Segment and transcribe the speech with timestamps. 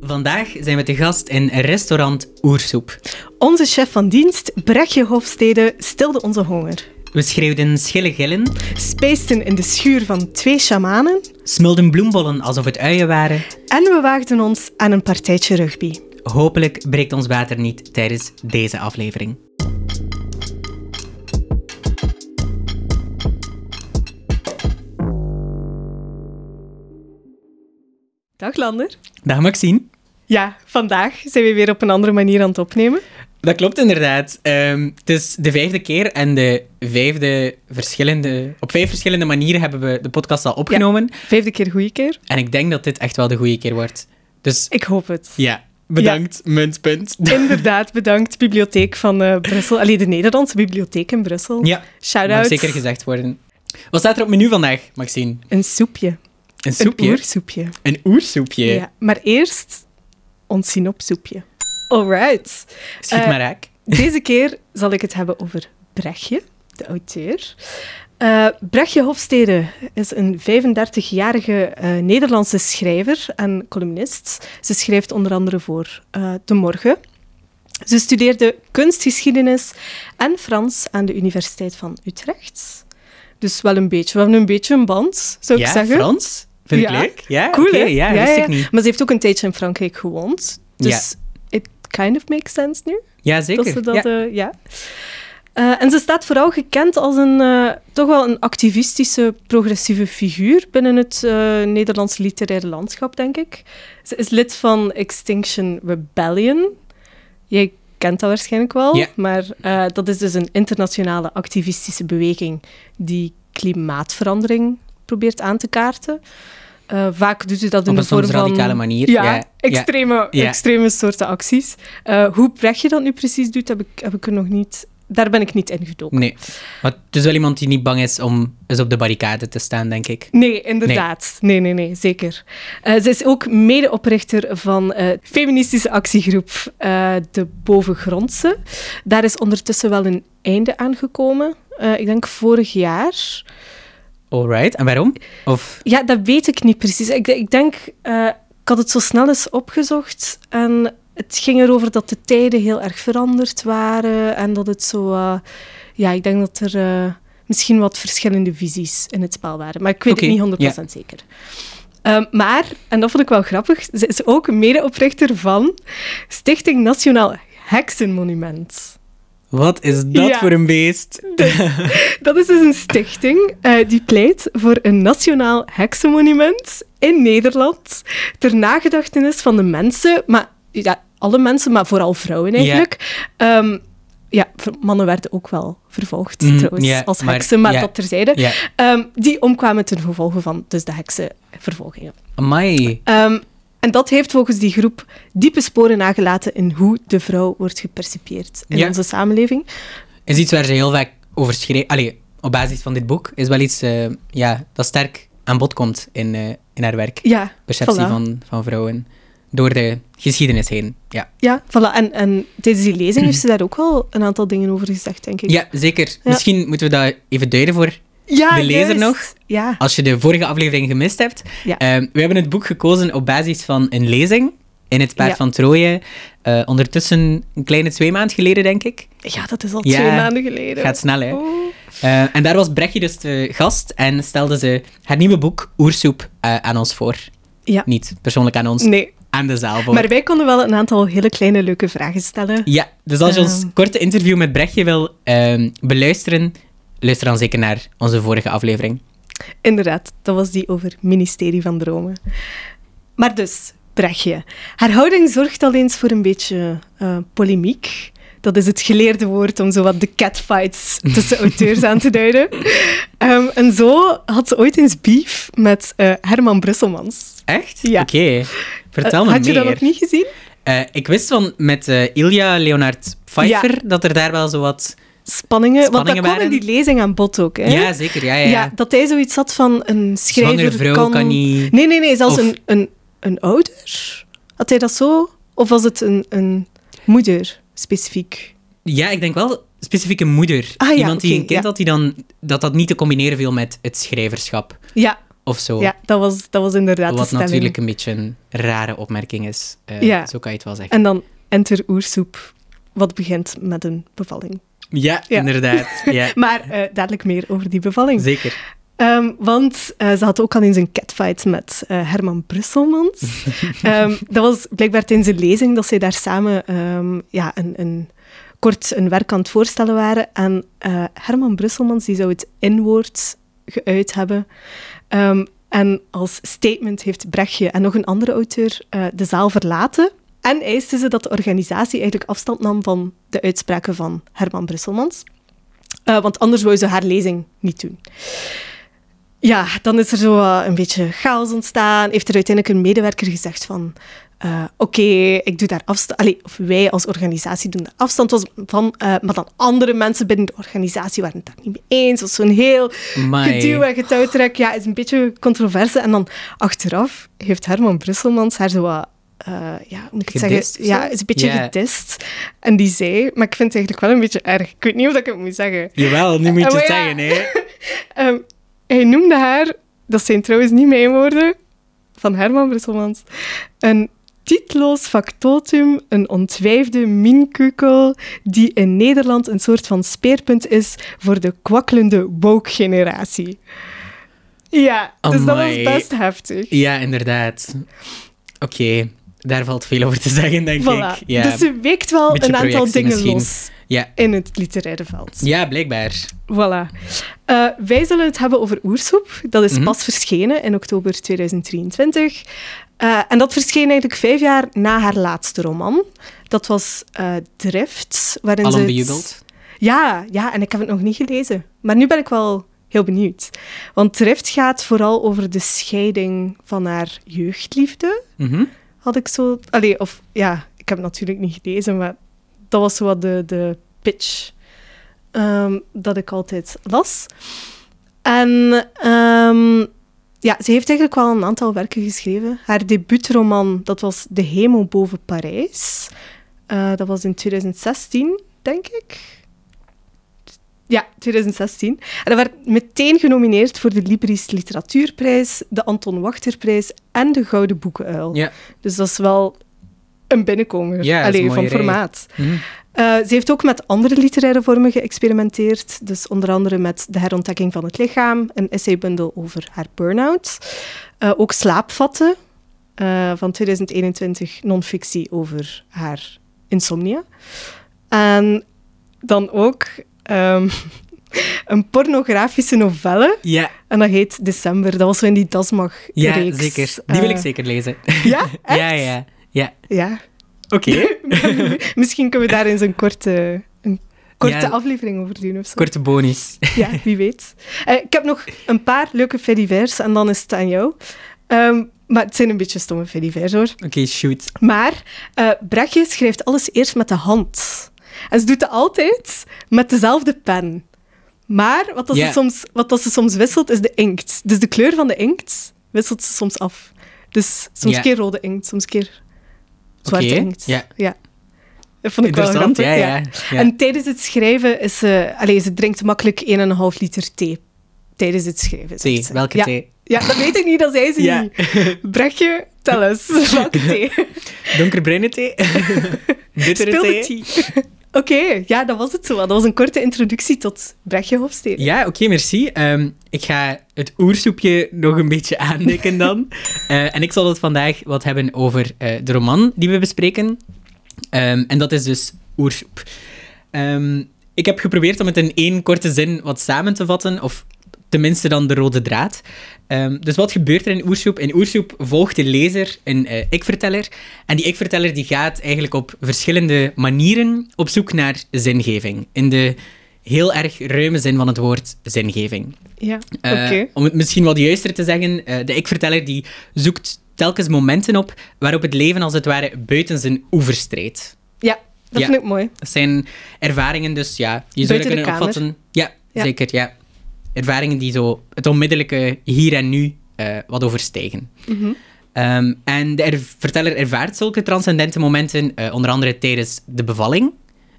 [0.00, 2.98] Vandaag zijn we te gast in restaurant Oersoep.
[3.38, 6.86] Onze chef van dienst, Brechtje Hofstede, stilde onze honger.
[7.12, 8.42] We schreeuwden schille gillen,
[8.74, 13.44] Spijsten in de schuur van twee shamanen smulden bloembollen alsof het uien waren.
[13.66, 15.92] en we waagden ons aan een partijtje rugby.
[16.22, 19.36] Hopelijk breekt ons water niet tijdens deze aflevering.
[28.36, 28.96] Dag Lander.
[29.22, 29.80] Dag Maxine.
[30.28, 33.00] Ja, vandaag zijn we weer op een andere manier aan het opnemen.
[33.40, 34.38] Dat klopt inderdaad.
[34.42, 38.54] Ehm, het is de vijfde keer en de vijfde verschillende...
[38.60, 41.10] Op vijf verschillende manieren hebben we de podcast al opgenomen.
[41.26, 42.18] Vijfde keer goede keer.
[42.24, 44.06] En ik denk dat dit echt wel de goede keer wordt.
[44.40, 45.30] Dus Ik hoop het.
[45.36, 47.16] ja, bedankt, muntpunt.
[47.32, 49.80] Inderdaad, bedankt, Bibliotheek van eh, Brussel.
[49.80, 51.64] Allee, de Nederlandse Bibliotheek in Brussel.
[51.64, 52.46] Ja, Shout mag out.
[52.48, 53.38] zeker gezegd worden.
[53.90, 55.36] Wat staat er op menu vandaag, Maxine?
[55.48, 56.06] Een soepje.
[56.08, 56.16] Een
[56.58, 57.08] Een soepje?
[57.08, 57.64] oersoepje.
[57.82, 58.64] Een oersoepje?
[58.64, 58.92] Ja.
[58.98, 59.86] Maar eerst
[60.48, 61.42] ons synopsoepje.
[61.88, 62.64] Alright.
[63.00, 63.68] Schiet Eh, maar raak.
[63.84, 66.42] Deze keer zal ik het hebben over Brechtje,
[66.76, 67.54] de auteur.
[68.16, 74.48] Eh Brechtje Hofstede is een 35-jarige eh, Nederlandse schrijver en columnist.
[74.60, 76.02] Ze schrijft onder andere voor
[76.44, 76.96] De Morgen.
[77.86, 79.72] Ze studeerde kunstgeschiedenis
[80.16, 82.84] en Frans aan de Universiteit van Utrecht.
[83.38, 84.12] Dus wel een beetje.
[84.12, 85.96] We hebben een beetje een band, zou ik ja, zeggen.
[85.96, 86.46] Frans?
[86.68, 87.24] Vind ik leuk.
[87.28, 88.70] Ja, Cool, ja, wist ik niet.
[88.70, 90.60] Maar ze heeft ook een tijdje in Frankrijk gewoond.
[90.76, 91.14] Dus
[91.48, 93.00] it kind of makes sense nu.
[93.20, 93.64] Ja, zeker.
[93.64, 94.02] Dat ze dat, ja.
[94.02, 94.52] eh, ja.
[95.58, 100.64] Eh, en ze staat vooral gekend als een eh, toch wel een activistische, progressieve figuur
[100.70, 103.62] binnen het eh, Nederlandse literaire landschap, denk ik.
[104.02, 106.68] Ze is lid van Extinction Rebellion.
[107.46, 109.44] Jij kent dat waarschijnlijk wel, maar
[109.92, 112.62] dat is dus een internationale activistische beweging
[112.96, 114.78] die klimaatverandering
[115.08, 116.20] probeert aan te kaarten.
[116.86, 118.34] Eh, vaak doet ze dat in Op de vorm van...
[118.40, 119.10] radicale manier.
[119.10, 120.46] Ja, extreme, Ja.
[120.46, 121.74] extreme soorten acties.
[122.02, 124.86] Eh, hoe Brechtje dat nu precies doet, heb ik, heb ik er nog niet...
[125.06, 126.18] Daar ben ik niet ingedoken.
[126.18, 126.36] Nee.
[126.82, 129.58] Maar het is wel iemand die niet bang is om eens op de barricade te
[129.58, 130.28] staan, denk ik.
[130.30, 131.36] Nee, inderdaad.
[131.40, 132.44] Nee, nee, nee, zeker.
[132.82, 136.50] Eh, ze is ook medeoprichter van feministische actiegroep
[137.30, 138.56] De Bovengrondse.
[139.04, 141.54] Daar is ondertussen wel een einde aan gekomen.
[141.96, 143.42] Ik denk vorig jaar.
[144.28, 144.74] Alright.
[144.74, 145.12] En waarom?
[145.44, 145.80] Of...
[145.82, 147.08] Ja, dat weet ik niet precies.
[147.08, 148.26] Ik, ik denk, eh,
[148.62, 152.80] ik had het zo snel eens opgezocht en het ging erover dat de tijden heel
[152.82, 155.12] erg veranderd waren en dat het zo...
[155.12, 155.34] eh,
[155.94, 157.12] ja, ik denk dat er eh,
[157.46, 159.82] misschien wat verschillende visies in het spel waren.
[159.82, 161.18] Maar ik weet het niet 100% zeker.
[162.02, 165.78] Ehm, maar, en dat vond ik wel grappig, ze is ook medeoprichter van
[166.28, 167.34] Stichting Nationaal
[167.64, 168.98] Heksenmonument.
[169.48, 170.38] Wat is dat Ja.
[170.38, 171.22] voor een beest?
[172.22, 178.02] Dat is dus een stichting eh, die pleit voor een nationaal heksenmonument in Nederland
[178.38, 183.22] ter nagedachtenis van de mensen, maar ja, alle mensen, maar vooral vrouwen eigenlijk.
[183.38, 183.78] Ja,
[184.28, 187.80] ja v- mannen werden ook wel vervolgd Mm, trouwens ja, als heksen, maar ja.
[187.80, 188.32] dat terzijde.
[188.36, 188.50] Ja.
[188.76, 192.12] Ehm, die omkwamen ten gevolge van dus de heksenvervolgingen.
[192.34, 193.00] Amai.
[193.04, 193.38] Ehm,
[193.80, 198.64] en dat heeft volgens die groep diepe sporen nagelaten in hoe de vrouw wordt gepercipieerd
[198.68, 198.86] in Ja.
[198.86, 199.66] onze samenleving.
[200.24, 201.84] Is iets waar ze heel vaak over schreef.
[201.86, 205.74] Allee, op basis van dit boek is wel iets eh, ja, dat sterk aan bod
[205.74, 207.20] komt in, eh, in haar werk.
[207.22, 208.08] Ja, Perceptie voilà.
[208.08, 209.06] van, van vrouwen.
[209.50, 210.94] Door de geschiedenis heen.
[211.08, 211.94] Ja, Ja, voilà.
[211.94, 215.24] En, en tijdens die lezing heeft ze daar ook wel een aantal dingen over gezegd,
[215.24, 215.50] denk ik.
[215.50, 216.16] ja zeker.
[216.24, 219.00] Misschien moeten we dat even duiden voor Ja, de lezer juist.
[219.00, 219.18] nog.
[219.46, 219.74] Ja.
[219.78, 221.42] Als je de vorige aflevering gemist hebt.
[221.64, 221.78] Ja.
[221.78, 224.52] Ehm, we hebben het boek gekozen op basis van een lezing
[224.88, 225.36] in het Paard Ja.
[225.36, 226.00] van Troje.
[226.42, 229.08] Eh, ondertussen een kleine twee maanden geleden, denk ik.
[229.18, 230.84] ja, dat is al Ja, twee maanden geleden.
[230.84, 231.32] Gaat snel, hè?
[231.32, 231.46] Oh.
[232.00, 236.28] Eh, en daar was Brechtje dus de gast en stelde ze haar nieuwe boek Oersoep
[236.40, 237.16] eh, aan ons voor.
[237.64, 237.82] Ja.
[237.86, 239.94] Niet persoonlijk aan ons, Nee, aan de zaal voor.
[239.94, 242.62] maar wij konden wel een aantal hele kleine leuke vragen stellen.
[242.64, 243.68] Ja, dus als je ons Ehm.
[243.74, 246.52] korte interview met Brechtje wil ehm, beluisteren,
[247.00, 249.00] luister dan zeker naar onze vorige aflevering.
[249.60, 252.20] Inderdaad, dat was die over Ministerie van Dromen.
[253.14, 254.44] Maar dus, Brechtje.
[254.76, 258.12] Haar houding zorgt al eens voor een beetje eh, polemiek.
[258.40, 262.48] Dat is het geleerde woord om zo wat de catfights tussen auteurs aan te duiden.
[263.18, 267.34] Ehm, en zo had ze ooit eens beef met eh, Herman Brusselmans.
[267.44, 267.78] Echt?
[267.82, 268.00] Ja.
[268.00, 268.44] Oké.
[268.90, 269.62] Vertel Eh, me Had je meer.
[269.62, 270.26] dat nog niet gezien?
[270.92, 274.94] Ik wist van met Ilja Leonard Pfeiffer dat er daar wel zo wat...
[275.30, 275.80] Spanningen.
[275.80, 276.60] Want dat Spanningen kwam in waren?
[276.66, 277.56] die lezing aan bod ook.
[277.56, 277.64] Hè?
[277.66, 278.24] Ja, zeker.
[278.24, 278.72] Ja, ja, ja.
[278.74, 281.10] Dat hij zoiets had van een schrijver vrouw kan...
[281.10, 281.72] kan niet...
[281.72, 282.16] Nee, nee, nee.
[282.16, 282.88] Zelfs Of- een, een,
[283.20, 284.24] een ouder?
[284.56, 285.30] Had hij dat zo?
[285.54, 286.66] Of was het een, een
[287.04, 288.54] moeder, specifiek?
[288.82, 290.74] Ja, ik denk wel specifieke moeder.
[290.76, 291.60] Ah, ja, Iemand die een kind ja.
[291.62, 294.78] had, die dan, dat dat niet te combineren viel met het schrijverschap.
[294.94, 295.80] Ja, of zo.
[295.80, 299.76] Ja, dat was, dat was inderdaad de Wat natuurlijk een beetje een rare opmerking is.
[299.84, 300.26] Eh, Ja.
[300.26, 300.96] Zo kan je het wel zeggen.
[300.96, 302.52] En dan enter oersoep,
[302.92, 304.60] wat begint met een bevalling.
[304.88, 305.38] Ja, Ja.
[305.38, 305.86] inderdaad.
[306.04, 308.20] Ja, Maar eh, dadelijk meer over die bevalling.
[308.20, 308.76] zeker.
[308.96, 313.20] Ehm, want eh, ze had ook al eens een catfight met eh, Herman Brusselmans.
[313.82, 318.08] Ehm, dat was blijkbaar tijdens een lezing dat zij daar samen ehm, ja, een, een,
[318.58, 320.26] kort een werk aan het voorstellen waren.
[320.34, 320.64] En
[321.14, 323.36] Herman Brusselmans die zou het inwoord
[323.66, 324.46] geuit hebben.
[325.68, 328.80] En als statement heeft Brechtje en nog een andere auteur
[329.14, 330.10] de zaal verlaten.
[330.40, 335.22] En eiste ze dat de organisatie eigenlijk afstand nam van de uitspraken van Herman Brusselmans.
[336.04, 337.98] Eh, want anders wou ze haar lezing niet doen.
[339.40, 342.10] Ja, dan is er zo eh, een beetje chaos ontstaan.
[342.10, 343.92] Heeft er uiteindelijk een medewerker gezegd van...
[344.38, 345.02] eh, Oké,
[345.44, 346.20] ik doe daar afstand...
[346.20, 348.94] Allee, of wij als organisatie doen daar afstand van.
[348.98, 352.20] maar dan andere mensen binnen de organisatie waren het daar niet mee eens.
[352.20, 353.52] Dat was zo'n heel Amai.
[353.60, 354.56] geduw en getouwtrek.
[354.56, 355.98] Ja, is een beetje controverse.
[356.00, 356.26] En dan
[356.56, 359.02] achteraf heeft Herman Brusselmans haar zo
[359.38, 360.94] eh, ja, moet ik het Gedist zeggen?
[360.94, 361.62] Ja, is een beetje Ja.
[361.62, 362.24] gedist.
[362.60, 363.30] En die zei...
[363.34, 364.70] Maar ik vind het eigenlijk wel een beetje erg.
[364.70, 365.90] Ik weet niet of ik het moet zeggen.
[365.92, 366.94] Jawel, nu moet je Oh, het ja.
[366.94, 367.42] zeggen, hè.
[368.24, 368.38] Ehm,
[368.86, 369.72] hij noemde haar,
[370.06, 371.54] dat zijn trouwens niet mijn woorden,
[372.16, 373.22] van Herman Brusselmans,
[373.78, 374.10] een
[374.42, 381.54] titloos factotum, een ontwijfde minkukel, die in Nederland een soort van speerpunt is voor de
[381.62, 383.58] kwakkelende woke-generatie.
[384.70, 386.66] Ja, dus dat was best heftig.
[386.70, 387.74] Ja, inderdaad.
[388.58, 389.08] Oké,
[389.38, 390.86] daar valt veel over te zeggen, denk Voilà.
[391.20, 391.22] ik.
[391.26, 391.42] Ja.
[391.42, 393.32] Dus ze weekt wel een aantal dingen misschien.
[393.32, 394.08] los ja.
[394.14, 395.36] in het literaire veld.
[395.40, 396.24] ja, blijkbaar.
[396.52, 396.96] Voilà.
[397.44, 399.40] Eh, wij zullen het hebben over Oersoep.
[399.50, 399.82] Dat is Mhm.
[399.84, 402.42] pas verschenen in oktober 2023.
[402.96, 406.04] Eh, en dat verscheen eigenlijk vijf jaar na haar laatste roman.
[406.48, 408.38] Dat was eh, Drift.
[408.42, 408.78] Waarin ze
[409.12, 409.42] het-.
[409.78, 411.64] Ja, ja, en ik heb het nog niet gelezen.
[411.80, 413.50] Maar nu ben ik wel heel benieuwd.
[413.94, 418.22] Want Drift gaat vooral over de scheiding van haar jeugdliefde.
[418.36, 418.64] Mhm.
[418.98, 419.58] Had ik zo...
[419.70, 422.16] Allee, of ja, ik heb het natuurlijk niet gelezen, maar
[422.68, 424.52] dat was zo wat de, de pitch
[425.30, 427.26] ehm, dat ik altijd las.
[428.22, 429.78] En ehm,
[430.38, 432.58] ja, ze heeft eigenlijk wel een aantal werken geschreven.
[432.64, 436.08] Haar debuutroman, dat was De Hemel boven Parijs.
[436.66, 439.37] Eh, dat was in 2016, denk ik.
[440.88, 441.88] Ja, 2016.
[441.98, 447.78] En dat werd meteen genomineerd voor de Libris Literatuurprijs, de Anton Wachterprijs en de Gouden
[447.78, 448.34] Boekenuil.
[448.34, 448.52] Ja.
[448.80, 449.56] Dus dat is wel
[450.26, 451.68] een binnenkomer Ja, Allee, van rij.
[451.68, 452.26] formaat.
[452.92, 456.06] Eh, ze heeft ook met andere literaire vormen geëxperimenteerd.
[456.06, 460.58] Dus onder andere met De herontdekking van het lichaam, een essaybundel over haar burn-out.
[461.18, 462.34] Eh, ook Slaapvatten
[462.94, 466.38] eh, van 2021, non-fictie over haar
[466.68, 467.24] insomnia.
[468.08, 468.64] En
[469.20, 469.86] dan ook
[470.28, 470.68] ehm,
[471.72, 473.36] een pornografische novelle.
[473.42, 474.90] Ja, En dat heet December.
[474.90, 476.10] Dat was zo in die Dasmag-reeks.
[476.14, 476.94] ja zeker.
[477.06, 477.96] Die wil ik Eh, zeker lezen.
[478.24, 478.40] Ja?
[478.62, 478.78] Echt?
[478.78, 479.24] Ja, ja.
[479.50, 479.72] Ja.
[479.88, 480.20] Ja.
[480.68, 481.16] Oké.
[481.94, 484.00] Misschien kunnen we daar eens een korte, een
[484.36, 484.68] korte Ja.
[484.68, 485.72] aflevering over doen of zo.
[485.74, 486.56] Korte bonus.
[486.74, 487.54] Ja, wie weet.
[487.84, 490.92] Eh, ik heb nog een paar leuke fedivers en dan is het aan jou.
[491.46, 493.68] Ehm, maar het zijn een beetje stomme fedivers hoor.
[493.84, 494.44] Oké, shoot.
[494.60, 495.02] Maar
[495.34, 497.90] eh Brechtje schrijft alles eerst met de hand.
[498.30, 500.84] En ze doet het altijd met dezelfde pen.
[501.46, 504.40] Maar wat, dat ze, soms, wat dat ze soms wisselt, is de inkt.
[504.44, 506.92] Dus de kleur van de inkt wisselt ze soms af.
[507.30, 509.22] Dus soms een keer rode inkt, soms keer
[510.02, 510.64] zwarte inkt.
[510.96, 511.16] ja.
[512.00, 512.84] Dat vond ik wel grappig.
[512.84, 513.22] ja, ja.
[513.50, 513.58] ja.
[513.58, 515.34] En tijdens het schrijven is ze...
[515.36, 516.40] Allee, ze drinkt makkelijk
[516.94, 517.58] 1,5 liter thee.
[518.16, 518.96] Tijdens het schrijven.
[518.96, 519.32] Thee, ze.
[519.32, 519.64] welke ja.
[519.64, 519.90] thee?
[520.04, 521.40] Ja, dat weet ik niet, dat zei ze Ja.
[521.40, 521.98] niet.
[522.10, 523.26] Brechtje, tel eens.
[523.54, 524.12] Welke thee?
[524.78, 525.54] Donkerbruine thee?
[526.54, 527.44] Bittere thee?
[528.12, 529.36] Oké, ja, dat was het zo.
[529.36, 531.82] Dat was een korte introductie tot Brechtje Hofstede.
[531.82, 532.66] Ja, oké, merci.
[532.66, 536.48] Ehm, ik ga het oersoepje nog een beetje aandikken dan.
[536.88, 540.58] Eh, en ik zal het vandaag wat hebben over eh, de roman die we bespreken.
[541.30, 543.02] Ehm, en dat is dus Oersoep.
[543.70, 544.22] Ehm,
[544.54, 547.64] ik heb geprobeerd om het in één korte zin wat samen te vatten, of
[548.08, 549.40] tenminste dan de rode draad.
[549.86, 551.38] Ehm, dus wat gebeurt er in Oersoep?
[551.38, 554.08] In Oersoep volgt de lezer een eh, ik-verteller.
[554.46, 559.26] En die ik-verteller die gaat eigenlijk op verschillende manieren op zoek naar zingeving.
[559.32, 559.74] In de
[560.22, 562.76] heel erg ruime zin van het woord zingeving.
[562.98, 563.86] Ja, Eh, oké.
[563.94, 568.34] Om het misschien wat juister te zeggen, eh, de ik-verteller die zoekt telkens momenten op
[568.58, 571.36] waarop het leven als het ware buiten zijn oevers treedt.
[571.58, 571.78] Ja,
[572.10, 572.26] dat Ja.
[572.26, 572.68] vind ik mooi.
[572.78, 573.26] Dat zijn
[573.58, 575.76] ervaringen, dus ja, je zou kunnen opvatten.
[575.92, 576.42] Ja, Ja.
[576.42, 576.96] zeker, ja.
[577.58, 581.50] Ervaringen die zo het onmiddellijke hier en nu eh, wat overstijgen.
[581.68, 581.88] Mhm.
[582.32, 587.52] Ehm, en de er- verteller ervaart zulke transcendente momenten, eh, onder andere tijdens de bevalling.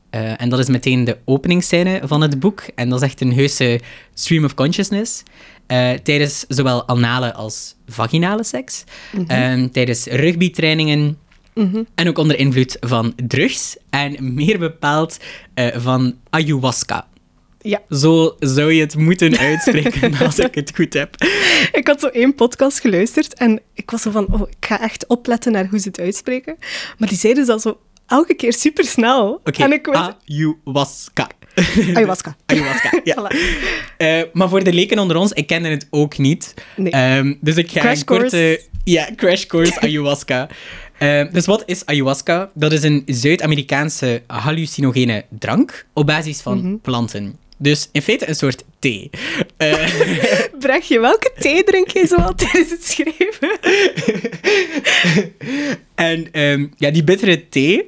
[0.09, 2.63] Eh, en dat is meteen de openingsscène van het boek.
[2.75, 3.79] En dat is echt een heuse
[4.13, 5.23] stream of consciousness.
[6.03, 8.83] tijdens zowel anale als vaginale seks.
[9.27, 11.17] Eh, tijdens rugbytrainingen.
[11.53, 11.83] Mhm.
[11.95, 13.77] En ook onder invloed van drugs.
[13.89, 15.17] En meer bepaald
[15.75, 17.07] van ayahuasca.
[17.61, 17.81] Ja.
[17.89, 21.15] Zo zou je het moeten uitspreken als ik het goed heb.
[21.71, 25.07] Ik had zo één podcast geluisterd en ik was zo van, oh, ik ga echt
[25.07, 26.55] opletten naar hoe ze het uitspreken.
[26.97, 29.41] Maar die zeiden dat zo elke keer super snel.
[29.43, 29.63] Oké.
[29.63, 29.95] En ik weet...
[30.27, 31.27] ayahuasca.
[31.93, 32.35] Ayahuasca.
[32.45, 33.15] Ayahuasca, ja.
[33.15, 33.35] Voilà.
[33.97, 36.53] Eh, maar voor de leken onder ons, ik kende het ook niet.
[36.75, 36.91] Nee.
[36.91, 38.27] Ehm, dus ik ga Crash een korte...
[38.29, 38.61] course.
[38.83, 40.47] Ja, crash course ayahuasca.
[40.97, 42.49] Ehm, dus wat is ayahuasca?
[42.53, 46.75] Dat is een Zuid-Amerikaanse hallucinogene drank op basis van Mhm.
[46.77, 47.37] planten.
[47.61, 49.09] Dus in feite een soort thee.
[49.57, 49.87] Eh,
[50.59, 53.59] Brechtje, welke thee drink je zo al tijdens het schrijven?
[55.95, 57.85] en ehm, ja, die bittere thee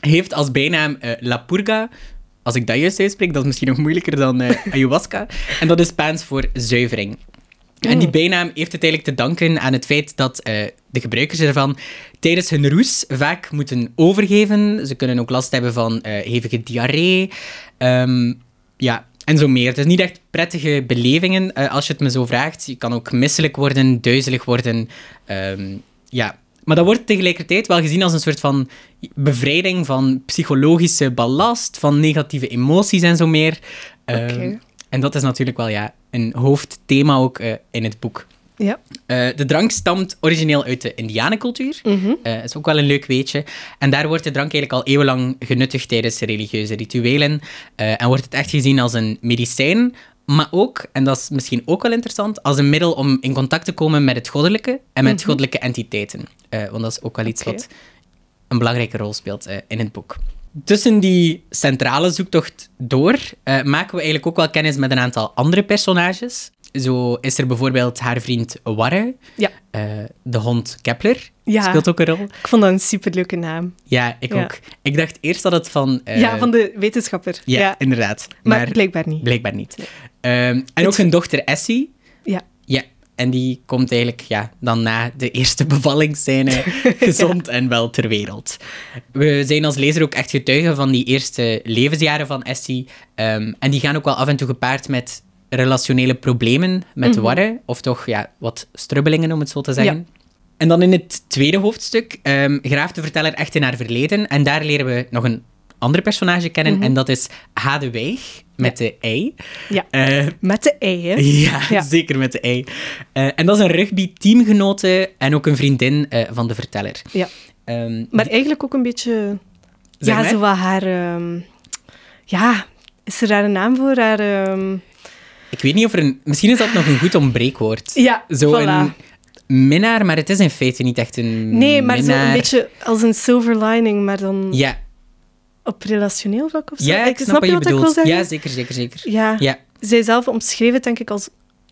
[0.00, 1.88] heeft als bijnaam eh, La Purga.
[2.42, 5.26] Als ik dat juist uitspreek, dat is misschien nog moeilijker dan eh, ayahuasca.
[5.60, 7.16] En dat is Spaans voor zuivering.
[7.80, 8.12] En die Mm.
[8.12, 10.36] bijnaam heeft het eigenlijk te danken aan het feit dat
[10.90, 11.78] de gebruikers ervan
[12.18, 14.86] tijdens hun roes vaak moeten overgeven.
[14.86, 17.30] Ze kunnen ook last hebben van hevige diarree.
[17.78, 18.32] Ehm,
[18.80, 19.68] ja, en zo meer.
[19.68, 22.66] Het is niet echt prettige belevingen, eh, als je het me zo vraagt.
[22.66, 24.88] Je kan ook misselijk worden, duizelig worden.
[25.24, 25.76] Ehm,
[26.08, 26.38] ja.
[26.64, 28.68] Maar dat wordt tegelijkertijd wel gezien als een soort van
[29.14, 33.58] bevrijding van psychologische ballast, van negatieve emoties en zo meer.
[34.04, 34.54] Ehm.
[34.88, 38.26] En dat is natuurlijk wel ja, een hoofdthema ook eh, in het boek.
[38.64, 38.80] Ja.
[39.06, 41.80] Eh, de drank stamt origineel uit de Indianencultuur.
[42.22, 43.44] Eh, is ook wel een leuk weetje.
[43.78, 47.40] En daar wordt de drank eigenlijk al eeuwenlang genuttigd tijdens religieuze rituelen.
[47.74, 49.94] Eh, en wordt het echt gezien als een medicijn,
[50.26, 53.64] maar ook, en dat is misschien ook wel interessant, als een middel om in contact
[53.64, 55.24] te komen met het goddelijke en met Mhm.
[55.24, 56.20] goddelijke entiteiten.
[56.50, 57.66] Want dat is ook wel iets wat
[58.48, 60.16] een belangrijke rol speelt in het boek.
[60.64, 65.62] Tussen die centrale zoektocht door maken we eigenlijk ook wel kennis met een aantal andere
[65.62, 66.50] personages.
[66.72, 69.50] Zo is er bijvoorbeeld haar vriend Warre, Ja.
[69.70, 69.82] eh,
[70.22, 71.62] de hond Kepler, Ja.
[71.62, 72.20] speelt ook een rol.
[72.22, 73.74] Ik vond dat een superleuke naam.
[73.84, 74.42] Ja, ik Ja.
[74.42, 74.58] ook.
[74.82, 76.00] Ik dacht eerst dat het van...
[76.04, 77.40] eh, ja, van de wetenschapper.
[77.44, 78.28] Ja, inderdaad.
[78.42, 79.22] Maar, Maar, blijkbaar niet.
[79.22, 79.76] blijkbaar niet.
[80.20, 81.92] Ehm, en ook hun dochter Essie.
[82.24, 82.40] Ja.
[82.64, 82.82] Ja,
[83.14, 86.62] en die komt eigenlijk ja, dan na de eerste bevallingsscène
[86.98, 88.56] gezond en wel ter wereld.
[89.12, 92.86] We zijn als lezer ook echt getuigen van die eerste levensjaren van Essie.
[93.14, 97.20] Ehm, en die gaan ook wel af en toe gepaard met relationele problemen met Mhm.
[97.20, 97.60] Warre.
[97.64, 100.06] Of toch ja, wat strubbelingen, om het zo te zeggen.
[100.56, 104.26] En dan in het tweede hoofdstuk ehm, graaft de verteller echt in haar verleden.
[104.28, 105.42] En daar leren we nog een
[105.78, 106.74] ander personage kennen.
[106.74, 106.82] Mhm.
[106.82, 109.34] En dat is Hade Weig, met de ei.
[109.68, 109.84] Ja.
[109.90, 111.14] Eh, Met de ei, hè?
[111.50, 111.82] ja, Ja.
[111.82, 112.64] zeker met de ei.
[113.12, 117.02] Eh, en dat is een rugby-teamgenote en ook een vriendin eh, van de verteller.
[117.12, 117.28] Ja.
[117.64, 119.38] Ehm, Maar eigenlijk ook een beetje...
[119.98, 120.30] Zeg ja, maar.
[120.30, 120.82] zo wat haar...
[120.82, 121.38] ehm,
[122.24, 122.66] ja,
[123.04, 123.96] is er daar een naam voor?
[123.96, 124.20] Haar...
[125.50, 126.20] ik weet niet of er een...
[126.24, 127.90] Misschien is dat nog een goed ontbreekwoord.
[127.94, 128.66] Ja, Zo voilà.
[128.68, 128.92] een
[129.68, 133.02] minnaar, maar het is in feite niet echt een Nee, maar zo een beetje als
[133.02, 134.78] een silver lining, maar dan Ja,
[135.64, 136.84] op relationeel vlak of zo.
[136.86, 138.06] ja ik snap, wat je wat ik wil bedoelt.
[138.06, 139.00] Ja, zeker, zeker, zeker.
[139.10, 139.36] Ja.
[139.38, 141.28] Ja, Zij zelf omschreef het denk ik als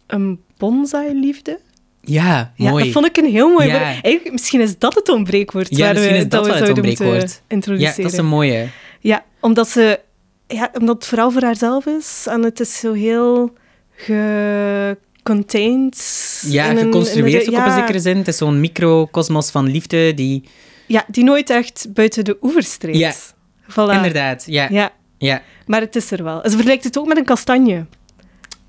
[0.07, 1.61] een bonsai-liefde.
[2.01, 2.85] ja Ja, mooi.
[2.85, 3.73] dat vond ik een heel mooi Ja.
[3.73, 3.85] woord.
[3.85, 7.31] Eigenlijk, misschien is dat het ontbreekwoord Ja, waar we, is dat we wel het ontbreekwoord.
[7.31, 8.03] Ja, introduceren.
[8.03, 8.69] dat is een mooie.
[9.01, 10.01] Ja, omdat ze...
[10.47, 12.27] Ja, omdat het vooral voor haarzelf is.
[12.29, 13.53] En het is zo heel
[13.99, 16.43] gecontained.
[16.49, 18.17] Ja, in een- geconstrueerd ook op een zekere zin.
[18.17, 20.45] Het is zo'n microcosmos van liefde die...
[20.87, 22.99] Ja, die nooit echt buiten de oever streeft.
[22.99, 23.13] Ja,
[23.71, 23.95] Voilà.
[23.97, 24.69] Inderdaad, ja.
[24.71, 24.93] ja.
[25.19, 26.41] Ja, maar het is er wel.
[26.45, 27.87] Ze vergelijkt het ook met een kastanje.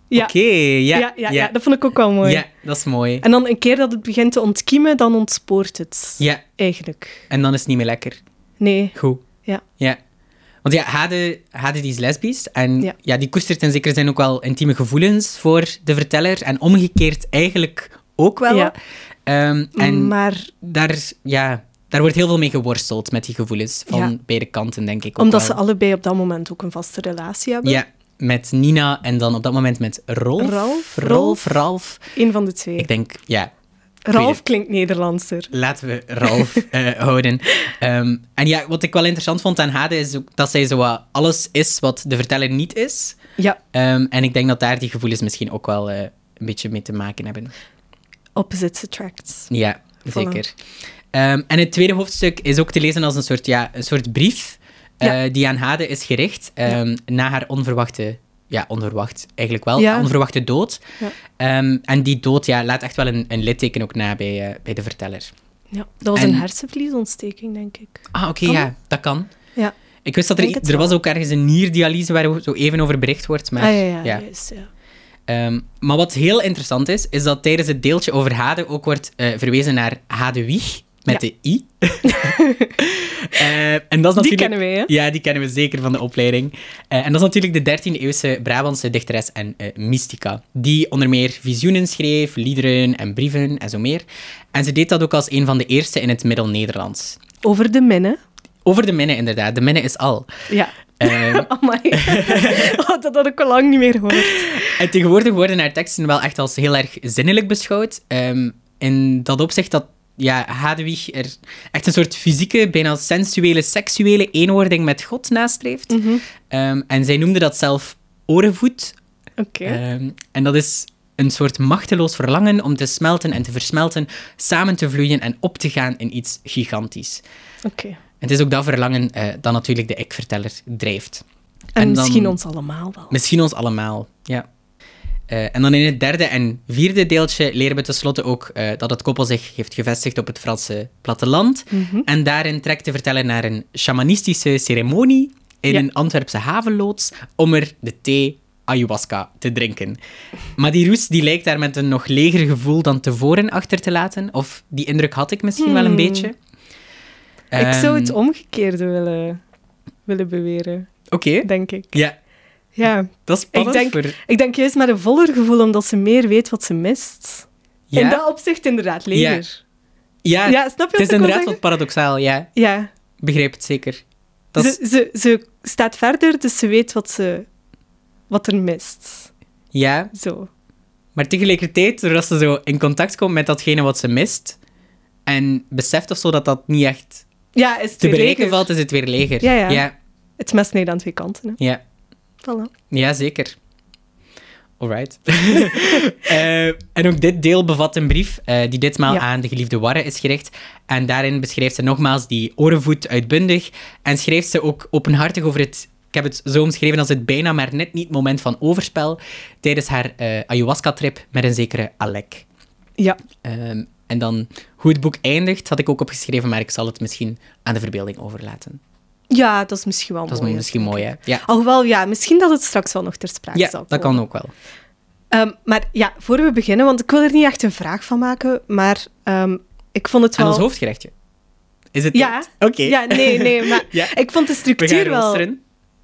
[0.08, 0.24] Ja.
[0.24, 2.32] Oké, ja, Ja, ja, ja, dat vond ik ook wel mooi.
[2.32, 3.20] Ja, dat is mooi.
[3.20, 6.16] En dan een keer dat het begint te ontkiemen, dan ontspoort het.
[6.18, 7.26] Ja, Eigenlijk.
[7.28, 8.22] en dan is het niet meer lekker.
[8.58, 8.92] Nee.
[8.96, 9.18] Goed.
[9.42, 9.62] Ja.
[9.76, 9.98] Ja.
[10.62, 12.51] Want ja, Hade, Hade die is lesbisch.
[12.51, 12.96] En Ja.
[13.01, 13.18] ja.
[13.18, 16.42] die koestert in zekere zin ook wel intieme gevoelens voor de verteller.
[16.42, 18.56] En omgekeerd eigenlijk ook wel.
[18.56, 18.74] Ja.
[19.24, 23.84] Ehm, en Maar daar, ja, daar wordt heel veel mee geworsteld met die gevoelens.
[23.88, 24.18] Van Ja.
[24.25, 25.50] beide kanten, denk ik ook omdat wel.
[25.50, 27.72] ze allebei op dat moment ook een vaste relatie hebben.
[27.72, 27.88] Ja,
[28.18, 30.50] met Nina en dan op dat moment met Rolf.
[30.50, 30.96] Ralf?
[30.98, 31.98] Rolf, Ralf.
[32.16, 32.75] Eén van de twee.
[32.75, 33.51] Ik denk, ja,
[34.00, 35.48] Ralf klinkt Nederlandser.
[35.50, 37.39] Laten we Ralf eh, houden.
[37.79, 40.77] Ehm, en ja, wat ik wel interessant vond aan Hade is ook dat zij zo
[40.77, 43.15] wat alles is wat de verteller niet is.
[43.36, 46.70] Ja, Ehm, en ik denk dat daar die gevoelens misschien ook wel eh, een beetje
[46.70, 47.51] mee te maken hebben.
[48.34, 49.46] opposites attract.
[49.50, 50.53] Ja, zeker.
[51.10, 54.12] Ehm, en het tweede hoofdstuk is ook te lezen als een soort, ja, een soort
[54.12, 54.58] brief
[54.98, 55.29] eh, Ja.
[55.29, 58.18] die aan Hade is gericht ehm, na haar onverwachte,
[58.50, 60.00] ja, onverwacht eigenlijk wel, Ja.
[60.00, 60.79] onverwachte dood.
[61.00, 61.12] Ja.
[61.38, 64.56] Ehm, en die dood ja, laat echt wel een, een litteken ook na bij, eh,
[64.63, 65.29] bij de verteller.
[65.70, 68.01] Ja, dat was En- een hersenvliesontsteking, denk ik.
[68.12, 69.27] Ah, oké, ja, dat kan.
[69.53, 69.74] Ja.
[70.03, 70.98] Ik wist dat er, er was wel.
[70.98, 73.51] ook ergens een nierdialyse waar zo even over bericht wordt.
[73.51, 74.20] Maar, ah, ja, ja, ja.
[74.20, 74.68] juist, ja.
[75.25, 79.12] Ehm, maar wat heel interessant is, is dat tijdens het deeltje over Hade ook wordt
[79.15, 81.30] eh, verwezen naar Hadewig met Ja.
[81.30, 81.66] de I.
[83.30, 84.39] Eh, en dat is Die natuurlijk...
[84.39, 84.84] kennen wij, hè?
[84.88, 86.54] Ja, die kennen we zeker van de opleiding.
[86.88, 91.30] Eh, en dat is natuurlijk de 13e-eeuwse Brabantse dichteres en eh, mystica, die onder meer
[91.42, 94.01] visioenen schreef, liederen en brieven en zo meer.
[94.51, 97.18] En ze deed dat ook als een van de eerste in het Middel-Nederlands.
[97.42, 98.18] Over de minne.
[98.63, 99.56] Over de minne, inderdaad.
[99.56, 100.25] De minne is al.
[100.50, 100.70] Ja.
[101.48, 101.80] Amai.
[102.88, 104.46] oh, dat had ik al lang niet meer gehoord.
[104.80, 108.01] En tegenwoordig worden haar teksten wel echt als heel erg zinnelijk beschouwd.
[108.08, 109.86] Ehm, in dat opzicht dat
[110.20, 111.26] ja, Hadewig er
[111.72, 115.90] echt een soort fysieke, bijna sensuele, seksuele eenwording met God nastreeft.
[115.92, 116.14] Mhm.
[116.48, 118.94] Ehm, en zij noemde dat zelf orenvoet.
[119.36, 119.64] Oké.
[119.66, 120.86] Ehm, en dat is
[121.16, 125.58] een soort machteloos verlangen om te smelten en te versmelten, samen te vloeien en op
[125.58, 127.22] te gaan in iets gigantisch.
[127.64, 127.98] Oké.
[128.20, 131.24] Het is ook dat verlangen eh, dat natuurlijk de ik-verteller drijft.
[131.60, 133.06] En, En dan- misschien ons allemaal wel.
[133.10, 134.50] Misschien ons allemaal, ja.
[135.30, 138.90] Eh, en dan in het derde en vierde deeltje leren we tenslotte ook eh, dat
[138.90, 141.64] het koppel zich heeft gevestigd op het Franse platteland.
[141.70, 142.02] Mhm.
[142.06, 145.80] En daarin trekt de verteller naar een shamanistische ceremonie in Ja.
[145.80, 149.96] een Antwerpse havenloods om er de thee ayahuasca te drinken.
[150.56, 153.92] Maar die roes die lijkt daar met een nog leger gevoel dan tevoren achter te
[153.92, 154.30] laten.
[154.34, 155.96] Of die indruk had ik misschien wel een Hmm.
[155.96, 156.28] beetje.
[157.50, 159.42] ik zou het Ehm, omgekeerde willen,
[160.04, 161.86] willen beweren, Oké, denk ik.
[161.90, 162.18] ja,
[162.72, 164.14] Ja, dat is spannend denk- voor...
[164.28, 167.48] ik denk juist met een voller gevoel, omdat ze meer weet wat ze mist.
[167.86, 169.66] Ja, In dat opzicht inderdaad leger.
[170.22, 172.50] ja, Ja, snap je het is ik inderdaad wat paradoxaal, ja.
[172.54, 174.04] Ja, Begrijp het zeker.
[174.52, 177.46] Dat is, ze, ze, staat verder, dus ze weet wat, ze,
[178.28, 179.34] wat er mist.
[179.70, 180.48] ja, Zo.
[181.14, 184.60] maar tegelijkertijd, doordat ze zo in contact komt met datgene wat ze mist,
[185.24, 188.50] en beseft of zo dat dat niet echt Ja, is te bereiken leger.
[188.50, 189.44] valt, is het weer leger.
[189.44, 189.70] Ja, ja.
[189.70, 190.00] Ja,
[190.38, 191.54] Het mes snijdt aan twee kanten.
[191.58, 191.66] Hè.
[191.66, 191.88] ja.
[192.41, 192.72] Voilà.
[192.88, 193.55] Ja, zeker.
[194.77, 195.19] Alright.
[196.22, 199.19] Eh, en ook dit deel bevat een brief eh, die ditmaal Ja.
[199.19, 200.58] aan de geliefde Warre is gericht.
[200.86, 203.69] En daarin beschrijft ze nogmaals die orenvoet uitbundig.
[204.01, 205.88] En schrijft ze ook openhartig over het...
[206.08, 209.19] Ik heb het zo omschreven als het bijna maar net niet moment van overspel
[209.60, 212.45] tijdens haar eh, ayahuasca-trip met een zekere Alec.
[212.95, 213.17] Ja.
[213.41, 216.99] Ehm, en dan hoe het boek eindigt, had ik ook opgeschreven, maar ik zal het
[216.99, 218.82] misschien aan de verbeelding overlaten.
[219.38, 220.54] Ja, dat is misschien wel Dat is mooi.
[220.54, 221.13] misschien mooi, hè?
[221.24, 224.15] Ja, Alhoewel, ja, misschien dat het straks wel nog ter sprake ja zal dat komen.
[224.18, 224.50] kan ook wel.
[225.28, 228.20] Ehm, maar ja, voor we beginnen, want ik wil er niet echt een vraag van
[228.20, 229.58] maken, maar ehm,
[229.92, 230.54] ik vond het Aan wel...
[230.54, 231.10] ons hoofdgerechtje.
[231.92, 232.44] Is het Ja.
[232.60, 232.82] Oké.
[232.84, 234.15] Ja, nee, nee, maar Ja.
[234.15, 235.38] ik vond de structuur wel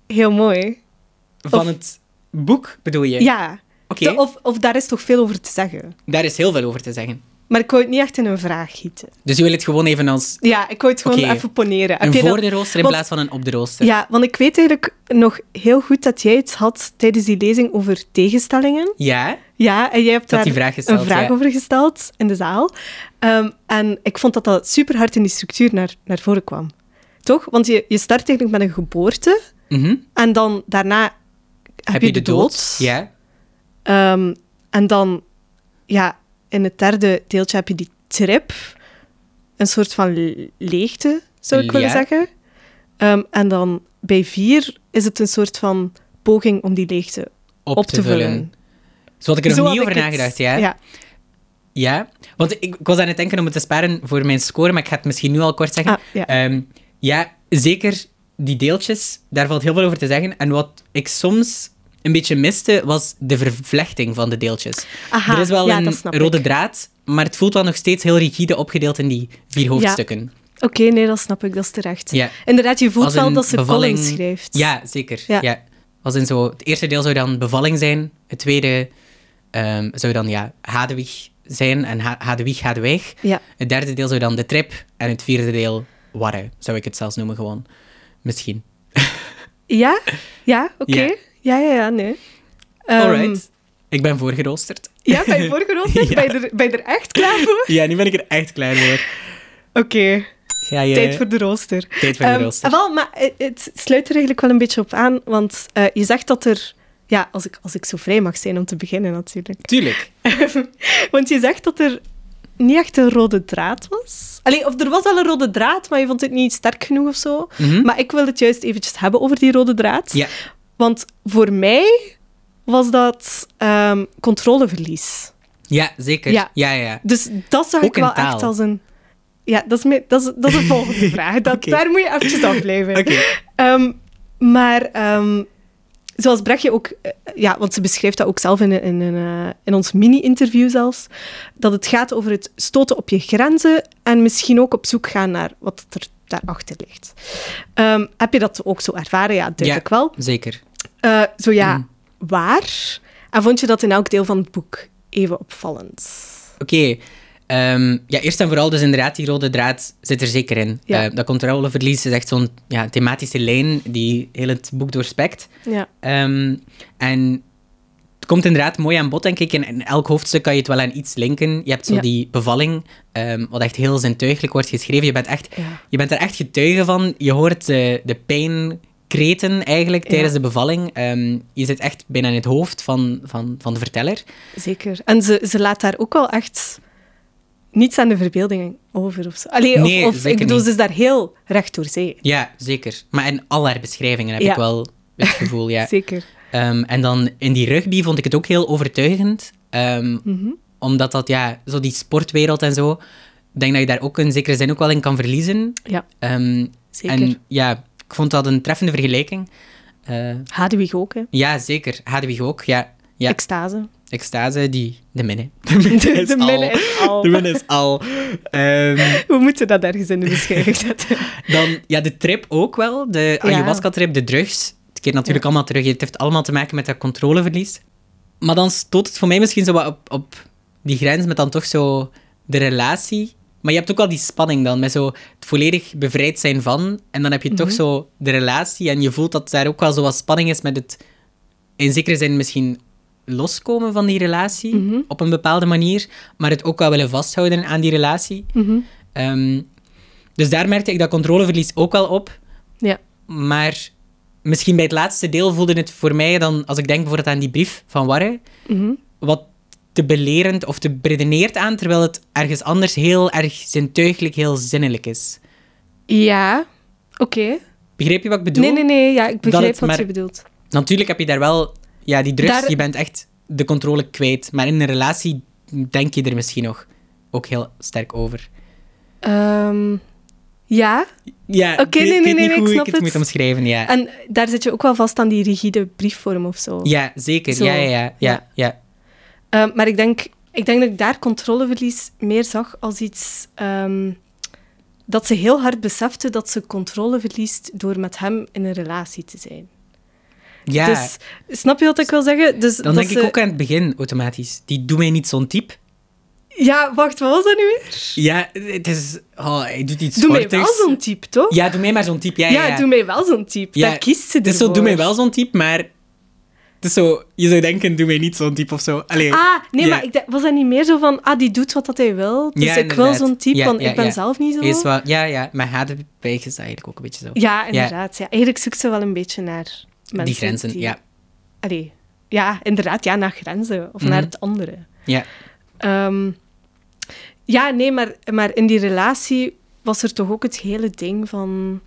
[0.08, 0.82] heel mooi.
[1.42, 2.00] Van Of- het
[2.32, 3.22] boek, bedoel je?
[3.24, 3.60] Ja.
[3.88, 5.96] Oké, Of, of daar is toch veel over te zeggen.
[6.06, 7.22] daar is heel veel over te zeggen.
[7.48, 9.10] Maar ik wou het niet echt in een vraag gieten.
[9.24, 11.98] Dus je wil het gewoon even als Ja, ik wou het gewoon even poneren.
[11.98, 13.86] Heb een dat- voor de rooster in want- plaats van een op de rooster.
[13.86, 17.74] Ja, want ik weet eigenlijk nog heel goed dat jij het had tijdens die lezing
[17.74, 18.94] over tegenstellingen.
[18.96, 19.38] Ja?
[19.56, 21.30] Ja, en jij hebt had daar die vraag gesteld, een vraag ja.
[21.30, 22.70] over gesteld in de zaal.
[23.20, 26.70] Ehm, en ik vond dat dat super hard in die structuur naar, naar voren kwam.
[27.22, 27.48] Toch?
[27.50, 29.96] Want je, je start eigenlijk met een geboorte Mhm.
[30.14, 31.14] en dan daarna
[31.84, 32.76] heb, je de, dood.
[32.80, 33.12] Ja.
[33.84, 34.34] Ehm,
[34.70, 35.24] en dan,
[35.86, 36.18] ja,
[36.56, 38.54] in het derde deeltje heb je die trip.
[39.58, 41.94] Een soort van le- leegte, zou ik willen Ja.
[41.94, 42.28] zeggen.
[42.98, 47.28] Ehm, en dan bij vier is het een soort van poging om die leegte
[47.64, 48.54] Op, op, te vullen.
[49.18, 50.56] Zo had ik er Zo nog niet over het- nagedacht, ja?
[50.56, 50.78] ja.
[51.74, 52.10] Ja.
[52.38, 54.82] Want ik, ik was aan het denken om het te sparen voor mijn score, maar
[54.82, 55.94] ik ga het misschien nu al kort zeggen.
[55.94, 56.28] Ah, ja.
[56.28, 56.62] Ehm,
[57.00, 58.06] ja, zeker
[58.38, 60.38] die deeltjes, daar valt heel veel over te zeggen.
[60.38, 61.70] En wat ik soms
[62.06, 64.86] een beetje miste, was de vervlechting van de deeltjes.
[65.10, 66.44] Aha, er is wel ja, een rode ik.
[66.44, 70.32] draad, maar het voelt wel nog steeds heel rigide opgedeeld in die vier hoofdstukken.
[70.60, 72.12] Oké, nee, dat snap ik, dat is terecht.
[72.12, 72.30] Ja.
[72.46, 74.58] Inderdaad, je voelt wel dat ze bevalling- columns schrijft.
[74.58, 75.24] Ja, zeker.
[75.28, 75.64] Ja.
[76.02, 78.90] Als in zo, het eerste deel zou dan bevalling zijn, het tweede
[79.52, 83.14] ehm, zou dan ja, Hadewig zijn en ha Hadewig, Hadeweg.
[83.22, 83.42] Ja.
[83.58, 86.98] Het derde deel zou dan de trip en het vierde deel Warre, zou ik het
[86.98, 87.66] zelfs noemen gewoon.
[88.22, 88.64] Misschien.
[89.68, 90.00] Ja?
[90.44, 91.02] Ja, oké.
[91.02, 91.16] Ja.
[91.46, 91.58] Ja.
[91.58, 92.16] ja, ja, nee.
[92.86, 93.50] Ehm, Alright.
[93.90, 94.90] Ik ben voorgeroosterd.
[95.02, 96.08] Ja, ben je voorgeroosterd?
[96.10, 96.16] Ja.
[96.16, 97.64] ben, je er, ben je er echt klaar voor?
[97.68, 99.00] Ja, nu ben ik er echt klaar voor.
[99.74, 100.26] Oké,
[100.70, 100.94] je...
[100.94, 101.88] tijd voor de rooster.
[102.00, 102.70] Tijd voor de Ehm, rooster.
[102.72, 106.04] wel, maar het, het sluit er eigenlijk wel een beetje op aan, want eh, je
[106.04, 106.74] zegt dat er...
[107.08, 109.62] Ja, als ik, als ik zo vrij mag zijn om te beginnen, natuurlijk.
[109.62, 110.12] Tuurlijk.
[111.12, 112.00] want je zegt dat er
[112.58, 114.40] niet echt een rode draad was.
[114.44, 117.08] Allee, of er was wel een rode draad, maar je vond het niet sterk genoeg
[117.08, 117.48] of zo.
[117.58, 117.82] Mhm.
[117.82, 120.14] Maar ik wil het juist eventjes hebben over die rode draad.
[120.14, 120.28] Ja.
[120.76, 122.16] Want voor mij
[122.64, 125.32] was dat ehm, controleverlies.
[125.62, 126.32] Ja, zeker.
[126.32, 126.50] Ja.
[126.54, 127.00] Ja, ja, ja.
[127.04, 128.34] Dus dat zag Ook ik wel taal.
[128.34, 128.82] echt als een...
[129.44, 131.42] Ja, dat is, me- dat is, dat is een volgende vraag.
[131.42, 131.64] Dat.
[131.64, 132.98] Daar moet je eventjes afblijven.
[132.98, 133.16] Oké.
[133.56, 133.92] Ehm,
[134.40, 135.44] maar ehm,
[136.16, 136.92] zoals Brechtje ook...
[137.02, 140.70] eh, ja, want ze beschrijft dat ook zelf in, in, in, eh, in ons mini-interview
[140.70, 141.08] zelfs,
[141.54, 145.32] dat het gaat over het stoten op je grenzen en misschien ook op zoek gaan
[145.32, 147.14] naar wat er daarachter ligt.
[148.18, 149.36] Heb je dat ook zo ervaren?
[149.36, 150.14] Ja, duidelijk wel.
[150.18, 150.62] Zeker.
[151.06, 151.88] Eh, zo ja, Mm.
[152.28, 153.00] waar?
[153.30, 156.10] En vond je dat in elk deel van het boek even opvallend?
[156.60, 156.96] Oké.
[157.48, 160.80] ehm, ja, eerst en vooral, dus inderdaad, die rode draad zit er zeker in.
[160.86, 161.04] Ja.
[161.06, 165.48] Eh, dat controleverlies is echt zo'n ja, thematische lijn die heel het boek doorspekt.
[165.70, 165.88] Ja.
[166.00, 166.56] Ehm,
[166.98, 167.44] en
[168.16, 169.54] het komt inderdaad mooi aan bod, denk ik.
[169.54, 171.62] In, in elk hoofdstuk kan je het wel aan iets linken.
[171.64, 172.02] Je hebt zo Ja.
[172.02, 175.06] die bevalling, ehm, wat echt heel zintuigelijk wordt geschreven.
[175.06, 175.82] Je bent, echt, Ja.
[175.90, 177.14] je bent er echt getuige van.
[177.18, 178.16] Je hoort de, de
[179.08, 180.10] pijnkreten eigenlijk Ja.
[180.10, 180.90] tijdens de bevalling.
[180.94, 184.24] Ehm, je zit echt bijna in het hoofd van, van, van de verteller.
[184.56, 185.00] Zeker.
[185.06, 186.80] En ze, ze laat daar ook wel echt
[187.72, 189.28] niets aan de verbeelding over.
[189.28, 189.50] Of zo.
[189.50, 192.18] Allee, Nee, of, of ik bedoel, ze is daar heel recht door zee.
[192.22, 193.02] Ja, zeker.
[193.10, 194.50] Maar in al haar beschrijvingen heb Ja.
[194.52, 195.86] ik wel het gevoel, ja.
[195.98, 196.24] Zeker.
[196.52, 199.52] Ehm, en dan in die rugby vond ik het ook heel overtuigend.
[199.70, 200.48] Ehm, Mhm.
[200.80, 204.32] Omdat dat, ja, zo die sportwereld en zo, ik denk dat je daar ook in
[204.32, 205.74] zekere zin ook wel in kan verliezen.
[205.84, 206.06] Ja,
[206.90, 207.18] zeker.
[207.20, 207.84] en ja,
[208.16, 209.50] ik vond dat een treffende vergelijking.
[210.48, 211.22] Hadewig ook, hè.
[211.30, 212.00] ja, zeker.
[212.04, 212.94] Hadewig ook, ja.
[213.18, 213.30] ja.
[213.30, 213.88] Extase.
[214.10, 215.00] Extase, die...
[215.12, 215.50] De minne.
[215.62, 217.22] De minne de minne is al.
[217.22, 218.02] De minne is al.
[218.52, 218.96] Ehm,
[219.28, 221.18] We moeten dat ergens in de beschrijving zetten.
[221.48, 223.12] dan, ja, de trip ook wel.
[223.12, 224.74] De ayahuasca-trip, de drugs.
[224.90, 225.50] Het keert natuurlijk Ja.
[225.52, 225.86] allemaal terug.
[225.86, 227.82] Het heeft allemaal te maken met dat controleverlies.
[228.40, 230.36] Maar dan stoot het voor mij misschien zo wat op, op
[230.84, 232.12] die grens met dan toch zo
[232.46, 233.34] de relatie.
[233.66, 237.00] Maar je hebt ook wel die spanning dan, met zo het volledig bevrijd zijn van.
[237.12, 237.76] En dan heb je toch Mhm.
[237.76, 240.76] zo de relatie en je voelt dat daar ook wel zo wat spanning is met
[240.76, 240.98] het
[241.76, 242.80] in zekere zin misschien
[243.26, 245.00] loskomen van die relatie Mhm.
[245.08, 248.46] op een bepaalde manier, maar het ook wel willen vasthouden aan die relatie.
[248.54, 248.78] Mhm.
[249.14, 249.62] Ehm,
[250.34, 252.40] dus daar merkte ik dat controleverlies ook wel op.
[252.78, 252.98] Ja.
[253.26, 253.90] Maar
[254.42, 257.40] misschien bij het laatste deel voelde het voor mij dan, als ik denk bijvoorbeeld aan
[257.42, 258.92] die brief van Warre, Mhm.
[259.20, 259.44] wat
[259.96, 265.06] te belerend of te beredeneerd aan, terwijl het ergens anders heel erg zintuigelijk, heel zinnelijk
[265.06, 265.40] is.
[266.06, 266.66] Ja,
[267.18, 267.58] oké.
[267.96, 268.64] Begreep je wat ik bedoel?
[268.64, 269.14] Nee, nee, nee.
[269.14, 270.44] Ja, ik begrijp het wat maar- je bedoelt.
[270.70, 271.74] Natuurlijk heb je daar wel...
[272.04, 274.52] Ja, die drugs, Daar- je bent echt de controle kwijt.
[274.52, 275.44] Maar in een relatie
[275.90, 276.88] denk je er misschien nog
[277.32, 278.50] ook heel sterk over.
[279.20, 279.96] Ehm,
[280.66, 281.06] ja,
[281.46, 283.02] Ja, Oké, nee, nee, nee, ik snap ik het het.
[283.02, 283.88] moet omschrijven, ja.
[283.88, 286.80] en daar zit je ook wel vast aan die rigide briefvorm of zo.
[286.84, 287.54] Ja, zeker.
[287.54, 288.80] Zo, Ja, ja, ja, ja, ja.
[289.56, 294.12] Ehm, maar ik denk, ik denk dat ik daar controleverlies meer zag als iets ehm,
[295.06, 299.24] dat ze heel hard besefte dat ze controle verliest door met hem in een relatie
[299.24, 299.68] te zijn.
[300.64, 301.18] Ja, Dus
[301.60, 302.60] snap je wat ik wil zeggen?
[302.60, 304.62] Dus dan dat denk ze- ik ook aan het begin automatisch.
[304.66, 305.74] Die doet mij niet zo'n type.
[306.48, 308.02] Ja, wacht, wat was dat nu weer?
[308.16, 309.20] Ja, het is...
[309.36, 311.56] Oh, hij doet iets Doe mij wel zo'n type, toch?
[311.56, 312.42] Ja, doe mij maar zo'n type.
[312.42, 312.78] Ja, ja, ja.
[312.78, 313.80] doe mij wel zo'n type.
[313.80, 315.94] Ja, Daar kiest ze Het is zo, doe mij wel zo'n type, maar...
[316.86, 317.24] Is zo...
[317.36, 319.04] Je zou denken, doe mij niet zo'n type of zo.
[319.08, 319.34] Allee.
[319.34, 319.40] Ah,
[319.72, 322.16] nee, maar ik was dat niet meer zo van, ah, die doet wat dat hij
[322.16, 324.60] wil, dus Ja, ik wil zo'n type, Ja, want ja, ik ben zelf niet zo.
[324.60, 325.50] Is wel, ja, ja.
[325.52, 327.30] Maar Hadewig is eigenlijk ook een beetje zo.
[327.34, 328.18] Ja, inderdaad.
[328.18, 328.30] Ja.
[328.30, 330.98] Eigenlijk zoekt ze wel een beetje naar mensen die grenzen, die- ja.
[331.60, 331.92] Allee,
[332.30, 334.10] ja, inderdaad, ja, naar grenzen of Mhm.
[334.10, 334.78] naar het andere.
[335.06, 335.24] Ja.
[335.78, 336.32] Ehm,
[337.46, 341.82] ja, nee, maar, maar in die relatie was er toch ook het hele ding van...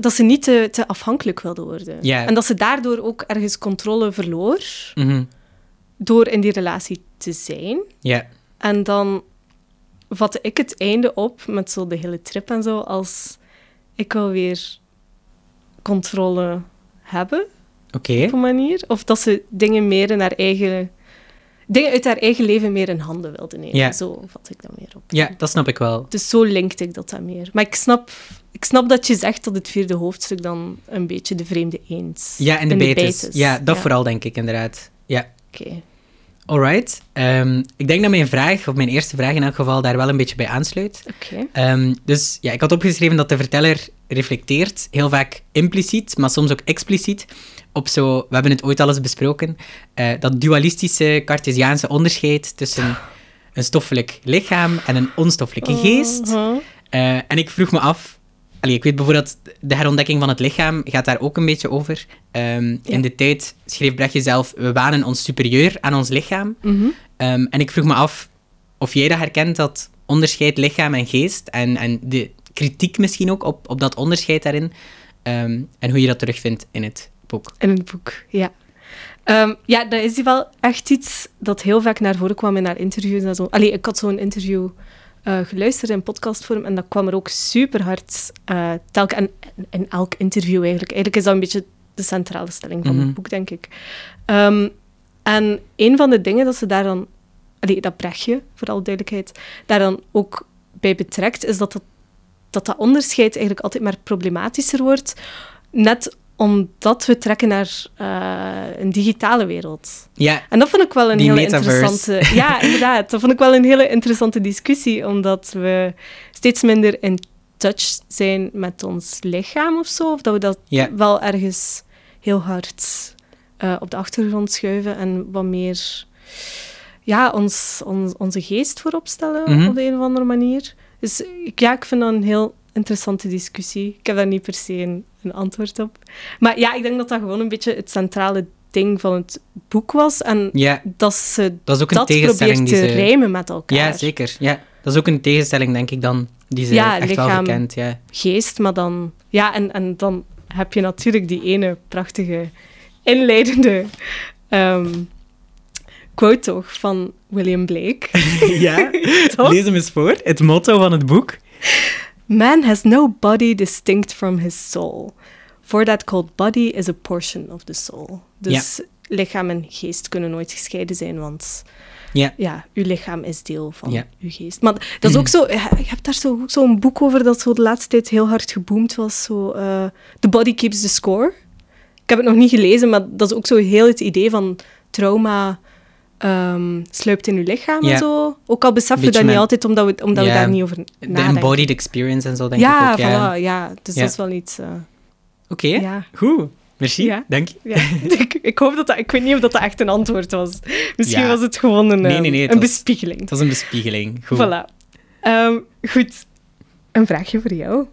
[0.00, 2.00] Dat ze niet te, te afhankelijk wilde worden.
[2.00, 4.60] En dat ze daardoor ook ergens controle verloor
[4.94, 5.24] Mhm.
[5.96, 7.80] door in die relatie te zijn.
[8.00, 8.26] Ja.
[8.58, 9.22] En dan
[10.08, 13.38] vatte ik het einde op met zo de hele trip en zo als
[13.94, 14.78] ik wil weer
[15.82, 16.60] controle
[17.02, 17.46] hebben
[17.92, 18.22] Oké.
[18.24, 18.84] op een manier.
[18.88, 20.90] Of dat ze dingen meer in haar eigen...
[21.66, 23.76] Dingen uit haar eigen leven meer in handen wilde nemen.
[23.76, 23.92] Ja.
[23.92, 25.02] Zo vat ik dat meer op.
[25.08, 26.06] Ja, dat snap ik wel.
[26.08, 27.50] Dus zo linkte ik dat dan meer.
[27.52, 28.10] Maar ik snap,
[28.64, 32.34] ik snap dat je zegt dat het vierde hoofdstuk dan een beetje de vreemde eens
[32.38, 33.28] Ja, en de betes.
[33.32, 34.90] Ja, dat vooral denk ik inderdaad.
[35.06, 35.28] Ja.
[35.52, 35.82] Oké.
[36.46, 37.00] Alright.
[37.12, 40.08] Ehm, ik denk dat mijn vraag, of mijn eerste vraag in elk geval, daar wel
[40.08, 41.02] een beetje bij aansluit.
[41.06, 41.46] Oké.
[41.52, 46.50] Ehm, dus ja, ik had opgeschreven dat de verteller reflecteert, heel vaak impliciet, maar soms
[46.50, 47.26] ook expliciet,
[47.72, 49.56] op zo, we hebben het ooit al eens besproken,
[49.94, 52.98] eh, dat dualistische Cartesiaanse onderscheid tussen
[53.52, 56.26] een stoffelijk lichaam en een onstoffelijke geest.
[56.26, 56.54] Mhm.
[56.90, 58.18] Eh, en ik vroeg me af,
[58.64, 62.06] allee, ik weet bijvoorbeeld, de herontdekking van het lichaam gaat daar ook een beetje over.
[62.32, 62.56] Ja.
[62.84, 66.56] In de tijd schreef Brechtje zelf, we wanen ons superieur aan ons lichaam.
[66.62, 66.84] Mhm.
[67.16, 68.28] Ehm, en ik vroeg me af
[68.78, 73.44] of jij dat herkent, dat onderscheid lichaam en geest, en, en de kritiek misschien ook
[73.44, 74.72] op, op dat onderscheid daarin,
[75.24, 77.54] Ehm, en hoe je dat terugvindt in het boek.
[77.58, 78.52] In het boek, ja.
[79.66, 83.22] Ja, dat is wel echt iets dat heel vaak naar voren kwam in haar interviews.
[83.22, 83.46] En zo.
[83.50, 84.68] Allee, ik had zo'n interview
[85.24, 89.30] eh, geluisterd in podcastvorm en dat kwam er ook super hard uh, telk en
[89.70, 90.92] in elk interview eigenlijk.
[90.92, 93.04] Eigenlijk is dat een beetje de centrale stelling van Mhm.
[93.04, 93.68] het boek, denk ik.
[94.24, 94.68] Ehm,
[95.22, 97.06] en een van de dingen dat ze daar dan,
[97.58, 101.82] allee, dat Brechtje, voor alle duidelijkheid, daar dan ook bij betrekt, is dat dat,
[102.50, 105.14] dat, dat onderscheid eigenlijk altijd maar problematischer wordt,
[105.70, 110.08] net omdat we trekken naar eh, een digitale wereld.
[110.14, 111.70] Ja, En dat vond ik wel een Die hele metaverse.
[111.80, 112.34] interessante...
[112.40, 113.10] Ja, inderdaad.
[113.10, 115.92] Dat vond ik wel een hele interessante discussie, omdat we
[116.32, 117.18] steeds minder in
[117.56, 120.12] touch zijn met ons lichaam of zo.
[120.12, 120.94] Of dat we dat Ja.
[120.94, 121.82] wel ergens
[122.20, 123.14] heel hard
[123.56, 126.04] eh, op de achtergrond schuiven en wat meer
[127.02, 129.68] ja, ons, ons, onze geest voorop stellen Mhm.
[129.68, 130.74] op de een of andere manier.
[131.00, 133.96] Dus ik- ja, ik vind dat een heel interessante discussie.
[133.98, 135.98] Ik heb daar niet per se een, een antwoord op.
[136.38, 139.92] Maar ja, ik denk dat dat gewoon een beetje het centrale ding van het boek
[139.92, 140.22] was.
[140.22, 143.00] En ja, dat ze dat is ook een dat tegenstelling probeert die te ze...
[143.06, 143.78] rijmen met elkaar.
[143.78, 144.36] Ja, zeker.
[144.38, 144.60] Ja.
[144.82, 147.74] Dat is ook een tegenstelling, denk ik, dan, die ze Ja, echt wel verkent.
[147.74, 148.00] Ja.
[148.10, 149.12] Geest, maar dan...
[149.28, 152.48] Ja, en, en dan heb je natuurlijk die ene prachtige
[153.02, 153.84] inleidende
[154.48, 154.92] ehm,
[156.14, 158.06] quote toch van William Blake.
[158.66, 158.90] ja,
[159.36, 159.50] Toch?
[159.50, 160.16] lees hem eens voor.
[160.22, 161.36] Het motto van het boek.
[162.26, 165.12] Man has no body distinct from his soul.
[165.62, 168.22] For that called body is a portion of the soul.
[168.38, 171.62] Dus lichaam en geest kunnen nooit gescheiden zijn, want
[172.12, 172.34] Ja.
[172.36, 174.06] ja, uw lichaam is deel van Ja.
[174.20, 174.60] uw geest.
[174.62, 175.46] Maar dat is ook zo...
[175.50, 178.94] Je hebt daar zo- zo'n boek over dat zo de laatste tijd heel hard geboomd
[178.94, 179.22] was.
[179.22, 179.84] Zo, eh,
[180.20, 181.32] The Body Keeps the Score.
[182.02, 184.58] Ik heb het nog niet gelezen, maar dat is ook zo heel het idee van
[184.90, 185.60] trauma
[186.24, 188.36] ehm, sluipt in uw lichaam en zo.
[188.46, 190.84] Ook al beseffen we dat niet altijd, omdat we, omdat we daar niet over De
[191.08, 191.34] nadenken.
[191.36, 192.98] embodied experience en zo, denk ja, ik ook.
[192.98, 193.72] Ja, voilà, ja.
[193.82, 194.58] Dus dat is wel iets...
[194.58, 194.66] eh,
[195.48, 196.04] Oké, ja.
[196.14, 196.48] goed.
[196.76, 197.24] Merci, Ja.
[197.28, 197.54] dank je.
[197.62, 197.76] Ja,
[198.22, 198.98] ik, ik hoop dat dat...
[198.98, 200.58] Ik weet niet of dat, dat echt een antwoord was.
[200.96, 201.28] Misschien Ja.
[201.28, 203.20] was het gewoon een, Nee, nee, nee, het een was- bespiegeling.
[203.20, 204.26] Het was een bespiegeling.
[204.26, 204.38] Goed.
[204.38, 204.72] Voilà.
[205.20, 206.26] Ehm, goed.
[206.92, 207.86] Een vraagje voor jou.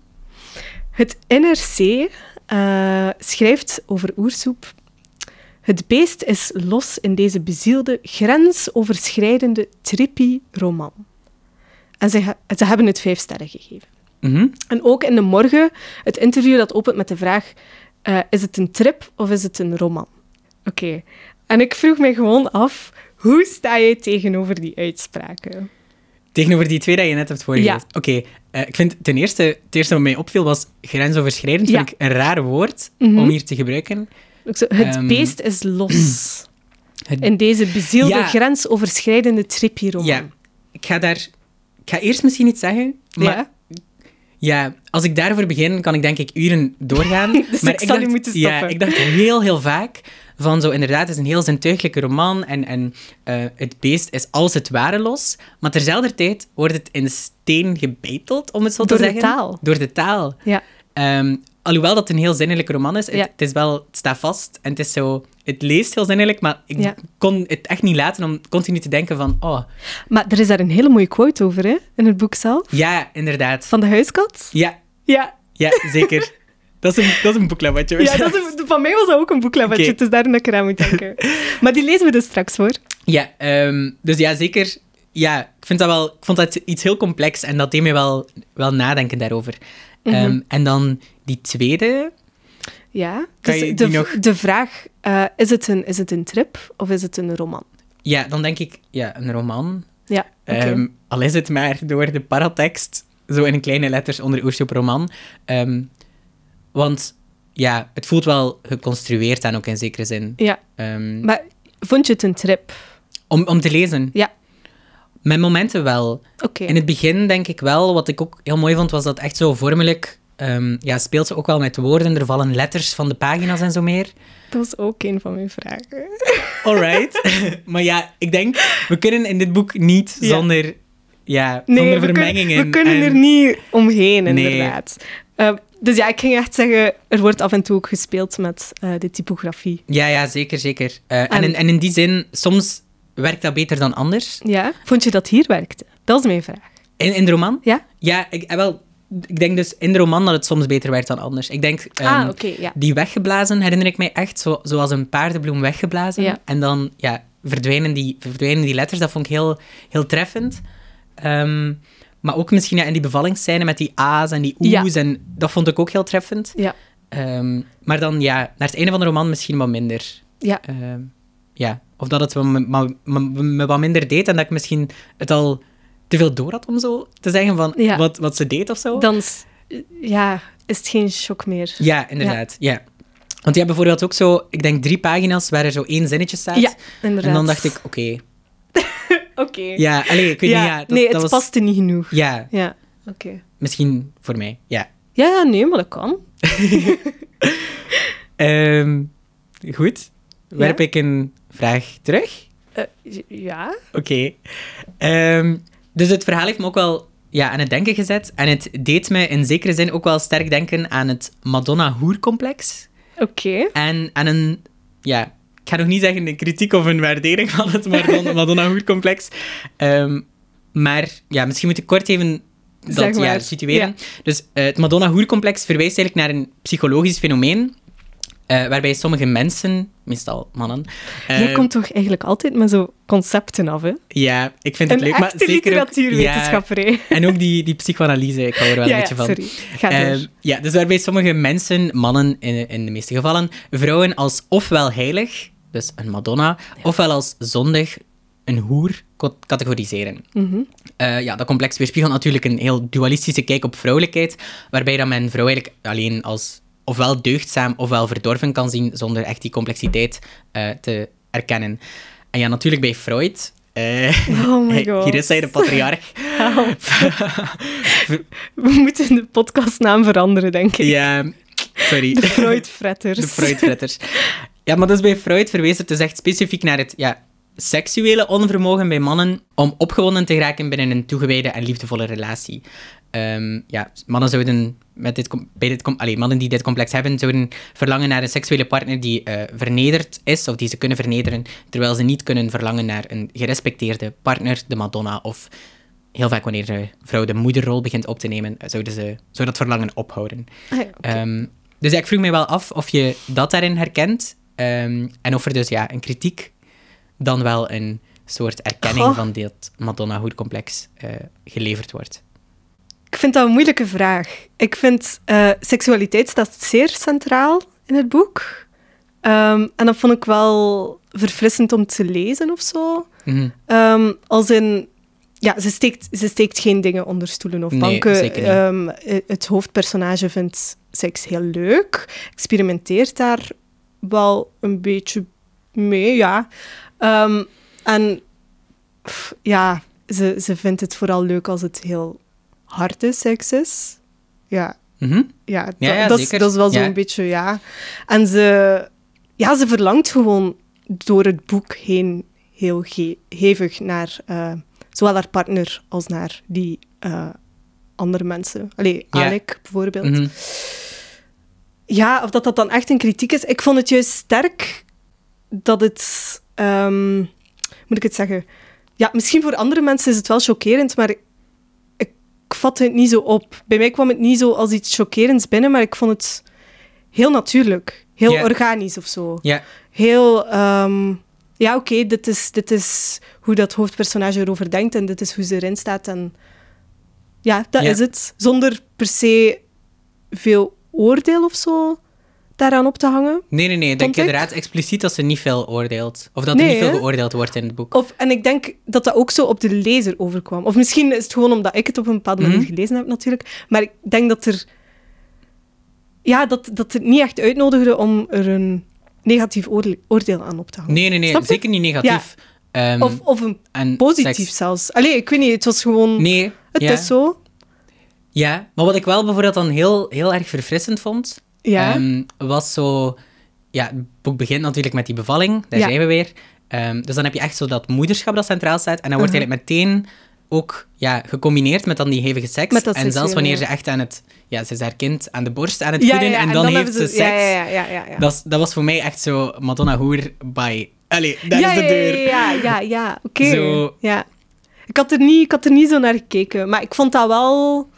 [0.92, 2.10] Het NRC
[2.46, 4.74] eh, schrijft over oersoep.
[5.72, 10.92] Het beest is los in deze bezielde, grensoverschrijdende, trippy roman.
[11.98, 13.88] En ze, ze hebben het vijf sterren gegeven.
[14.20, 14.48] Mhm.
[14.68, 15.70] En ook in de morgen,
[16.04, 17.54] het interview dat opent met de vraag:
[18.02, 20.08] eh, is het een trip of is het een roman?
[20.66, 21.02] Oké.
[21.46, 25.70] En ik vroeg me gewoon af: hoe sta je tegenover die uitspraken?
[26.32, 27.76] Tegenover die twee die je net hebt voorgelezen.
[27.78, 27.98] Ja.
[27.98, 31.70] Oké, eh, ik vind ten eerste, het eerste wat mij opviel was grensoverschrijdend.
[31.70, 31.78] Ja.
[31.78, 33.18] Vind ik een raar woord Mhm.
[33.18, 34.10] om hier te gebruiken.
[34.44, 35.94] Het Ehm, beest is los.
[37.08, 38.26] Het- In deze bezielde, Ja.
[38.28, 40.08] grensoverschrijdende trippy-roman.
[40.08, 40.28] Ja,
[40.72, 41.16] ik ga daar...
[41.84, 43.50] Ik ga eerst misschien iets zeggen, maar Ja?
[44.38, 47.32] Ja, als ik daarvoor begin, kan ik denk ik uren doorgaan.
[47.52, 48.70] Dus maar ik zal dacht, moeten Ja, stoppen.
[48.70, 50.02] ik dacht heel, heel vaak
[50.38, 54.28] van zo, inderdaad, het is een heel zintuiglijke roman en, en eh, het beest is
[54.32, 55.36] als het ware los.
[55.60, 59.30] Maar terzelfde tijd wordt het in steen gebeiteld, om het zo Door te de zeggen.
[59.30, 59.58] taal.
[59.62, 60.36] Door de taal.
[60.44, 60.64] Ja.
[60.94, 63.22] Ehm, alhoewel dat een heel zinnelijke roman is, het, Ja.
[63.22, 65.26] het is wel, het staat vast en het is zo...
[65.44, 66.96] Het leest heel zinnelijk, maar ik Ja.
[67.18, 69.38] kon het echt niet laten om continu te denken van...
[69.40, 69.62] Oh,
[70.08, 71.78] Maar er is daar een hele mooie quote over, hè?
[71.96, 72.68] In het boek zelf.
[72.70, 73.66] ja, inderdaad.
[73.66, 74.50] Van de huiskat.
[74.52, 76.32] Ja, Ja, ja zeker.
[76.80, 77.48] dat, is een, dat is een
[77.88, 79.82] ja dat is, een- van mij was dat ook een boeklabadje.
[79.84, 79.92] Oké.
[79.92, 81.16] Het is daarom dat ik eraan moet denken.
[81.62, 82.72] maar die lezen we dus straks voor.
[83.04, 84.76] Ja, ehm, dus ja, zeker.
[85.12, 87.92] Ja, ik, vind dat wel, ik vond dat iets heel complex en dat deed me
[87.94, 89.58] wel, wel nadenken daarover.
[90.04, 90.16] Mhm.
[90.16, 92.12] Ehm, en dan die tweede.
[92.90, 96.74] Ja, dus je de, nog- de vraag, eh, is, het een, is het een trip
[96.78, 97.64] of is het een roman?
[98.02, 99.84] Ja, dan denk ik, ja, een roman.
[100.06, 100.26] Ja.
[100.44, 105.10] Ehm, al is het maar door de paratekst, zo in kleine letters onder oersoep roman.
[105.46, 105.82] Ehm,
[106.72, 107.18] want
[107.54, 110.34] ja, het voelt wel geconstrueerd aan ook in zekere zin.
[110.36, 110.60] ja,
[111.22, 111.42] maar
[111.80, 112.74] vond je het een trip?
[113.28, 114.10] om, om te lezen.
[114.14, 114.32] Ja.
[115.22, 116.22] Met momenten wel.
[116.54, 119.38] In het begin denk ik wel, wat ik ook heel mooi vond, was dat echt
[119.38, 120.20] zo vormelijk...
[120.36, 122.16] ehm, ja, speelt ze ook wel met woorden.
[122.16, 124.08] Er vallen letters van de pagina's en zo meer.
[124.50, 126.08] Dat was ook een van mijn vragen.
[126.64, 127.22] Alright.
[127.66, 128.56] maar ja, ik denk,
[128.88, 130.28] we kunnen in dit boek niet Ja.
[130.28, 130.74] zonder,
[131.24, 132.64] ja, Nee, zonder we, vermengingen.
[132.64, 134.52] we kunnen en- er niet omheen, Nee.
[134.52, 134.98] inderdaad.
[135.36, 138.72] Eh, dus ja, ik ging echt zeggen, er wordt af en toe ook gespeeld met
[138.82, 139.84] eh, de typografie.
[139.86, 140.98] Ja, ja, zeker, zeker.
[141.08, 142.82] Eh, en, En- in, en in die zin, soms
[143.14, 144.40] werkt dat beter dan anders.
[144.44, 144.72] Ja?
[144.84, 145.86] Vond je dat hier werkte?
[146.04, 146.70] Dat is mijn vraag.
[146.98, 147.60] In, in de roman?
[147.62, 147.86] Ja?
[148.00, 148.82] Ja, ik, eh, wel,
[149.26, 151.50] ik denk dus in de roman dat het soms beter werkt dan anders.
[151.50, 151.80] Ik denk...
[151.94, 152.72] ehm, ah, oké, ja.
[152.76, 156.24] Die weggeblazen herinner ik mij echt zo, zoals een paardenbloem weggeblazen.
[156.24, 156.38] Ja.
[156.46, 159.00] En dan ja, verdwijnen, die, verdwijnen die letters.
[159.00, 160.62] Dat vond ik heel, heel treffend.
[161.16, 161.74] Ehm,
[162.20, 164.84] maar ook misschien ja, in die bevallingsscène met die A's en die Ja.
[164.84, 164.96] O's.
[164.96, 166.54] En dat vond ik ook heel treffend.
[166.56, 166.76] Ja,
[167.10, 170.22] Ehm, maar dan ja, naar het einde van de roman misschien wat minder.
[170.40, 170.62] ja.
[170.62, 171.00] Ehm,
[171.54, 171.82] ja.
[171.98, 175.32] Of dat het me, me, me- me wat minder deed en dat ik misschien het
[175.32, 175.64] al
[176.08, 177.98] te veel door had om zo te zeggen van Ja.
[177.98, 178.98] wat, wat ze deed of zo.
[179.00, 179.46] Dan is,
[180.02, 181.76] ja, is het geen shock meer.
[181.78, 182.56] Ja, inderdaad.
[182.60, 182.82] Ja.
[183.42, 186.38] Want je hebt bijvoorbeeld ook zo, ik denk drie pagina's waar er zo één zinnetje
[186.38, 186.56] staat.
[186.62, 187.28] Ja, inderdaad.
[187.28, 188.16] En dan dacht ik, oké.
[189.36, 189.62] Oké.
[189.62, 190.70] Ja, allee, ik weet Ja, niet.
[190.72, 192.08] Ja, dat, nee, dat het was, paste niet genoeg.
[192.12, 192.76] Ja, Ja,
[193.08, 193.42] oké.
[193.58, 194.60] misschien voor mij.
[194.68, 194.90] Ja.
[195.14, 196.16] Ja, ja, nee, maar dat kan.
[198.36, 199.02] Ehm,
[199.74, 200.12] goed.
[200.48, 202.46] Werp ik een vraag terug?
[202.72, 202.84] Eh,
[203.28, 203.76] ja.
[203.94, 204.32] Oké.
[204.98, 205.58] Ehm,
[205.94, 208.32] dus het verhaal heeft me ook wel ja, aan het denken gezet.
[208.36, 212.88] En het deed me in zekere zin ook wel sterk denken aan het Madonna-hoercomplex.
[213.18, 213.70] Oké.
[213.74, 214.62] En aan een,
[215.02, 215.26] ja,
[215.64, 219.28] ik ga nog niet zeggen een kritiek of een waardering van het Madonna- Madonna-hoercomplex.
[219.78, 220.22] Ehm,
[220.74, 222.42] maar ja, misschien moet ik kort even
[222.80, 223.26] dat Zeg maar.
[223.26, 223.96] ja, situeren.
[224.24, 227.76] Dus eh, het Madonna-hoercomplex verwijst eigenlijk naar een psychologisch fenomeen.
[228.52, 230.86] Eh, waarbij sommige mensen, meestal mannen.
[231.28, 233.92] Jij eh, komt toch eigenlijk altijd met zo concepten af, hè?
[234.08, 235.20] Ja, ik vind het Een leuk.
[235.20, 238.96] Maar zeker literatuurwetenschapper, ja, en ook die, die psychoanalyse, ik hou er wel Ja, een
[238.96, 239.26] ja, beetje van.
[239.26, 239.48] sorry.
[239.78, 240.00] Ga door.
[240.00, 244.92] Ehm, ja, dus waarbij sommige mensen, mannen in, in de meeste gevallen, vrouwen als ofwel
[244.92, 247.98] heilig, dus een madonna, ofwel als zondig,
[248.46, 249.02] een hoer,
[249.46, 250.26] categoriseren.
[250.34, 250.60] Mhm.
[250.96, 254.36] Eh, ja, dat complex weerspiegelt natuurlijk een heel dualistische kijk op vrouwelijkheid,
[254.70, 256.61] waarbij dat men vrouw eigenlijk alleen als
[256.92, 260.20] ofwel deugdzaam ofwel verdorven kan zien, zonder echt die complexiteit
[260.52, 261.80] eh, te erkennen.
[262.32, 263.54] En ja, natuurlijk bij Freud...
[263.74, 265.04] eh, Oh my god.
[265.08, 266.12] Hier is hij, de patriarch.
[268.56, 270.86] We moeten de podcastnaam veranderen, denk ik.
[270.86, 271.32] ja,
[271.76, 272.14] sorry.
[272.14, 273.20] De Freud-fretters.
[273.20, 273.98] De Freud-fretters.
[274.64, 277.24] Ja, maar dus bij Freud verwees het dus echt specifiek naar het ja,
[277.56, 282.62] seksuele onvermogen bij mannen om opgewonden te geraken binnen een toegewijde en liefdevolle relatie.
[283.12, 287.48] Ehm, ja, mannen zouden met dit, bij dit allee, mannen die dit complex hebben, zouden
[287.74, 291.96] verlangen naar een seksuele partner die eh, vernederd is, of die ze kunnen vernederen, terwijl
[291.96, 295.48] ze niet kunnen verlangen naar een gerespecteerde partner, de Madonna, of
[296.12, 299.48] heel vaak wanneer de vrouw de moederrol begint op te nemen, eh, zouden ze, zou
[299.48, 300.46] dat verlangen ophouden.
[300.70, 300.90] Ah, ja.
[301.02, 301.46] Ehm,
[301.80, 304.36] dus ja, ik vroeg me wel af of je dat daarin herkent.
[304.56, 306.52] ehm, en of er dus ja, een kritiek
[307.18, 309.16] dan wel een soort erkenning Goh.
[309.16, 311.10] van dit Madonna-hoercomplex eh
[311.46, 312.24] geleverd wordt.
[313.12, 314.48] Ik vind dat een moeilijke vraag.
[314.58, 318.66] Ik vind eh, seksualiteit staat zeer centraal in het boek.
[319.22, 323.08] Ehm, en dat vond ik wel verfrissend om te lezen of zo.
[323.26, 323.50] Mhm.
[323.66, 324.88] Ehm, als in,
[325.34, 328.34] ja, ze steekt, ze steekt geen dingen onder stoelen of Nee, banken.
[328.34, 333.48] Ehm, eh, het hoofdpersonage vindt seks heel leuk, experimenteert daar
[334.00, 335.24] wel een beetje
[335.74, 336.48] mee, ja.
[337.84, 338.22] En
[339.02, 342.20] pff, ja, ze, ze vindt het vooral leuk als het heel
[342.72, 343.98] harde seks is.
[344.48, 345.22] Ja, Mhm.
[345.46, 346.40] ja, dat, Ja, ja, dat, is, zeker.
[346.40, 346.92] dat is wel zo'n Ja.
[346.92, 347.60] beetje, ja.
[348.08, 348.88] En ze,
[349.36, 350.56] ja, ze verlangt gewoon
[350.88, 354.54] door het boek heen heel ge- hevig naar eh,
[354.90, 357.30] zowel haar partner als naar die eh,
[357.96, 358.72] andere mensen.
[358.76, 359.08] Allee.
[359.10, 360.10] Alec bijvoorbeeld.
[360.10, 360.28] Mhm.
[361.86, 363.44] Ja, of dat dat dan echt een kritiek is.
[363.44, 364.86] Ik vond het juist sterk
[365.50, 366.42] dat het...
[366.56, 367.18] ehm,
[367.88, 368.46] moet ik het zeggen?
[368.96, 371.14] Ja, misschien voor andere mensen is het wel chockerend, maar
[372.52, 373.64] ik vatte het niet zo op.
[373.66, 376.44] Bij mij kwam het niet zo als iets chockerends binnen, maar ik vond het
[377.10, 378.06] heel natuurlijk.
[378.16, 379.38] Heel organisch of zo.
[379.42, 380.48] Ja, Heel...
[380.48, 381.14] ehm,
[381.58, 385.44] ja, oké, dit, is, dit is hoe dat hoofdpersonage erover denkt en dit is hoe
[385.44, 386.08] ze erin staat.
[386.08, 386.36] En
[387.42, 388.34] ja, dat is het.
[388.38, 389.60] Zonder per se
[390.30, 392.00] veel oordeel of zo
[392.62, 393.42] daaraan op te hangen.
[393.50, 393.92] nee, nee, nee.
[393.92, 396.30] Ik denk inderdaad expliciet dat ze niet veel oordeelt.
[396.34, 397.94] Of dat Nee, er niet veel geoordeeld wordt in het boek.
[397.94, 400.66] Of, en ik denk dat dat ook zo op de lezer overkwam.
[400.66, 402.66] Of misschien is het gewoon omdat ik het op een bepaalde manier Mhm.
[402.68, 403.66] gelezen heb, natuurlijk.
[403.70, 404.66] Maar ik denk dat er...
[406.24, 408.86] Ja, dat, dat het niet echt uitnodigde om er een
[409.24, 410.94] negatief oorde- oordeel aan op te hangen.
[410.96, 411.36] Nee, nee, nee.
[411.44, 412.36] Zeker niet negatief.
[412.72, 414.94] Ehm, Of, of een en positief seks- zelfs.
[414.94, 416.22] Allee, ik weet niet, het was gewoon...
[416.22, 416.52] Nee.
[416.72, 416.92] het ja.
[416.92, 417.42] is zo.
[418.30, 421.94] Ja, maar wat ik wel bijvoorbeeld dan heel, heel erg verfrissend vond, Ja.
[421.94, 423.18] ehm, was zo...
[423.72, 425.88] Ja, het boek begint natuurlijk met die bevalling, daar Ja.
[425.88, 426.32] zijn we weer.
[426.68, 429.00] Ehm, dus dan heb je echt zo dat moederschap dat centraal staat.
[429.00, 429.42] En dan wordt Mhm.
[429.42, 430.06] eigenlijk meteen
[430.50, 432.82] ook ja, gecombineerd met dan die hevige seks.
[432.82, 434.24] En zelfs wanneer ze echt aan het...
[434.48, 436.66] Ja, ze is haar kind aan de borst aan het ja, ja, voeden en dan,
[436.66, 437.18] heeft ze seks.
[437.18, 438.18] Ja, ja, ja, ja, ja.
[438.20, 440.90] Dat, dat was voor mij echt zo Madonna Hoer by...
[441.08, 442.18] Allee, daar is de deur.
[442.28, 443.20] Ja, ja, ja, ja.
[443.24, 443.50] oké.
[443.50, 443.96] Zo.
[444.00, 444.26] Ja.
[444.86, 447.28] Ik, had er niet, ik had er niet zo naar gekeken, maar ik vond dat
[447.28, 447.90] wel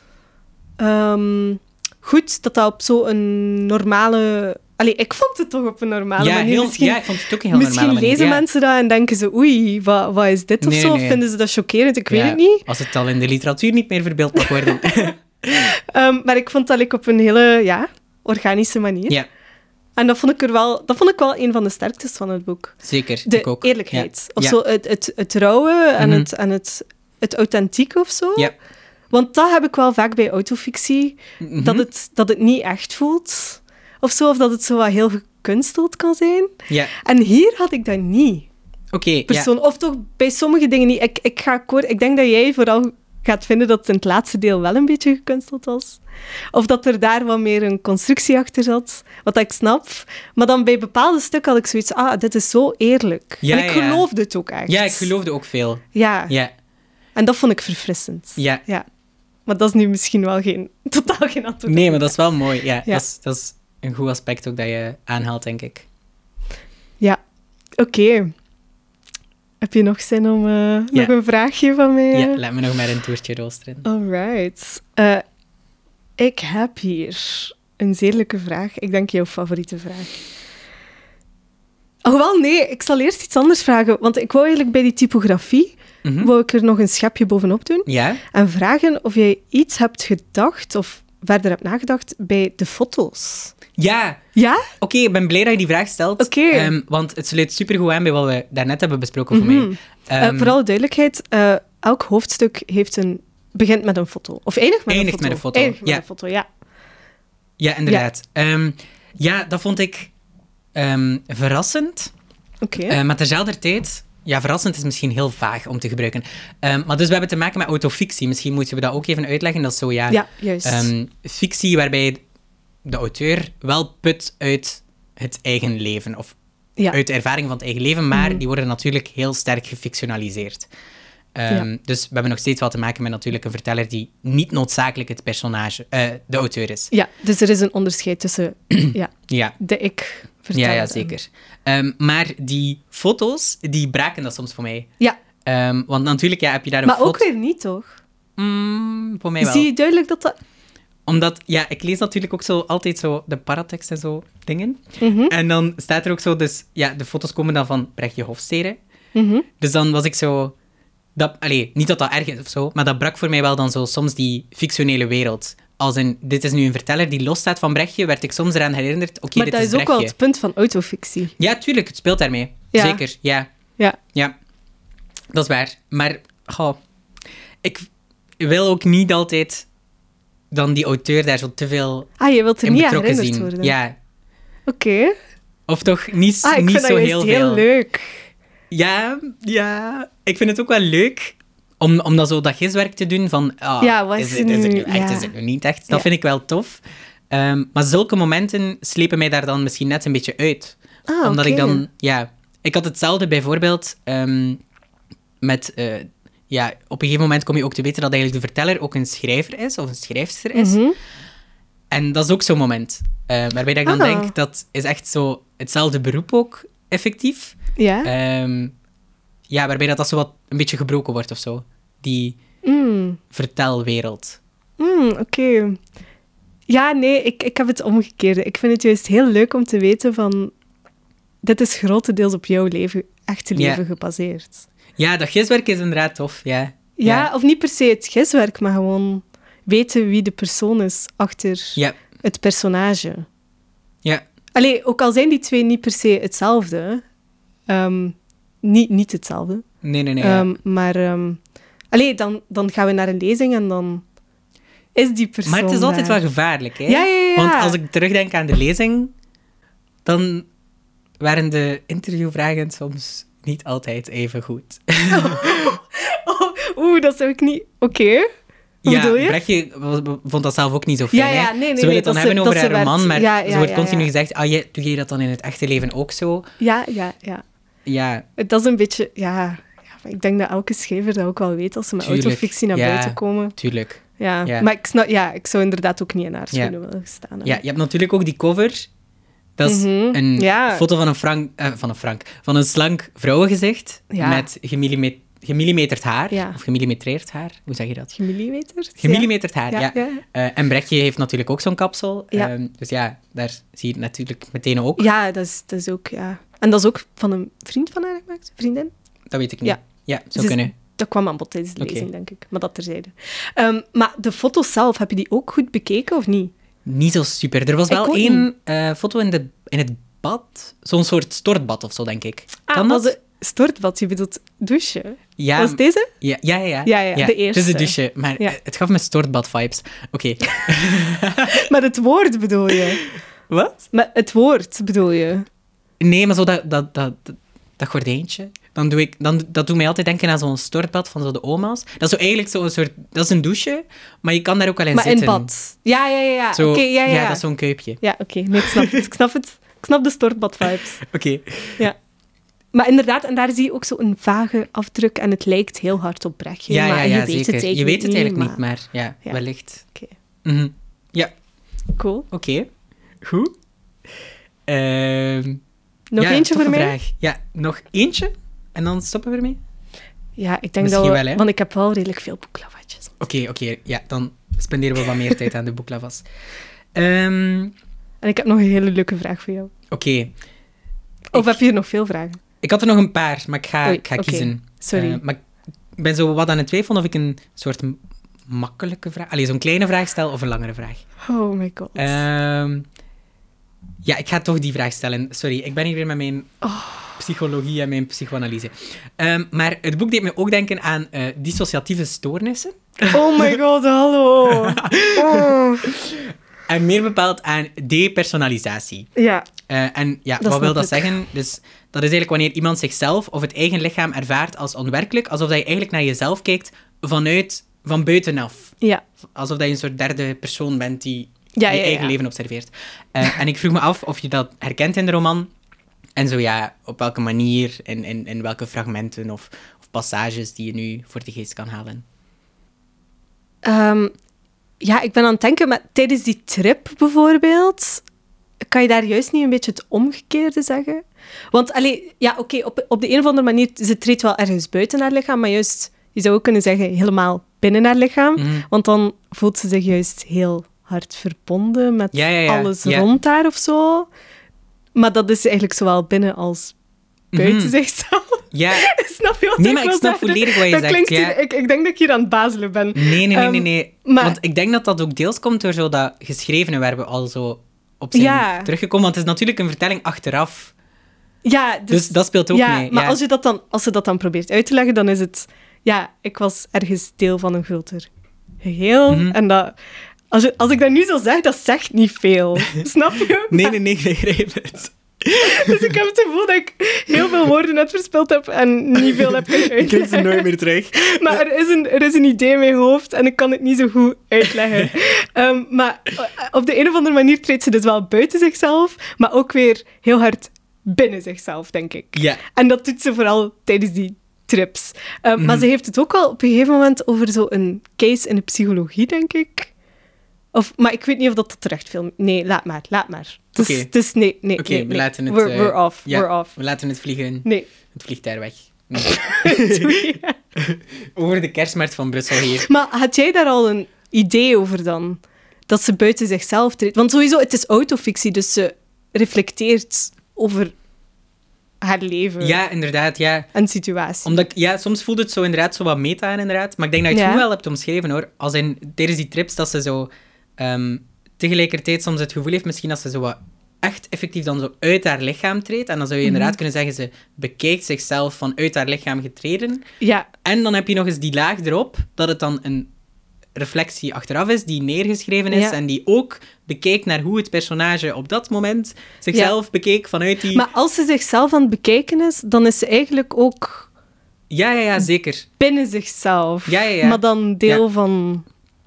[0.75, 1.49] ehm,
[2.03, 4.57] goed dat dat op zo'n normale...
[4.75, 6.51] Allee, ik vond het toch op een normale Ja, manier.
[6.51, 8.09] heel, misschien ja, ik vond het ook een heel misschien normale manier.
[8.17, 8.33] lezen ja.
[8.35, 10.91] mensen dat en denken ze, oei, wat, wat is dit of Nee, zo?
[10.91, 11.09] Of nee.
[11.09, 11.97] vinden ze dat chockerend?
[11.97, 12.61] Ik weet het niet.
[12.65, 14.79] Als het al in de literatuur niet meer verbeeld mag worden.
[15.85, 17.87] Ehm, maar ik vond dat ik op een hele ja,
[18.21, 19.11] organische manier.
[19.11, 19.25] ja,
[19.93, 22.29] En dat vond, ik er wel, dat vond ik wel een van de sterktes van
[22.29, 22.73] het boek.
[22.81, 23.21] zeker.
[23.25, 23.63] De ik ook.
[23.63, 24.23] eerlijkheid.
[24.27, 24.33] Ja.
[24.33, 26.17] Of zo het, het, het rauwe en, Mhm.
[26.19, 26.85] het, en het
[27.19, 28.31] het authentiek of zo.
[28.35, 28.51] Ja.
[29.13, 31.63] Want dat heb ik wel vaak bij autofictie, Mhm.
[31.63, 33.61] dat, het, dat het niet echt voelt.
[33.99, 36.47] Of zo, of dat het zo wat heel gekunsteld kan zijn.
[36.67, 38.43] Ja, En hier had ik dat niet.
[38.91, 39.23] oké.
[39.25, 41.01] Persoon, Of toch bij sommige dingen niet.
[41.01, 42.91] Ik, ik, ga akkoord, ik denk dat jij vooral
[43.23, 45.99] gaat vinden dat het in het laatste deel wel een beetje gekunsteld was.
[46.51, 49.87] Of dat er daar wat meer een constructie achter zat, wat ik snap.
[50.33, 53.37] Maar dan bij bepaalde stukken had ik zoiets ah, dit is zo eerlijk.
[53.41, 53.81] Ja, en ik ja.
[53.89, 54.71] geloofde het ook echt.
[54.71, 55.79] Ja, ik geloofde ook veel.
[55.89, 56.51] Ja, Ja,
[57.13, 58.31] en dat vond ik verfrissend.
[58.35, 58.61] ja.
[58.65, 58.85] Ja.
[59.43, 61.73] Maar dat is nu misschien wel geen, totaal geen antwoord.
[61.73, 62.63] Nee, maar dat is wel mooi.
[62.63, 62.93] Ja, Ja.
[62.93, 65.87] Dat, is, dat is een goed aspect ook dat je aanhaalt, denk ik.
[66.97, 67.19] Ja,
[67.75, 68.31] oké.
[69.59, 72.19] Heb je nog zin om eh, nog een vraagje van mij?
[72.19, 73.79] Ja, laat me nog maar een toertje roosteren.
[73.83, 74.81] Alright.
[74.93, 75.17] Eh,
[76.15, 77.17] ik heb hier
[77.77, 78.79] een zeer leuke vraag.
[78.79, 80.09] Ik denk jouw favoriete vraag.
[82.03, 82.67] Oh, wel, nee.
[82.69, 83.97] Ik zal eerst iets anders vragen.
[83.99, 85.75] Want ik wou eigenlijk bij die typografie...
[86.03, 86.25] Mhm.
[86.25, 87.81] wou ik er nog een schepje bovenop doen.
[87.85, 88.15] Ja?
[88.31, 90.75] En vragen of jij iets hebt gedacht...
[90.75, 93.53] of verder hebt nagedacht bij de foto's.
[93.71, 94.59] Ja, Ja?
[94.79, 96.25] oké, ik ben blij dat je die vraag stelt.
[96.25, 96.41] Oké.
[96.49, 99.67] Ehm, want het sluit supergoed aan bij wat we daarnet hebben besproken voor Mhm.
[99.67, 99.77] mij.
[100.05, 104.39] Eh, Ehm, voor alle duidelijkheid, eh, elk hoofdstuk heeft een, begint met een foto.
[104.43, 105.29] Of eindigt met Eindigt een foto.
[105.29, 105.97] met een foto, Eindigt met ja.
[105.97, 106.47] een foto, ja.
[107.55, 108.21] Ja, inderdaad.
[108.33, 108.71] Ja,
[109.15, 110.09] ja dat vond ik
[110.73, 112.13] ehm, verrassend.
[112.59, 112.81] Oké.
[112.81, 114.03] Eh, maar terzelfde tijd...
[114.25, 116.23] Ja, verrassend is misschien heel vaag om te gebruiken.
[116.59, 118.27] Ehm, maar dus we hebben te maken met autofictie.
[118.27, 119.61] Misschien moeten we dat ook even uitleggen.
[119.61, 120.09] Dat is zo, ja...
[120.11, 120.65] ja, juist.
[120.65, 122.17] ehm, fictie waarbij
[122.81, 126.17] de auteur wel put uit het eigen leven.
[126.17, 126.35] Of
[126.75, 126.91] ja.
[126.91, 128.37] uit de ervaring van het eigen leven, maar Mhm.
[128.37, 130.67] die worden natuurlijk heel sterk gefictionaliseerd.
[131.33, 131.77] Ja.
[131.83, 135.09] Dus we hebben nog steeds wel te maken met natuurlijk een verteller die niet noodzakelijk
[135.09, 136.87] het personage, eh, de auteur is.
[136.89, 138.53] ja, dus er is een onderscheid tussen
[138.93, 141.27] ja, Ja, de ik ja, ja zeker.
[141.63, 144.87] Ehm, maar die foto's, die braken dat soms voor mij.
[144.97, 147.09] Ja, Ehm, want natuurlijk ja, heb je daar een maar foto...
[147.09, 147.85] ook weer niet, toch?
[148.35, 149.51] Mm, voor mij wel.
[149.51, 150.35] Zie je duidelijk dat dat...
[151.05, 154.77] Omdat, ja, ik lees natuurlijk ook zo altijd zo de paratekst en zo dingen.
[154.99, 158.23] Mhm, En dan staat er ook zo, dus ja, de foto's komen dan van Brechtje
[158.23, 158.77] Hofstede.
[159.13, 159.39] mhm.
[159.59, 160.55] Dus dan was ik zo...
[161.13, 163.55] Dat, allee, niet dat dat erg is of zo, maar dat brak voor mij wel
[163.55, 165.55] dan zo soms die fictionele wereld.
[165.83, 168.73] Als een, dit is nu een verteller die losstaat van Brechtje, werd ik soms eraan
[168.73, 171.33] herinnerd, oké, maar dit dat is is ook wel het punt van autofictie.
[171.37, 172.51] Ja, tuurlijk, het speelt daarmee.
[172.69, 172.81] Ja.
[172.87, 173.49] Zeker, ja.
[173.75, 173.95] Ja.
[174.11, 174.37] Ja,
[175.29, 175.75] dat is waar.
[175.89, 176.77] Maar, goh,
[177.61, 177.79] ik
[178.37, 179.67] wil ook niet altijd
[180.49, 183.15] dan die auteur daar zo te veel Ah, je wilt er in niet aan betrokken
[183.25, 183.39] zien.
[183.39, 183.63] worden.
[183.63, 183.97] Ja,
[184.65, 185.13] Oké.
[185.65, 187.29] of toch niet, Ah, ik niet vind zo dat heel veel.
[187.29, 188.21] heel leuk.
[188.69, 190.09] Ja, ja.
[190.23, 191.35] Ik vind het ook wel leuk
[191.83, 193.53] om, om dat zo dat giswerk te doen van...
[193.59, 195.15] ah, Ja, wat is, is het, is het nu- echt, ja.
[195.15, 195.89] is het nu niet echt?
[195.89, 196.79] Dat vind ik wel tof.
[197.27, 200.77] Ehm, maar zulke momenten slepen mij daar dan misschien net een beetje uit.
[201.05, 201.87] Ah, Omdat ik dan...
[201.97, 202.31] Ja,
[202.61, 204.55] ik had hetzelfde bijvoorbeeld ehm,
[205.39, 205.73] met...
[205.73, 205.93] eh,
[206.47, 208.95] ja, op een gegeven moment kom je ook te weten dat eigenlijk de verteller ook
[208.95, 210.69] een schrijver is, of een schrijfster is.
[210.69, 210.89] Mhm.
[211.87, 213.01] En dat is ook zo'n moment.
[213.25, 214.19] eh, waarbij dat ik dan Ah.
[214.21, 217.55] denk, dat is echt zo hetzelfde beroep ook, effectief.
[217.75, 218.03] Ja.
[218.03, 218.67] Ehm,
[219.41, 221.63] ja, waarbij dat, dat zo wat een beetje gebroken wordt of zo.
[222.03, 223.17] Die Mm.
[223.29, 224.41] vertelwereld.
[224.77, 225.73] Mm, Oké.
[226.65, 228.43] Ja, nee, ik, ik heb het omgekeerde.
[228.43, 230.51] Ik vind het juist heel leuk om te weten van...
[231.41, 234.67] Dit is grotendeels op jouw leven, echte leven gebaseerd.
[234.95, 236.73] Ja, dat giswerk is inderdaad tof, ja.
[236.95, 239.23] Ja, of niet per se het giswerk, maar gewoon
[239.63, 241.71] weten wie de persoon is achter
[242.21, 243.15] het personage.
[243.99, 244.27] ja.
[244.51, 247.03] Allee, ook al zijn die twee niet per se hetzelfde.
[247.65, 248.09] ehm,
[248.59, 249.63] niet, niet hetzelfde.
[249.79, 250.23] Nee, nee, nee.
[250.23, 250.39] ja.
[250.39, 251.33] Ehm, maar ehm,
[251.93, 254.03] allee, dan, dan gaan we naar een lezing en dan
[254.93, 256.19] is die persoon maar het is altijd daar.
[256.19, 256.83] wel gevaarlijk, hè?
[256.85, 257.35] Ja, ja, ja.
[257.35, 259.09] Want als ik terugdenk aan de lezing,
[260.03, 260.43] dan
[261.17, 264.79] waren de interviewvragen soms niet altijd even goed.
[266.25, 267.63] Oh, Oeh, dat zou ik niet...
[267.79, 268.27] Oké.
[268.81, 269.27] Hoe ja, bedoel je?
[269.27, 269.67] Brechtje
[270.25, 271.33] vond dat zelf ook niet zo fijn.
[271.33, 273.21] Ja, ja, nee, nee, ze willen nee, het dan hebben ze- over haar werd- maar
[273.21, 275.93] ja, ze wordt continu gezegd, ah, je, doe je dat dan in het echte leven
[275.93, 276.43] ook zo?
[276.57, 277.43] Ja, ja, ja.
[277.83, 279.09] Ja, Dat is een beetje...
[279.13, 279.59] Ja,
[280.07, 282.77] ik denk dat elke schrijver dat ook wel weet als ze met Tuurlijk, autofictie naar
[282.77, 282.87] ja.
[282.87, 283.53] buiten komen.
[283.53, 284.01] tuurlijk.
[284.17, 284.45] Ja.
[284.45, 284.61] Ja.
[284.61, 287.39] Maar ik, snap, ja, ik zou inderdaad ook niet in haar schoenen willen staan.
[287.39, 287.45] hè.
[287.45, 288.85] Ja, je hebt natuurlijk ook die cover.
[289.55, 293.09] Dat is Mhm, een foto van een, frank, eh, van een frank, van een slank
[293.13, 296.51] vrouwengezicht met gemillimet, gemillimeterd haar, Ja.
[296.55, 298.11] of gemillimetreerd haar, hoe zeg je dat?
[298.13, 298.91] Gemillimeterd?
[298.95, 299.93] Gemillimeterd haar, Ja.
[300.31, 302.25] Eh, en Brechtje heeft natuurlijk ook zo'n kapsel.
[302.29, 305.01] Ehm, dus ja, daar zie je het natuurlijk meteen ook.
[305.01, 306.07] Ja, dat is, dat is ook...
[306.07, 306.39] Ja.
[306.59, 308.51] En dat is ook van een vriend van haar gemaakt?
[308.55, 308.89] Vriendin?
[309.23, 309.77] Dat weet ik niet.
[310.03, 310.21] Ja.
[310.27, 310.73] Zou is- kunnen.
[310.95, 311.91] Dat kwam aan bod tijdens de Oké.
[311.91, 312.45] lezing, denk ik.
[312.49, 313.09] Maar dat terzijde.
[313.53, 316.51] Ehm, maar de foto's zelf, heb je die ook goed bekeken of niet?
[316.83, 317.69] Niet zo super.
[317.69, 319.91] Er was Ik wel één eh, foto in, de, in het
[320.21, 320.75] bad.
[320.81, 322.45] Zo'n soort stortbad of zo, denk ik.
[322.65, 323.19] Ah, Kan was dat?
[323.39, 325.15] stortbad, je bedoelt douche.
[325.35, 326.07] Ja, Was deze?
[326.19, 327.71] ja, ja, ja, Ja, ja, de Het is eerste.
[327.71, 328.51] de douche, maar Ja.
[328.63, 329.81] het gaf me stortbad-vibes.
[330.11, 330.35] Oké.
[331.69, 333.09] Met het woord bedoel je?
[333.47, 333.87] Wat?
[333.91, 335.39] Met het woord bedoel je?
[335.97, 337.35] Nee, maar zo dat, dat, dat, dat,
[337.75, 338.49] dat gordijntje.
[338.73, 341.43] Dan doe ik, dan, dat doet mij altijd denken aan zo'n stortbad van zo de
[341.43, 341.83] oma's.
[341.83, 342.91] Dat is zo eigenlijk zo'n soort...
[343.09, 343.85] Dat is een douche,
[344.21, 345.21] maar je kan daar ook wel in maar zitten.
[345.27, 345.77] in bad.
[345.81, 346.53] Ja, ja, ja.
[346.57, 346.65] ja.
[346.69, 347.23] Oké, ja, ja.
[347.27, 347.97] dat is zo'n kuipje.
[347.99, 348.39] Ja, oké.
[348.39, 349.05] Nee, ik snap het.
[349.05, 349.59] Ik snap het.
[349.77, 350.97] Ik snap de stortbad-vibes.
[351.15, 351.39] Oké.
[351.77, 351.95] Ja.
[352.71, 356.25] Maar inderdaad, en daar zie je ook zo'n vage afdruk en het lijkt heel hard
[356.25, 356.73] op Brechtje.
[356.73, 357.53] Ja, maar ja, je ja, weet zeker.
[357.53, 359.31] het eigenlijk je weet het eigenlijk niet, maar- maar ja, Ja.
[359.31, 359.85] wellicht.
[359.89, 360.05] Oké.
[360.43, 360.67] Mhm.
[361.11, 361.31] Ja,
[361.97, 362.25] Cool.
[362.29, 362.65] oké.
[363.21, 363.49] Goed.
[364.63, 365.55] Ehm,
[366.09, 366.79] Nog ja, eentje voor mij?
[366.79, 367.11] vraag.
[367.17, 368.31] Ja, nog eentje?
[368.73, 369.57] En dan stoppen we ermee?
[370.31, 371.23] Ja, ik denk Misschien dat we...
[371.23, 371.35] wel, hè?
[371.35, 373.09] Want ik heb wel redelijk veel boeklavatjes.
[373.19, 373.75] Oké, oké.
[373.83, 376.21] Ja, dan spenderen we wat meer tijd aan de boeklavas.
[376.91, 377.67] Ehm,
[378.19, 379.69] En ik heb nog een hele leuke vraag voor jou.
[379.89, 380.29] oké.
[381.31, 382.31] Of Ik- heb je nog veel vragen?
[382.59, 384.63] Ik had er nog een paar, maar ik ga, Oei, ik ga kiezen.
[384.79, 385.11] Sorry.
[385.11, 385.33] Eh, maar
[385.95, 387.81] ik ben zo wat aan het twijfelen of ik een soort
[388.45, 389.29] makkelijke vraag...
[389.31, 390.97] Allee, zo'n kleine vraag stel of een langere vraag.
[391.29, 391.89] oh my god.
[391.93, 392.79] Ehm,
[394.01, 395.27] ja, ik ga toch die vraag stellen.
[395.29, 396.85] Sorry, ik ben hier weer met mijn Oh.
[397.17, 398.69] Psychologie en mijn psychoanalyse.
[399.15, 402.71] Ehm, maar het boek deed me ook denken aan eh, dissociatieve stoornissen.
[403.15, 404.49] oh my god, hallo.
[405.17, 405.73] Oh.
[406.67, 409.07] En meer bepaald aan depersonalisatie.
[409.13, 411.25] Ja, Eh, en ja, Dat wat wil dat zeggen?
[411.31, 411.53] Dus
[411.89, 415.57] dat is eigenlijk wanneer iemand zichzelf of het eigen lichaam ervaart als onwerkelijk, alsof dat
[415.57, 418.53] je eigenlijk naar jezelf kijkt vanuit, van buitenaf.
[418.77, 419.03] ja.
[419.33, 422.07] Alsof dat je een soort derde persoon bent die Ja, je ja, eigen ja.
[422.09, 422.69] leven observeert.
[423.11, 425.49] Eh, en ik vroeg me af of je dat herkent in de roman.
[426.13, 429.49] En zo ja, op welke manier, in, in, in welke fragmenten of,
[429.79, 432.05] of passages die je nu voor de geest kan halen.
[433.59, 434.07] Ehm,
[434.77, 438.03] ja, ik ben aan het denken, maar tijdens die trip bijvoorbeeld,
[438.67, 441.03] kan je daar juist niet een beetje het omgekeerde zeggen?
[441.49, 444.69] Want, allee, ja, oké, op, op de een of andere manier, ze treedt wel ergens
[444.69, 448.33] buiten haar lichaam, maar juist, je zou ook kunnen zeggen, helemaal binnen haar lichaam.
[448.33, 448.61] Mhm.
[448.69, 452.59] Want dan voelt ze zich juist heel hard verbonden met Ja, ja, ja.
[452.59, 454.07] alles rond haar of zo.
[454.93, 456.75] Maar dat is eigenlijk zowel binnen als
[457.29, 457.67] buiten Mhm.
[457.69, 458.41] zichzelf.
[458.49, 458.71] Ja,
[459.19, 461.17] snap je wat Nee, ik maar ik snap volledig wat je dat zegt, Klinkt ja.
[461.17, 462.91] hier, ik, ik denk dat ik hier aan het bazelen ben.
[462.93, 463.45] nee, nee, nee, nee.
[463.45, 463.93] Ehm, nee.
[464.03, 467.27] maar- Want ik denk dat dat ook deels komt door zo dat geschrevene werben al
[467.27, 467.63] zo
[467.99, 468.61] op zijn Ja.
[468.61, 469.03] teruggekomen.
[469.03, 470.73] Want het is natuurlijk een vertelling achteraf.
[471.41, 472.91] Ja, dus, Dus, dat speelt ook ja, mee.
[472.91, 473.07] maar.
[473.07, 475.47] Als, je dat dan, als ze dat dan probeert uit te leggen, dan is het...
[475.81, 478.07] Ja, ik was ergens deel van een groter
[478.59, 479.15] geheel.
[479.15, 479.31] Mhm.
[479.31, 479.73] En dat...
[480.33, 482.57] Als, je, als ik dat nu zo zeg, dat zegt niet veel.
[482.83, 483.45] Snap je?
[483.49, 484.93] Nee, nee, nee, ik begrijp het.
[485.65, 486.73] Dus ik heb het gevoel dat ik
[487.05, 490.43] heel veel woorden net verspild heb en niet veel heb kunnen Ik krijg ze nooit
[490.43, 490.89] meer terug.
[491.21, 493.61] Maar er is, een, er is een idee in mijn hoofd en ik kan het
[493.61, 494.89] niet zo goed uitleggen.
[495.33, 496.01] Ehm, maar
[496.51, 499.83] op de een of andere manier treedt ze dus wel buiten zichzelf, maar ook weer
[500.01, 500.49] heel hard
[500.81, 502.05] binnen zichzelf, denk ik.
[502.09, 502.37] Ja.
[502.53, 504.91] En dat doet ze vooral tijdens die trips.
[505.21, 505.45] Ehm, Mhm.
[505.45, 508.41] Maar ze heeft het ook al op een gegeven moment over zo'n case in de
[508.41, 509.72] psychologie, denk ik.
[510.55, 512.11] Of, maar ik weet niet of dat terecht film.
[512.17, 513.37] Nee, laat maar, laat maar.
[513.51, 513.83] Het is, Oké.
[513.83, 515.35] het is nee, nee, Oké, nee, we laten het...
[515.35, 516.53] We're, eh, we're off, ja, we're off.
[516.55, 517.41] We laten het vliegen.
[517.43, 517.67] Nee.
[517.93, 518.53] Het vliegt daar weg.
[519.79, 520.19] Sorry.
[521.13, 522.65] Over de kerstmarkt van Brussel hier.
[522.67, 525.19] maar had jij daar al een idee over dan?
[525.65, 526.95] Dat ze buiten zichzelf treedt?
[526.95, 528.75] Want sowieso, het is autofictie, dus ze
[529.11, 530.71] reflecteert over
[531.79, 533.45] haar leven Ja, inderdaad, ja.
[533.51, 534.25] en situatie.
[534.25, 536.77] Omdat ja, soms voelt het zo inderdaad zo wat meta aan, inderdaad.
[536.77, 537.33] Maar ik denk dat je het Ja.
[537.33, 538.29] goed wel hebt omschreven, hoor.
[538.37, 540.09] Als in, tijdens die trips, dat ze zo...
[540.55, 540.97] ehm,
[541.37, 543.37] tegelijkertijd soms het gevoel heeft misschien dat ze zo wat
[543.79, 545.89] echt effectief dan zo uit haar lichaam treedt.
[545.89, 546.33] En dan zou je Mhm.
[546.35, 549.83] inderdaad kunnen zeggen, ze bekijkt zichzelf vanuit haar lichaam getreden.
[549.99, 552.91] Ja, En dan heb je nog eens die laag erop, dat het dan een
[553.53, 555.71] reflectie achteraf is, die neergeschreven is, Ja.
[555.71, 560.55] en die ook bekijkt naar hoe het personage op dat moment zichzelf bekeek vanuit die...
[560.55, 563.91] maar als ze zichzelf aan het bekijken is, dan is ze eigenlijk ook
[564.47, 565.45] Ja, ja, ja, zeker.
[565.57, 566.71] binnen zichzelf.
[566.71, 567.07] Ja, ja, ja.
[567.07, 568.43] Maar dan deel van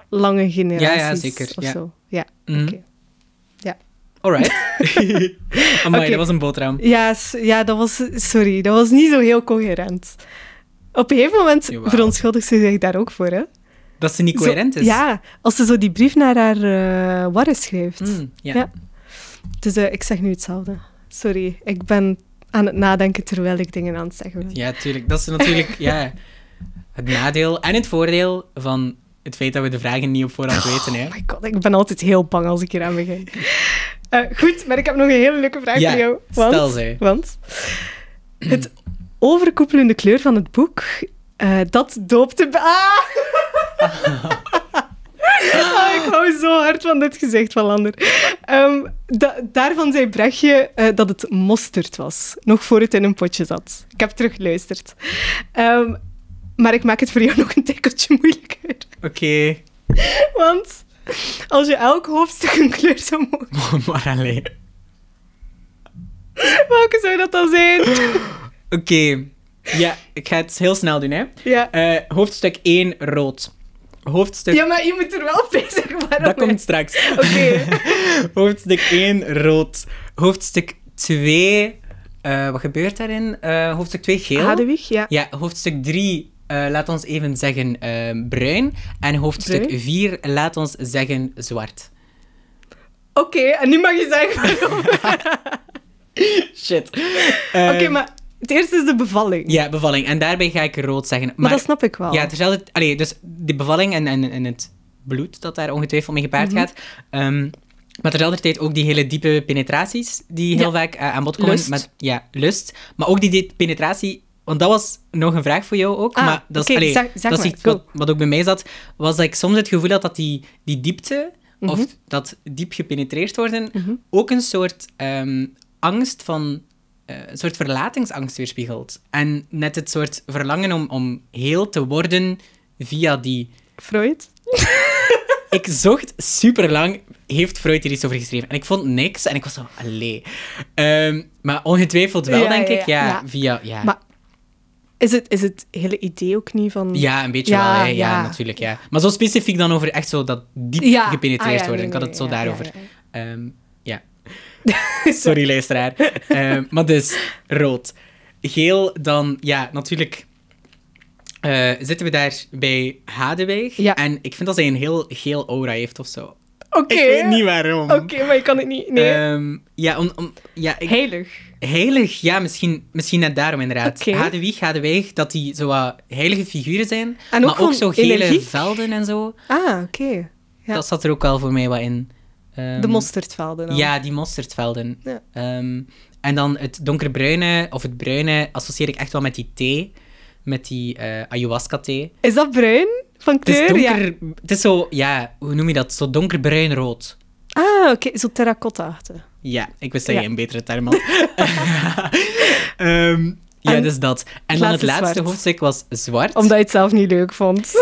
[0.09, 1.71] lange generaties zeker, of ja.
[1.71, 1.91] zo.
[2.07, 2.81] Ja, oké.
[3.57, 3.77] Ja.
[4.21, 4.53] Alright.
[5.85, 6.09] Amai, Oké.
[6.09, 6.77] dat was een boterham.
[6.81, 8.01] Ja, ja, dat was...
[8.13, 10.15] Sorry, dat was niet zo heel coherent.
[10.93, 11.89] Op een gegeven moment Jawel.
[11.89, 13.41] verontschuldigt ze zich daar ook voor, hè?
[13.99, 14.85] Dat ze niet Zo- coherent is.
[14.85, 17.99] Ja, als ze zo die brief naar haar eh warren schrijft.
[17.99, 18.53] Mm, ja.
[18.53, 18.71] Ja.
[19.59, 20.77] Dus eh, ik zeg nu hetzelfde.
[21.07, 24.49] Sorry, ik ben aan het nadenken terwijl ik dingen aan het zeggen ben.
[24.53, 25.09] Ja, tuurlijk.
[25.09, 26.13] Dat is natuurlijk ja,
[26.91, 28.95] het nadeel en het voordeel van
[29.27, 30.93] het feit dat we de vragen niet op voorhand weten.
[30.93, 31.05] Hè.
[31.05, 33.27] Oh my god, ik ben altijd heel bang als ik hier aan begin.
[34.09, 36.17] Eh, goed, maar ik heb nog een hele leuke vraag Ja, voor jou.
[36.33, 36.95] Want, stel ze.
[36.99, 37.37] Want
[38.39, 38.71] het
[39.19, 40.83] overkoepelende kleur van het boek,
[41.35, 42.49] eh, dat doopte...
[42.51, 42.99] Ah!
[45.53, 47.93] Ah, ik hou zo hard van dit gezicht van Lander.
[48.41, 53.13] Ehm, da- daarvan zei Brechtje eh, dat het mosterd was, nog voor het in een
[53.13, 53.85] potje zat.
[53.93, 54.93] Ik heb teruggeluisterd.
[55.51, 55.93] Ehm,
[56.57, 58.75] maar ik maak het voor jou nog een tikkeltje moeilijker.
[59.01, 59.57] Oké.
[60.35, 60.85] Want
[61.47, 63.81] als je elk hoofdstuk een kleur zou mogen...
[63.91, 64.47] maar alleen.
[66.67, 67.81] Welke zou dat dan zijn?
[68.79, 69.23] Oké.
[69.77, 71.23] Ja, ik ga het heel snel doen, hè.
[71.43, 71.71] Ja.
[71.71, 73.55] Eh, hoofdstuk 1, rood.
[74.03, 74.53] Hoofdstuk...
[74.53, 76.23] ja, maar je moet er wel zeggen waarom.
[76.23, 77.09] Dat komt straks.
[77.11, 77.65] Oké.
[78.33, 79.85] Hoofdstuk 1, rood.
[80.15, 81.79] Hoofdstuk 2...
[82.21, 83.37] eh, wat gebeurt daarin?
[83.41, 84.41] Eh, hoofdstuk 2, geel.
[84.41, 85.05] Hadewig, ja.
[85.09, 88.73] Ja, hoofdstuk 3, laat ons even zeggen eh, bruin.
[88.99, 89.79] En hoofdstuk Bruin?
[89.81, 91.89] 4, laat ons zeggen zwart.
[93.13, 94.83] Oké, en nu mag je zeggen waarom.
[96.65, 96.89] Shit.
[97.53, 99.51] Oké, maar het eerste is de bevalling.
[99.51, 100.05] Ja, bevalling.
[100.05, 101.33] En daarbij ga ik rood zeggen.
[101.35, 102.13] maar, dat snap ik wel.
[102.13, 102.63] Ja, terzelfde...
[102.71, 104.73] Allee, dus de bevalling en, en, en het
[105.03, 106.57] bloed dat daar ongetwijfeld mee gepaard Mhm.
[106.57, 106.73] gaat.
[107.09, 107.49] Ehm,
[108.01, 110.71] maar terzelfde tijd ook die hele diepe penetraties die heel Ja.
[110.71, 111.51] vaak eh, aan bod komen.
[111.51, 111.69] Lust.
[111.69, 112.73] Met, ja, lust.
[112.95, 114.23] Maar ook die, die penetratie...
[114.47, 116.13] Want dat was nog een vraag voor jou ook.
[116.13, 118.43] Ah, maar dat is, allee, zeg- zeg dat is iets wat, wat ook bij mij
[118.43, 118.65] zat.
[118.95, 121.31] Was dat ik soms het gevoel had dat die, die diepte...
[121.59, 121.71] Mhm.
[121.71, 123.69] Of dat diep gepenetreerd worden...
[123.73, 123.91] Mhm.
[124.09, 125.45] ook een soort ehm,
[125.79, 126.61] angst van...
[127.05, 129.01] eh, een soort verlatingsangst weerspiegelt.
[129.09, 132.39] En net het soort verlangen om, om heel te worden
[132.79, 133.49] via die...
[133.75, 134.29] Freud?
[135.49, 138.49] Ik zocht super lang, heeft Freud hier iets over geschreven.
[138.49, 139.25] En ik vond niks.
[139.25, 140.23] En ik was zo, allee.
[140.73, 142.85] Ehm, maar ongetwijfeld wel, Ja, denk ja, ik.
[142.85, 143.21] Ja, ja.
[143.25, 143.59] via...
[143.63, 143.83] Ja.
[143.83, 143.97] Maar
[144.97, 146.89] is het, is het hele idee ook niet van...
[146.93, 147.79] ja, een beetje Ja, wel.
[147.81, 147.85] Hè.
[147.87, 148.21] Ja, ja.
[148.21, 148.59] natuurlijk.
[148.59, 148.79] Ja.
[148.89, 151.09] Maar zo specifiek dan over echt zo dat diep Ja.
[151.09, 151.85] gepenetreerd Ah, ja, worden.
[151.85, 152.65] ik had het zo daarover.
[152.65, 152.71] ja,
[153.11, 153.31] ja.
[153.31, 153.47] Ehm,
[153.83, 154.01] ja.
[155.23, 155.93] Sorry, luisteraar.
[156.27, 157.17] Ehm, maar dus,
[157.47, 157.93] rood.
[158.41, 160.25] Geel, dan, ja, natuurlijk
[161.41, 163.75] eh, zitten we daar bij Hadeweg.
[163.75, 163.95] Ja.
[163.95, 166.35] En ik vind dat hij een heel geel aura heeft of zo.
[166.69, 166.93] Oké.
[166.93, 167.91] Ik weet niet waarom.
[167.91, 168.91] Oké, maar je kan het niet...
[168.91, 169.09] Nee.
[169.11, 171.27] Ehm, ja, om, om, ja ik, Heilig.
[171.59, 173.99] Heilig, ja, misschien, misschien net daarom inderdaad.
[173.99, 174.15] Oké.
[174.15, 177.17] Hadeweg, Hadeweg, dat die zo wat heilige figuren zijn.
[177.33, 178.41] Ook maar ook zo gele energiek.
[178.47, 179.33] velden en zo.
[179.47, 180.29] Ah, oké.
[180.65, 180.73] Ja.
[180.73, 182.09] Dat zat er ook wel voor mij wat in.
[182.55, 183.75] Ehm, De mosterdvelden dan.
[183.75, 184.99] Ja, die mosterdvelden.
[185.03, 185.21] Ja.
[185.33, 185.81] Ehm,
[186.21, 189.93] en dan het donkerbruine, of het bruine, associeer ik echt wel met die thee.
[190.43, 192.11] Met die eh, ayahuasca-thee.
[192.21, 192.87] Is dat bruin
[193.17, 193.67] van Het is kleur?
[193.67, 194.05] donker...
[194.05, 194.27] Ja.
[194.41, 195.93] Het is zo, ja, hoe noem je dat?
[195.93, 197.17] Zo donkerbruin-rood.
[197.49, 198.17] Ah, oké.
[198.17, 199.27] Zo terracotta-achtig.
[199.41, 200.21] Ja, ik wist dat Ja.
[200.21, 200.99] je een betere term had.
[202.77, 204.25] Ehm, ja, dus dat.
[204.45, 205.27] En dan het laatste zwart.
[205.27, 206.35] hoofdstuk was zwart.
[206.35, 207.71] Omdat je het zelf niet leuk vond.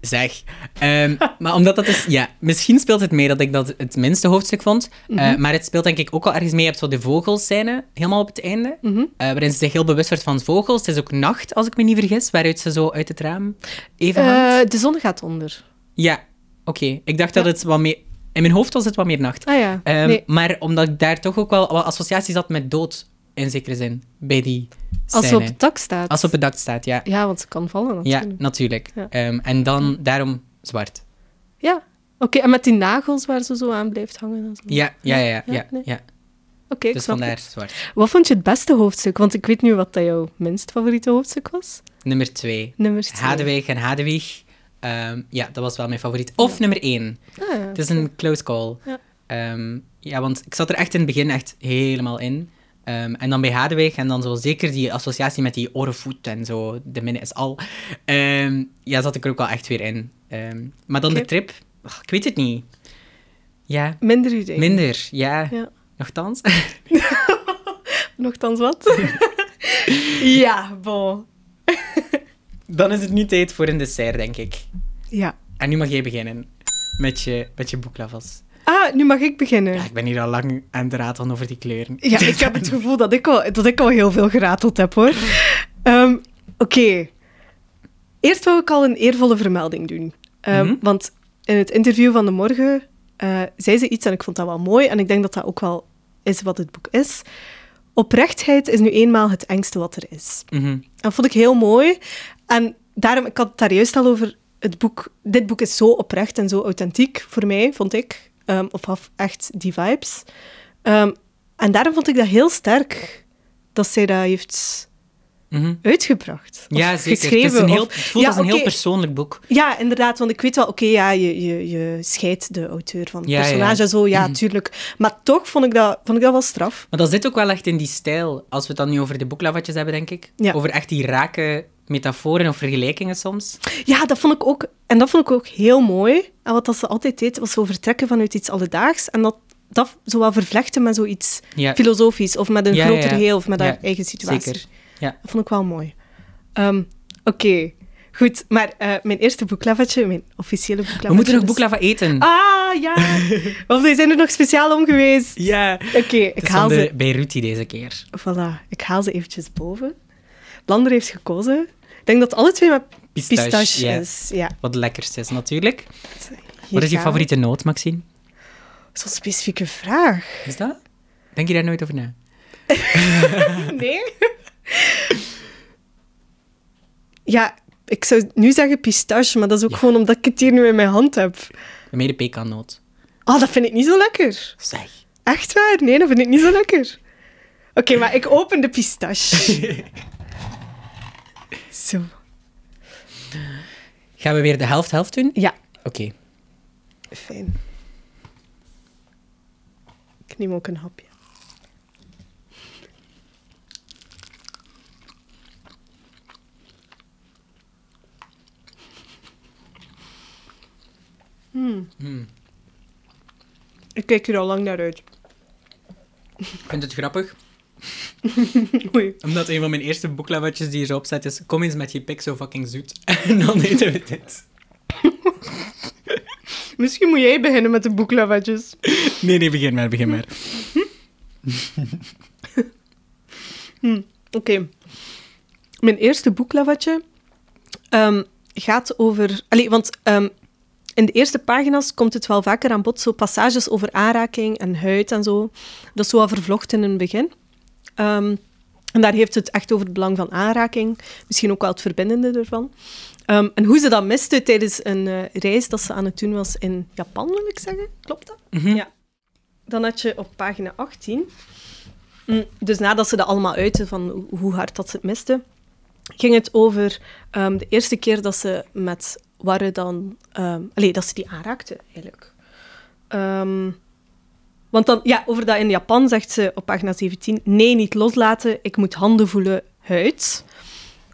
[0.00, 0.42] Zeg.
[0.78, 2.04] Ehm, maar omdat dat is...
[2.08, 4.88] Ja, misschien speelt het mee dat ik dat het minste hoofdstuk vond.
[5.08, 5.40] Eh, Mhm.
[5.40, 6.60] maar het speelt denk ik ook al ergens mee.
[6.60, 8.76] Je hebt zo de vogelscène, helemaal op het einde.
[8.80, 8.98] Mhm.
[8.98, 10.80] eh, waarin ze zich heel bewust wordt van vogels.
[10.86, 13.56] Het is ook nacht, als ik me niet vergis, waaruit ze zo uit het raam
[13.96, 14.22] even.
[14.22, 15.64] Eh, de zon gaat onder.
[15.94, 16.20] Ja,
[16.64, 17.00] oké.
[17.04, 17.96] Ik dacht dat het wat meer...
[18.34, 19.44] In mijn hoofd was het wat meer nacht.
[19.44, 19.80] Ah ja.
[19.84, 20.22] Ehm, nee.
[20.26, 24.40] Maar omdat ik daar toch ook wel associaties had met dood, in zekere zin, bij
[24.42, 24.68] die
[25.08, 25.40] Als ze scène.
[25.42, 26.08] op het dak staat.
[26.08, 27.00] Als ze op het dak staat, ja.
[27.04, 28.40] Ja, want ze kan vallen Ja, natuurlijk.
[28.40, 28.90] natuurlijk.
[28.94, 29.06] Ja.
[29.10, 31.02] Ehm, en dan daarom zwart.
[31.58, 31.82] Ja.
[32.18, 34.52] Oké, en met die nagels waar ze zo aan blijft hangen.
[34.66, 35.24] Ja, ja, ja.
[35.24, 35.82] ja, Ja, ja, nee.
[35.84, 36.00] ja.
[36.68, 37.40] Oké, Dus vandaar het.
[37.40, 37.90] zwart.
[37.94, 39.18] Wat vond je het beste hoofdstuk?
[39.18, 41.82] Want ik weet nu wat dat jouw minst favoriete hoofdstuk was.
[42.02, 42.74] Nummer twee.
[42.76, 43.20] Nummer twee.
[43.22, 44.42] Hadewig en Hadewig.
[44.84, 46.32] Ehm, ja, dat was wel mijn favoriet.
[46.36, 47.18] Of nummer één.
[47.40, 47.66] Ah, ja.
[47.66, 48.76] Het is een close call.
[48.84, 48.98] Ja.
[49.26, 52.50] Ehm, ja, want ik zat er echt in het begin echt helemaal in.
[52.84, 56.44] Ehm, en dan bij Hadewig en dan zo zeker die associatie met die orenvoet en
[56.44, 57.58] zo, de minne is al.
[58.82, 60.12] Ja, zat ik er ook wel echt weer in.
[60.86, 61.50] Maar dan de trip,
[62.02, 62.64] ik weet het niet.
[63.66, 64.58] Ja, Minder idee.
[64.58, 65.08] minder.
[65.10, 65.68] Ja, Ja.
[65.96, 66.40] nogthans.
[68.16, 68.96] Nochtans wat?
[70.42, 71.24] ja, bon.
[72.66, 74.64] Dan is het nu tijd voor een dessert, denk ik.
[75.08, 75.36] Ja.
[75.56, 76.46] En nu mag jij beginnen
[76.98, 78.42] met je, met je boeklavas.
[78.64, 79.74] Ah, nu mag ik beginnen.
[79.74, 81.96] Ja, ik ben hier al lang aan het ratelen over die kleuren.
[82.00, 84.94] Ja, ik heb het gevoel dat ik al, dat ik al heel veel gerateld heb,
[84.94, 85.12] hoor.
[85.82, 86.16] Ehm,
[86.58, 87.08] Oké.
[88.20, 90.12] Eerst wou ik al een eervolle vermelding doen.
[90.40, 90.74] Ehm, Mhm.
[90.80, 91.12] Want
[91.44, 92.82] in het interview van de morgen
[93.16, 94.86] eh, zei ze iets en ik vond dat wel mooi.
[94.86, 95.86] En ik denk dat dat ook wel
[96.22, 97.22] is wat het boek is.
[97.94, 100.44] Oprechtheid is nu eenmaal het engste wat er is.
[100.50, 100.76] Mhm.
[100.96, 101.98] Dat vond ik heel mooi.
[102.46, 105.86] En daarom, ik had het daar juist al over, het boek, dit boek is zo
[105.90, 108.30] oprecht en zo authentiek voor mij, vond ik.
[108.44, 110.22] Ehm, of had echt die vibes.
[110.82, 111.12] Ehm,
[111.56, 113.24] en daarom vond ik dat heel sterk
[113.72, 114.88] dat zij dat heeft
[115.48, 115.74] Mhm.
[115.82, 116.64] uitgebracht.
[116.68, 117.20] Ja, zeker.
[117.20, 117.42] geschreven.
[117.44, 119.40] het, is een heel, of- het voelt Ja, als een heel persoonlijk boek.
[119.48, 123.20] Ja, inderdaad, want ik weet wel, oké, ja, je, je, je scheidt de auteur van
[123.20, 124.32] het Ja, personage zo, ja, Mhm.
[124.32, 124.94] tuurlijk.
[124.98, 126.86] Maar toch vond ik, dat, vond ik dat wel straf.
[126.90, 128.46] Maar dat zit ook wel echt in die stijl.
[128.48, 130.32] Als we het dan nu over de boeklavatjes hebben, denk ik.
[130.54, 133.58] Over echt die rake metaforen of vergelijkingen soms.
[133.84, 136.30] Ja, dat vond ik ook, en dat vond ik ook heel mooi.
[136.42, 139.10] En wat dat ze altijd deed, was zo vertrekken vanuit iets alledaags.
[139.10, 139.36] En dat,
[139.70, 143.16] dat zo wel vervlechten met zoiets Ja, filosofisch, of met een Ja, groter ja.
[143.16, 144.40] geheel, of met haar eigen situatie.
[144.54, 144.64] zeker.
[144.98, 145.16] Ja.
[145.22, 145.94] Dat vond ik wel mooi.
[146.52, 146.82] Ehm,
[147.26, 147.72] Oké,
[148.12, 148.44] goed.
[148.48, 151.08] Maar eh, mijn eerste boeklavetje, mijn officiële boeklavetje...
[151.08, 152.18] We moeten nog is- boeklava eten.
[152.18, 152.94] Ah, ja.
[153.66, 155.38] Want we zijn er nog speciaal om geweest.
[155.38, 155.80] Ja.
[155.94, 156.76] Oké, ik haal ze...
[156.76, 158.04] de Beiruti deze keer.
[158.20, 159.94] Voilà, ik haal ze eventjes boven.
[160.66, 161.68] Lander heeft gekozen.
[162.00, 164.30] Ik denk dat alle twee met Pistache, is.
[164.34, 164.46] Ja.
[164.60, 165.84] Wat het lekkerste is natuurlijk.
[166.70, 167.98] Wat is je favoriete noot, Maxine?
[168.92, 170.42] Zo'n specifieke vraag.
[170.46, 170.76] Is dat?
[171.34, 172.14] Denk je daar nooit over na?
[173.76, 174.00] Nee?
[177.24, 177.54] ja,
[177.86, 179.76] ik zou nu zeggen pistache, maar dat is ook Ja.
[179.76, 181.36] gewoon omdat ik het hier nu in mijn hand heb.
[181.90, 182.80] Mede pekannoot.
[183.24, 184.54] Ah, dat vind ik niet zo lekker.
[184.58, 184.90] Zeg.
[185.22, 185.76] Echt waar?
[185.80, 186.98] Nee, dat vind ik niet zo lekker.
[187.74, 189.36] Oké, maar ik open de pistache.
[191.88, 192.02] zo.
[194.16, 195.30] Gaan we weer de helft-helft doen?
[195.34, 196.12] Ja, Oké.
[197.10, 197.54] fijn.
[200.26, 201.06] Ik neem ook een hapje.
[211.50, 211.88] Hmm.
[211.96, 212.26] Hmm.
[213.92, 215.02] Ik kijk er al lang naar uit.
[216.36, 217.34] Ik vind het grappig,
[218.96, 219.14] Oei.
[219.20, 222.20] omdat een van mijn eerste boeklavatjes die erop staat is kom eens met je pik
[222.20, 222.92] zo fucking zoet.
[223.28, 224.44] En dan eten we dit.
[226.76, 228.74] Misschien moet jij beginnen met de boeklavatjes.
[229.20, 230.24] Nee, nee, begin maar, begin maar.
[234.30, 234.68] Oké.
[235.80, 237.02] Mijn eerste boeklavatje
[237.88, 238.22] ehm,
[238.54, 239.40] gaat over...
[239.48, 240.28] Allee, want ehm,
[240.94, 244.76] in de eerste pagina's komt het wel vaker aan bod, zo passages over aanraking en
[244.76, 245.50] huid en zo.
[245.94, 247.32] Dat is zo vervlochten in het begin.
[247.94, 248.36] Ehm,
[248.92, 250.98] en daar heeft het echt over het belang van aanraking.
[251.26, 252.72] Misschien ook wel het verbindende ervan.
[253.24, 256.32] Ehm, en hoe ze dat miste tijdens een eh, reis dat ze aan het doen
[256.32, 257.86] was in Japan, wil ik zeggen.
[258.00, 258.36] Klopt dat?
[258.50, 258.74] Mhm.
[258.76, 258.88] Ja.
[259.66, 261.28] Dan had je op pagina 18...
[262.26, 265.40] Mm, Dus nadat ze dat allemaal uiten van hoe- hard dat ze het miste,
[266.16, 270.16] ging het over ehm, de eerste keer dat ze met Warre dan...
[270.74, 272.32] allee, dat ze die aanraakte, eigenlijk.
[274.74, 278.58] Want dan, ja, over dat in Japan zegt ze op pagina 17, nee, niet loslaten,
[278.62, 280.44] ik moet handen voelen, huid.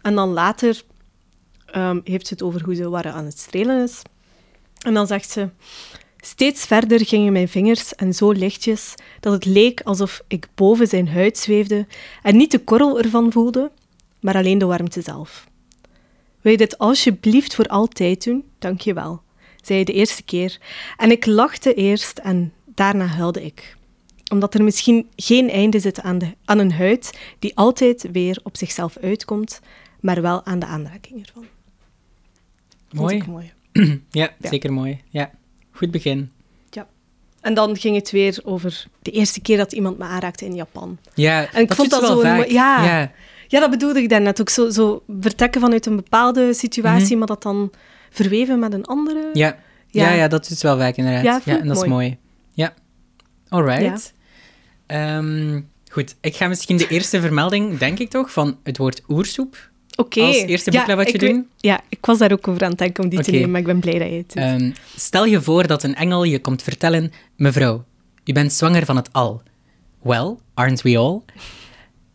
[0.01, 0.81] En dan later
[1.65, 4.01] ehm, heeft ze het over hoe ze Warre aan het strelen is.
[4.79, 5.49] En dan zegt ze...
[6.17, 11.09] Steeds verder gingen mijn vingers en zo lichtjes dat het leek alsof ik boven zijn
[11.09, 11.87] huid zweefde
[12.23, 13.71] en niet de korrel ervan voelde,
[14.19, 15.47] maar alleen de warmte zelf.
[16.41, 18.43] Wil je dit alsjeblieft voor altijd doen?
[18.59, 19.21] Dank je wel,
[19.61, 20.57] zei de eerste keer.
[20.97, 23.75] En ik lachte eerst en daarna huilde ik.
[24.31, 28.57] Omdat er misschien geen einde zit aan, de, aan een huid die altijd weer op
[28.57, 29.59] zichzelf uitkomt,
[29.99, 31.45] maar wel aan de aanraking ervan.
[32.89, 33.15] Vond Mooi.
[33.15, 33.51] ik mooi.
[34.09, 34.49] Ja, Ja.
[34.49, 35.01] zeker mooi.
[35.09, 35.31] Ja.
[35.71, 36.31] Goed begin.
[37.41, 40.97] En dan ging het weer over de eerste keer dat iemand me aanraakte in Japan.
[41.13, 42.35] Ja, En ik vond doet dat wel zo vaak.
[42.37, 42.83] mooi- ja.
[42.85, 43.11] ja.
[43.47, 44.49] Ja, dat bedoelde ik daarnet ook.
[44.49, 47.17] Zo, zo vertrekken vanuit een bepaalde situatie, Mhm.
[47.17, 47.71] maar dat dan
[48.09, 49.29] verweven met een andere.
[49.33, 49.57] Ja.
[49.87, 50.09] Ja.
[50.09, 50.13] Ja.
[50.15, 51.23] ja, dat is wel vaak inderdaad.
[51.23, 52.17] Ja, Ja, en dat is mooi.
[53.51, 53.57] Ja.
[53.57, 54.13] Alright.
[54.85, 59.69] Ehm, goed, ik ga misschien de eerste vermelding, denk ik toch, van het woord oersoep
[59.95, 60.21] Oké.
[60.21, 61.47] als eerste Ja, boeklavetje ik weet- doen.
[61.57, 63.65] Ja, ik was daar ook over aan het denken om die te nemen, maar ik
[63.65, 64.43] ben blij dat je het doet.
[64.43, 67.85] Ehm, stel je voor dat een engel je komt vertellen: Mevrouw,
[68.25, 69.41] u bent zwanger van het al.
[70.01, 71.21] Well, aren't we all?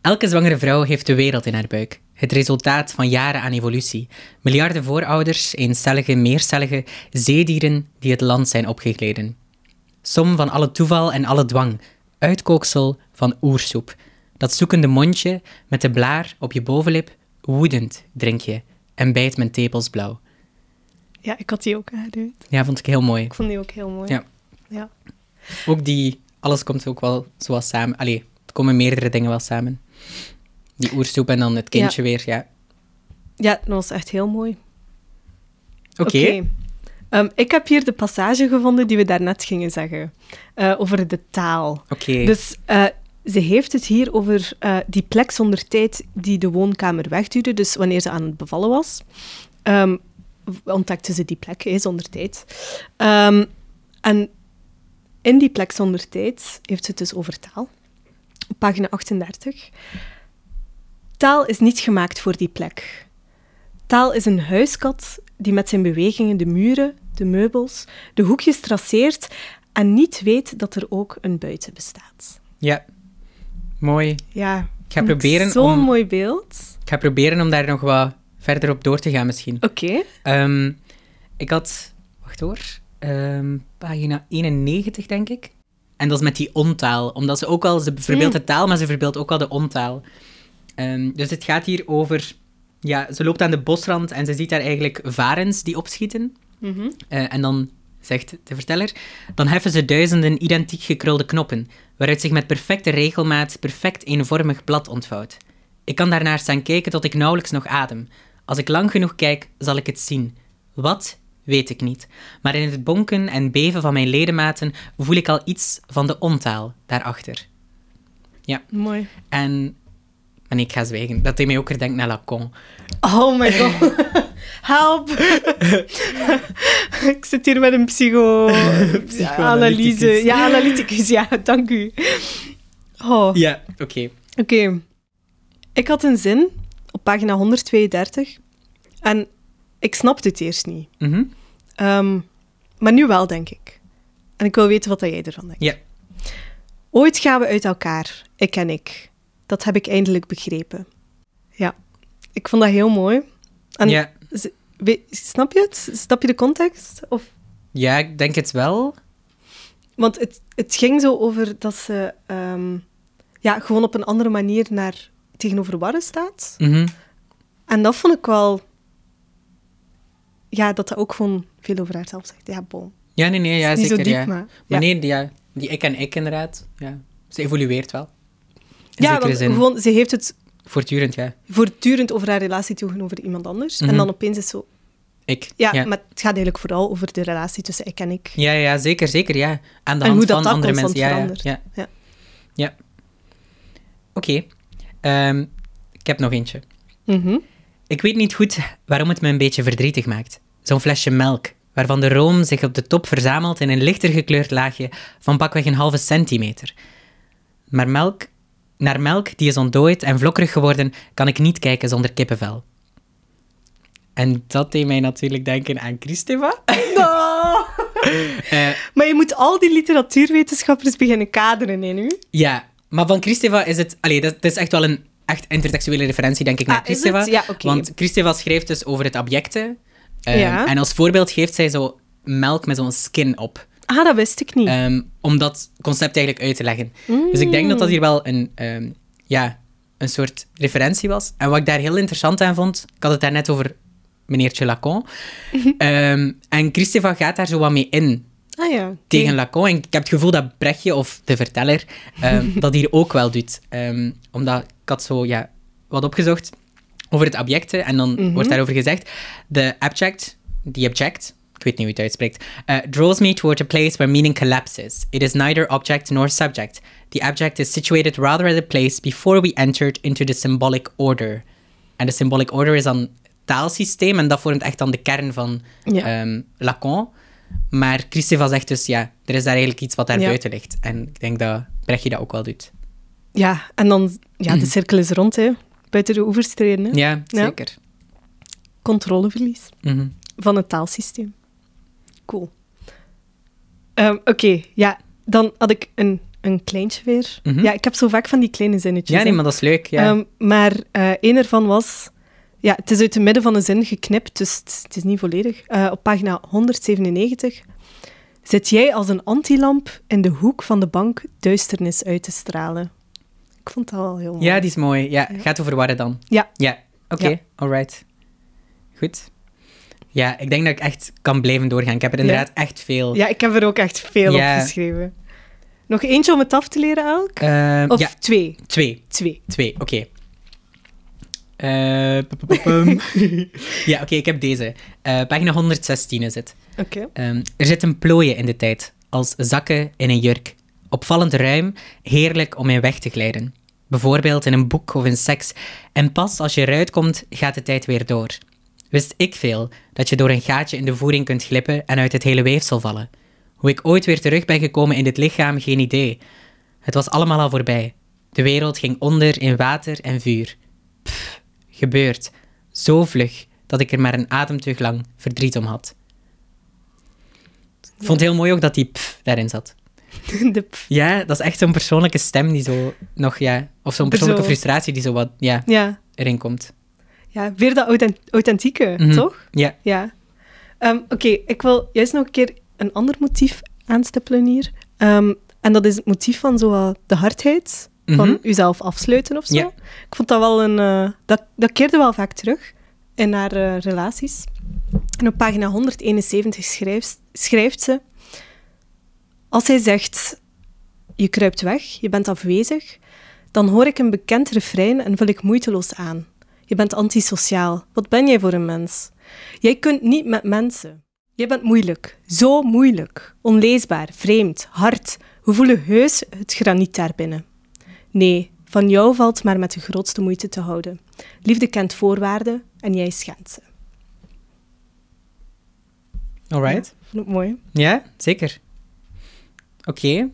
[0.01, 2.01] Elke zwangere vrouw heeft de wereld in haar buik.
[2.13, 4.07] Het resultaat van jaren aan evolutie.
[4.41, 9.35] Miljarden voorouders, eencellige, meercellige zeedieren die het land zijn opgegleden.
[10.07, 11.81] Som van alle toeval en alle dwang.
[12.17, 13.95] Uitkooksel van oersoep.
[14.37, 18.61] Dat zoekende mondje met de blaar op je bovenlip, woedend drink je
[18.95, 20.19] en bijt mijn tepels blauw.
[21.21, 22.45] Ja, ik had die ook aangeduid.
[22.49, 23.23] Ja, vond ik heel mooi.
[23.23, 24.11] Ik vond die ook heel mooi.
[24.11, 24.23] Ja.
[24.69, 24.89] Ja.
[25.65, 27.97] Ook die, alles komt ook wel zoals samen.
[27.97, 29.81] Allee, er komen meerdere dingen wel samen.
[30.75, 32.47] Die oersoep en dan het kindje weer, ja.
[33.35, 34.57] Ja, dat was echt heel mooi.
[35.97, 36.43] Oké.
[37.09, 40.13] Ehm, ik heb hier de passage gevonden die we daarnet gingen zeggen.
[40.53, 41.83] eh, over de taal.
[41.89, 42.25] Oké.
[42.25, 42.85] Dus eh,
[43.25, 47.53] ze heeft het hier over eh, die plek zonder tijd die de woonkamer wegduwde.
[47.53, 49.01] Dus wanneer ze aan het bevallen was,
[49.63, 49.97] ehm,
[50.63, 52.45] ontdekte ze die plek hè, zonder tijd.
[52.97, 53.45] Ehm,
[54.01, 54.29] en
[55.21, 57.69] in die plek zonder tijd heeft ze het dus over taal.
[58.49, 59.69] Op pagina 38.
[61.17, 63.06] Taal is niet gemaakt voor die plek.
[63.87, 69.27] Taal is een huiskat die met zijn bewegingen de muren, de meubels, de hoekjes traceert
[69.73, 72.39] en niet weet dat er ook een buiten bestaat.
[72.57, 72.85] Ja.
[73.79, 74.15] Mooi.
[74.29, 76.77] Ja, Ik ga proberen zo'n mooi beeld.
[76.81, 79.57] ik ga proberen om daar nog wat verder op door te gaan misschien.
[79.61, 80.03] Oké.
[80.23, 80.71] Ehm,
[81.37, 82.59] ik had, wacht hoor,
[82.99, 85.51] ehm, pagina 91 denk ik.
[85.97, 88.77] En dat is met die ontaal, omdat ze ook al, ze verbeeldt de taal, maar
[88.77, 90.01] ze verbeeldt ook al de ontaal.
[90.75, 92.33] Ehm, dus het gaat hier over,
[92.87, 96.35] ja, ze loopt aan de bosrand en ze ziet daar eigenlijk varens die opschieten.
[96.59, 96.89] Mhm.
[97.07, 97.69] Eh, en dan
[97.99, 98.91] zegt de verteller,
[99.35, 101.67] dan heffen ze duizenden identiek gekrulde knoppen,
[101.97, 105.37] waaruit zich met perfecte regelmaat perfect eenvormig blad ontvouwt.
[105.83, 108.07] Ik kan daarnaar staan kijken tot ik nauwelijks nog adem.
[108.45, 110.37] Als ik lang genoeg kijk, zal ik het zien.
[110.73, 111.19] Wat?
[111.43, 112.07] Weet ik niet.
[112.41, 116.19] Maar in het bonken en beven van mijn ledematen voel ik al iets van de
[116.19, 117.47] ontaal daarachter.
[118.69, 119.07] Mooi.
[119.29, 119.75] En...
[120.49, 121.23] Nee, ik ga zwijgen.
[121.23, 122.51] Dat deed mij ook denken naar Lacan.
[123.01, 123.93] Oh my god.
[124.61, 125.09] Help.
[127.15, 128.49] ik zit hier met een psycho...
[129.37, 130.07] analyse.
[130.23, 131.07] Ja, analyticus.
[131.07, 131.91] Ja, dank u.
[133.03, 134.09] Oh, Ja, oké.
[134.35, 134.79] oké.
[135.73, 136.49] Ik had een zin
[136.91, 138.37] op pagina 132
[139.01, 139.27] en
[139.79, 140.87] ik snapte het eerst niet.
[140.97, 141.23] Mhm.
[141.75, 142.19] Ehm,
[142.77, 143.79] maar nu wel, denk ik.
[144.37, 145.63] En ik wil weten wat jij ervan denkt.
[145.63, 145.73] Ja.
[146.89, 149.09] Ooit gaan we uit elkaar, ik en ik.
[149.47, 150.87] Dat heb ik eindelijk begrepen.
[151.51, 151.75] Ja,
[152.33, 153.21] ik vond dat heel mooi.
[153.75, 154.11] En Ja.
[154.77, 155.97] we- snap je het?
[155.97, 157.01] Snap je de context?
[157.09, 157.23] Of,
[157.71, 158.95] ja, ik denk het wel.
[159.95, 162.77] want het, het ging zo over dat ze ehm,
[163.39, 166.55] ja, gewoon op een andere manier naar tegenover Warren staat.
[166.57, 166.87] Mhm.
[167.65, 168.61] En dat vond ik wel...
[170.49, 172.47] Ja, dat dat ook gewoon veel over haarzelf zegt.
[172.47, 172.93] Ja, bon.
[173.13, 173.81] Ja, nee, nee, ja, zeker.
[173.81, 174.25] niet zo diep, ja.
[174.25, 174.47] maar...
[174.67, 178.09] Maar nee, die, ja, die ik en ik inderdaad, ja, ze evolueert wel.
[179.03, 179.53] Ja, want zin.
[179.53, 180.35] gewoon, ze heeft het
[180.67, 181.33] Voortdurend, ja.
[181.49, 183.79] voortdurend over haar relatie tegenover iemand anders.
[183.79, 183.89] Mhm.
[183.89, 184.65] En dan opeens is het zo...
[185.25, 185.51] Ik.
[185.55, 185.85] Ja, ja.
[185.85, 188.31] maar het gaat eigenlijk vooral over de relatie tussen ik en ik.
[188.35, 189.59] Ja, ja, zeker, zeker, ja.
[189.83, 190.97] Aan de En hand hoe dat van dat andere mensen.
[190.99, 191.43] Ja, ja, verandert.
[191.43, 191.61] ja.
[191.73, 191.87] Ja.
[192.53, 192.75] Ja.
[194.13, 194.43] Oké.
[195.01, 195.45] Ehm,
[195.91, 196.61] ik heb nog eentje.
[197.03, 197.37] Mhm.
[197.87, 200.39] Ik weet niet goed waarom het me een beetje verdrietig maakt.
[200.61, 204.51] Zo'n flesje melk, waarvan de room zich op de top verzamelt in een lichter gekleurd
[204.51, 204.89] laagje
[205.19, 206.73] van pakweg een halve centimeter.
[207.69, 208.27] Maar melk,
[208.77, 212.63] naar melk die is ontdooid en vlokkerig geworden, kan ik niet kijken zonder kippenvel.
[214.13, 216.57] En dat deed mij natuurlijk denken aan Christeva.
[218.49, 222.17] Eh, Maar je moet al die literatuurwetenschappers beginnen kaderen in u.
[222.29, 223.97] Ja, maar van Kristeva is het...
[223.99, 227.27] Allee, dat, dat is echt wel een echt intertextuele referentie, denk ik, naar Ah?
[227.27, 227.67] Ja, oké.
[227.67, 229.77] Want Kristeva schrijft dus over het objecten.
[230.19, 230.65] Ja.
[230.67, 233.67] En als voorbeeld geeft zij zo melk met zo'n skin op.
[233.87, 234.67] Ah, dat wist ik niet.
[234.67, 236.93] ehm, om dat concept eigenlijk uit te leggen.
[237.31, 238.89] Dus ik denk dat dat hier wel een, ehm,
[239.25, 239.59] ja,
[239.97, 241.33] een soort referentie was.
[241.37, 243.75] En wat ik daar heel interessant aan vond, ik had het daar net over
[244.25, 245.05] meneertje Lacan.
[245.77, 248.25] Ehm, en Kristeva gaat daar zo wat mee in
[248.55, 248.95] ah ja.
[249.07, 249.67] tegen Lacan.
[249.67, 251.83] En ik heb het gevoel dat Brechtje, of de verteller,
[252.55, 253.59] dat hier ook wel doet.
[254.31, 255.49] Omdat ik had zo ja,
[255.87, 256.49] wat opgezocht
[257.09, 257.85] over het objecten.
[257.85, 259.09] En dan wordt daarover gezegd:
[259.51, 260.37] The abject,
[260.71, 261.36] the object, ik
[261.67, 265.05] weet niet hoe je het uitspreekt, uh, draws me toward a place where meaning collapses.
[265.09, 266.81] It is neither object nor subject.
[267.09, 271.43] The abject is situated rather at a place before we entered into the symbolic order.
[271.95, 273.07] En de symbolic order is dan
[273.45, 276.19] taalsysteem en dat vormt echt dan de kern van Ja.
[276.21, 277.09] ehm, Lacan.
[277.69, 280.25] Maar Kristeva zegt dus, ja, er is daar eigenlijk iets wat daar Ja.
[280.25, 280.77] buiten ligt.
[280.81, 282.71] En ik denk dat Brechtje dat ook wel doet.
[283.31, 284.17] Ja, en dan...
[284.37, 285.51] Ja, de cirkel is rond, hè.
[285.89, 286.91] Buiten de oevers treden, hè.
[286.93, 287.45] Ja, Ja.
[287.45, 287.75] zeker.
[288.81, 290.07] Controleverlies Mhm.
[290.37, 291.33] van het taalsysteem.
[292.27, 292.49] Cool.
[293.93, 294.97] Ehm, Oké, ja.
[295.25, 297.39] Dan had ik een, een kleintje weer.
[297.43, 297.59] Mhm.
[297.63, 299.17] Ja, ik heb zo vaak van die kleine zinnetjes.
[299.17, 299.85] Ja, nee, maar dat is leuk.
[299.87, 300.03] Ja.
[300.03, 302.09] Ehm, maar eh een ervan was...
[302.59, 305.19] Ja, het is uit het midden van een zin geknipt, dus het, het is niet
[305.19, 305.61] volledig.
[305.61, 307.61] Eh, op pagina 197
[308.43, 312.91] zit jij als een antilamp in de hoek van de bank duisternis uit te stralen.
[313.61, 314.45] Ik vond dat wel heel mooi.
[314.45, 315.09] ja, die is mooi.
[315.09, 316.19] Ja, gaat over warren dan.
[316.23, 316.49] Ja.
[316.53, 316.77] Ja,
[317.09, 317.27] oké.
[317.27, 317.39] Ja.
[317.55, 318.05] Alright.
[318.95, 319.31] Goed.
[320.17, 321.95] Ja, ik denk dat ik echt kan blijven doorgaan.
[321.95, 323.15] Ik heb er inderdaad echt veel.
[323.15, 324.55] Ja, ik heb er ook echt veel Ja.
[324.55, 325.13] op geschreven.
[325.87, 327.39] Nog eentje om het af te leren, Elk?
[327.39, 328.55] Ehm, Of ja, twee?
[328.67, 329.03] twee.
[329.07, 329.41] Twee.
[329.47, 330.05] Twee, oké.
[331.55, 332.17] Eh,
[333.85, 334.73] ja, oké, ik heb deze.
[335.01, 336.55] Eh, pagina 116 is het.
[336.77, 337.07] Oké.
[337.13, 340.55] Ehm, er zitten plooien in de tijd, als zakken in een jurk.
[340.89, 343.53] Opvallend ruim, heerlijk om in weg te glijden.
[343.87, 345.53] Bijvoorbeeld in een boek of in seks.
[345.93, 348.27] En pas als je eruit komt, gaat de tijd weer door.
[348.89, 352.11] Wist ik veel dat je door een gaatje in de voering kunt glippen en uit
[352.11, 353.09] het hele weefsel vallen.
[353.55, 356.19] Hoe ik ooit weer terug ben gekomen in dit lichaam, geen idee.
[356.79, 357.93] Het was allemaal al voorbij.
[358.31, 360.57] De wereld ging onder in water en vuur.
[361.03, 362.31] Pff, gebeurd.
[362.71, 365.95] Zo vlug dat ik er maar een ademteug lang verdriet om had.
[367.81, 369.75] Ik vond het heel mooi ook dat die pff daarin zat.
[370.51, 373.67] De Ja, dat is echt zo'n persoonlijke stem die zo nog, ja...
[373.83, 375.99] Of zo'n persoonlijke frustratie die zo wat, ja, ja.
[376.15, 376.73] erin komt.
[377.43, 379.11] Ja, weer dat authen- authentieke, Mhm.
[379.11, 379.47] toch?
[379.51, 379.75] Ja.
[379.81, 380.13] Ja.
[380.77, 384.71] Ehm, Oké, ik wil juist nog een keer een ander motief aanstippelen hier.
[384.97, 388.37] Ehm, en dat is het motief van zo wat de hardheid, van Mhm.
[388.41, 389.55] uzelf afsluiten of zo.
[389.55, 389.65] Ja.
[390.09, 390.79] Ik vond dat wel een...
[390.79, 392.73] eh, dat, dat keerde wel vaak terug
[393.15, 394.43] in haar eh, relaties.
[395.19, 398.01] En op pagina 171 schrijft, schrijft ze...
[399.49, 400.41] Als hij zegt,
[401.15, 402.97] je kruipt weg, je bent afwezig,
[403.51, 406.25] dan hoor ik een bekend refrein en vul ik moeiteloos aan.
[406.67, 407.85] Je bent antisociaal.
[407.93, 409.09] Wat ben jij voor een mens?
[409.59, 411.03] Jij kunt niet met mensen.
[411.35, 412.19] Jij bent moeilijk.
[412.27, 413.35] Zo moeilijk.
[413.41, 415.17] Onleesbaar, vreemd, hard.
[415.43, 417.45] We voelen heus het graniet daarbinnen.
[418.11, 420.99] Nee, van jou valt maar met de grootste moeite te houden.
[421.41, 423.61] Liefde kent voorwaarden en jij schendt ze.
[426.47, 426.95] Alright.
[427.03, 427.61] Vond ik mooi.
[427.71, 428.59] Ja, zeker.
[429.83, 430.29] Oké.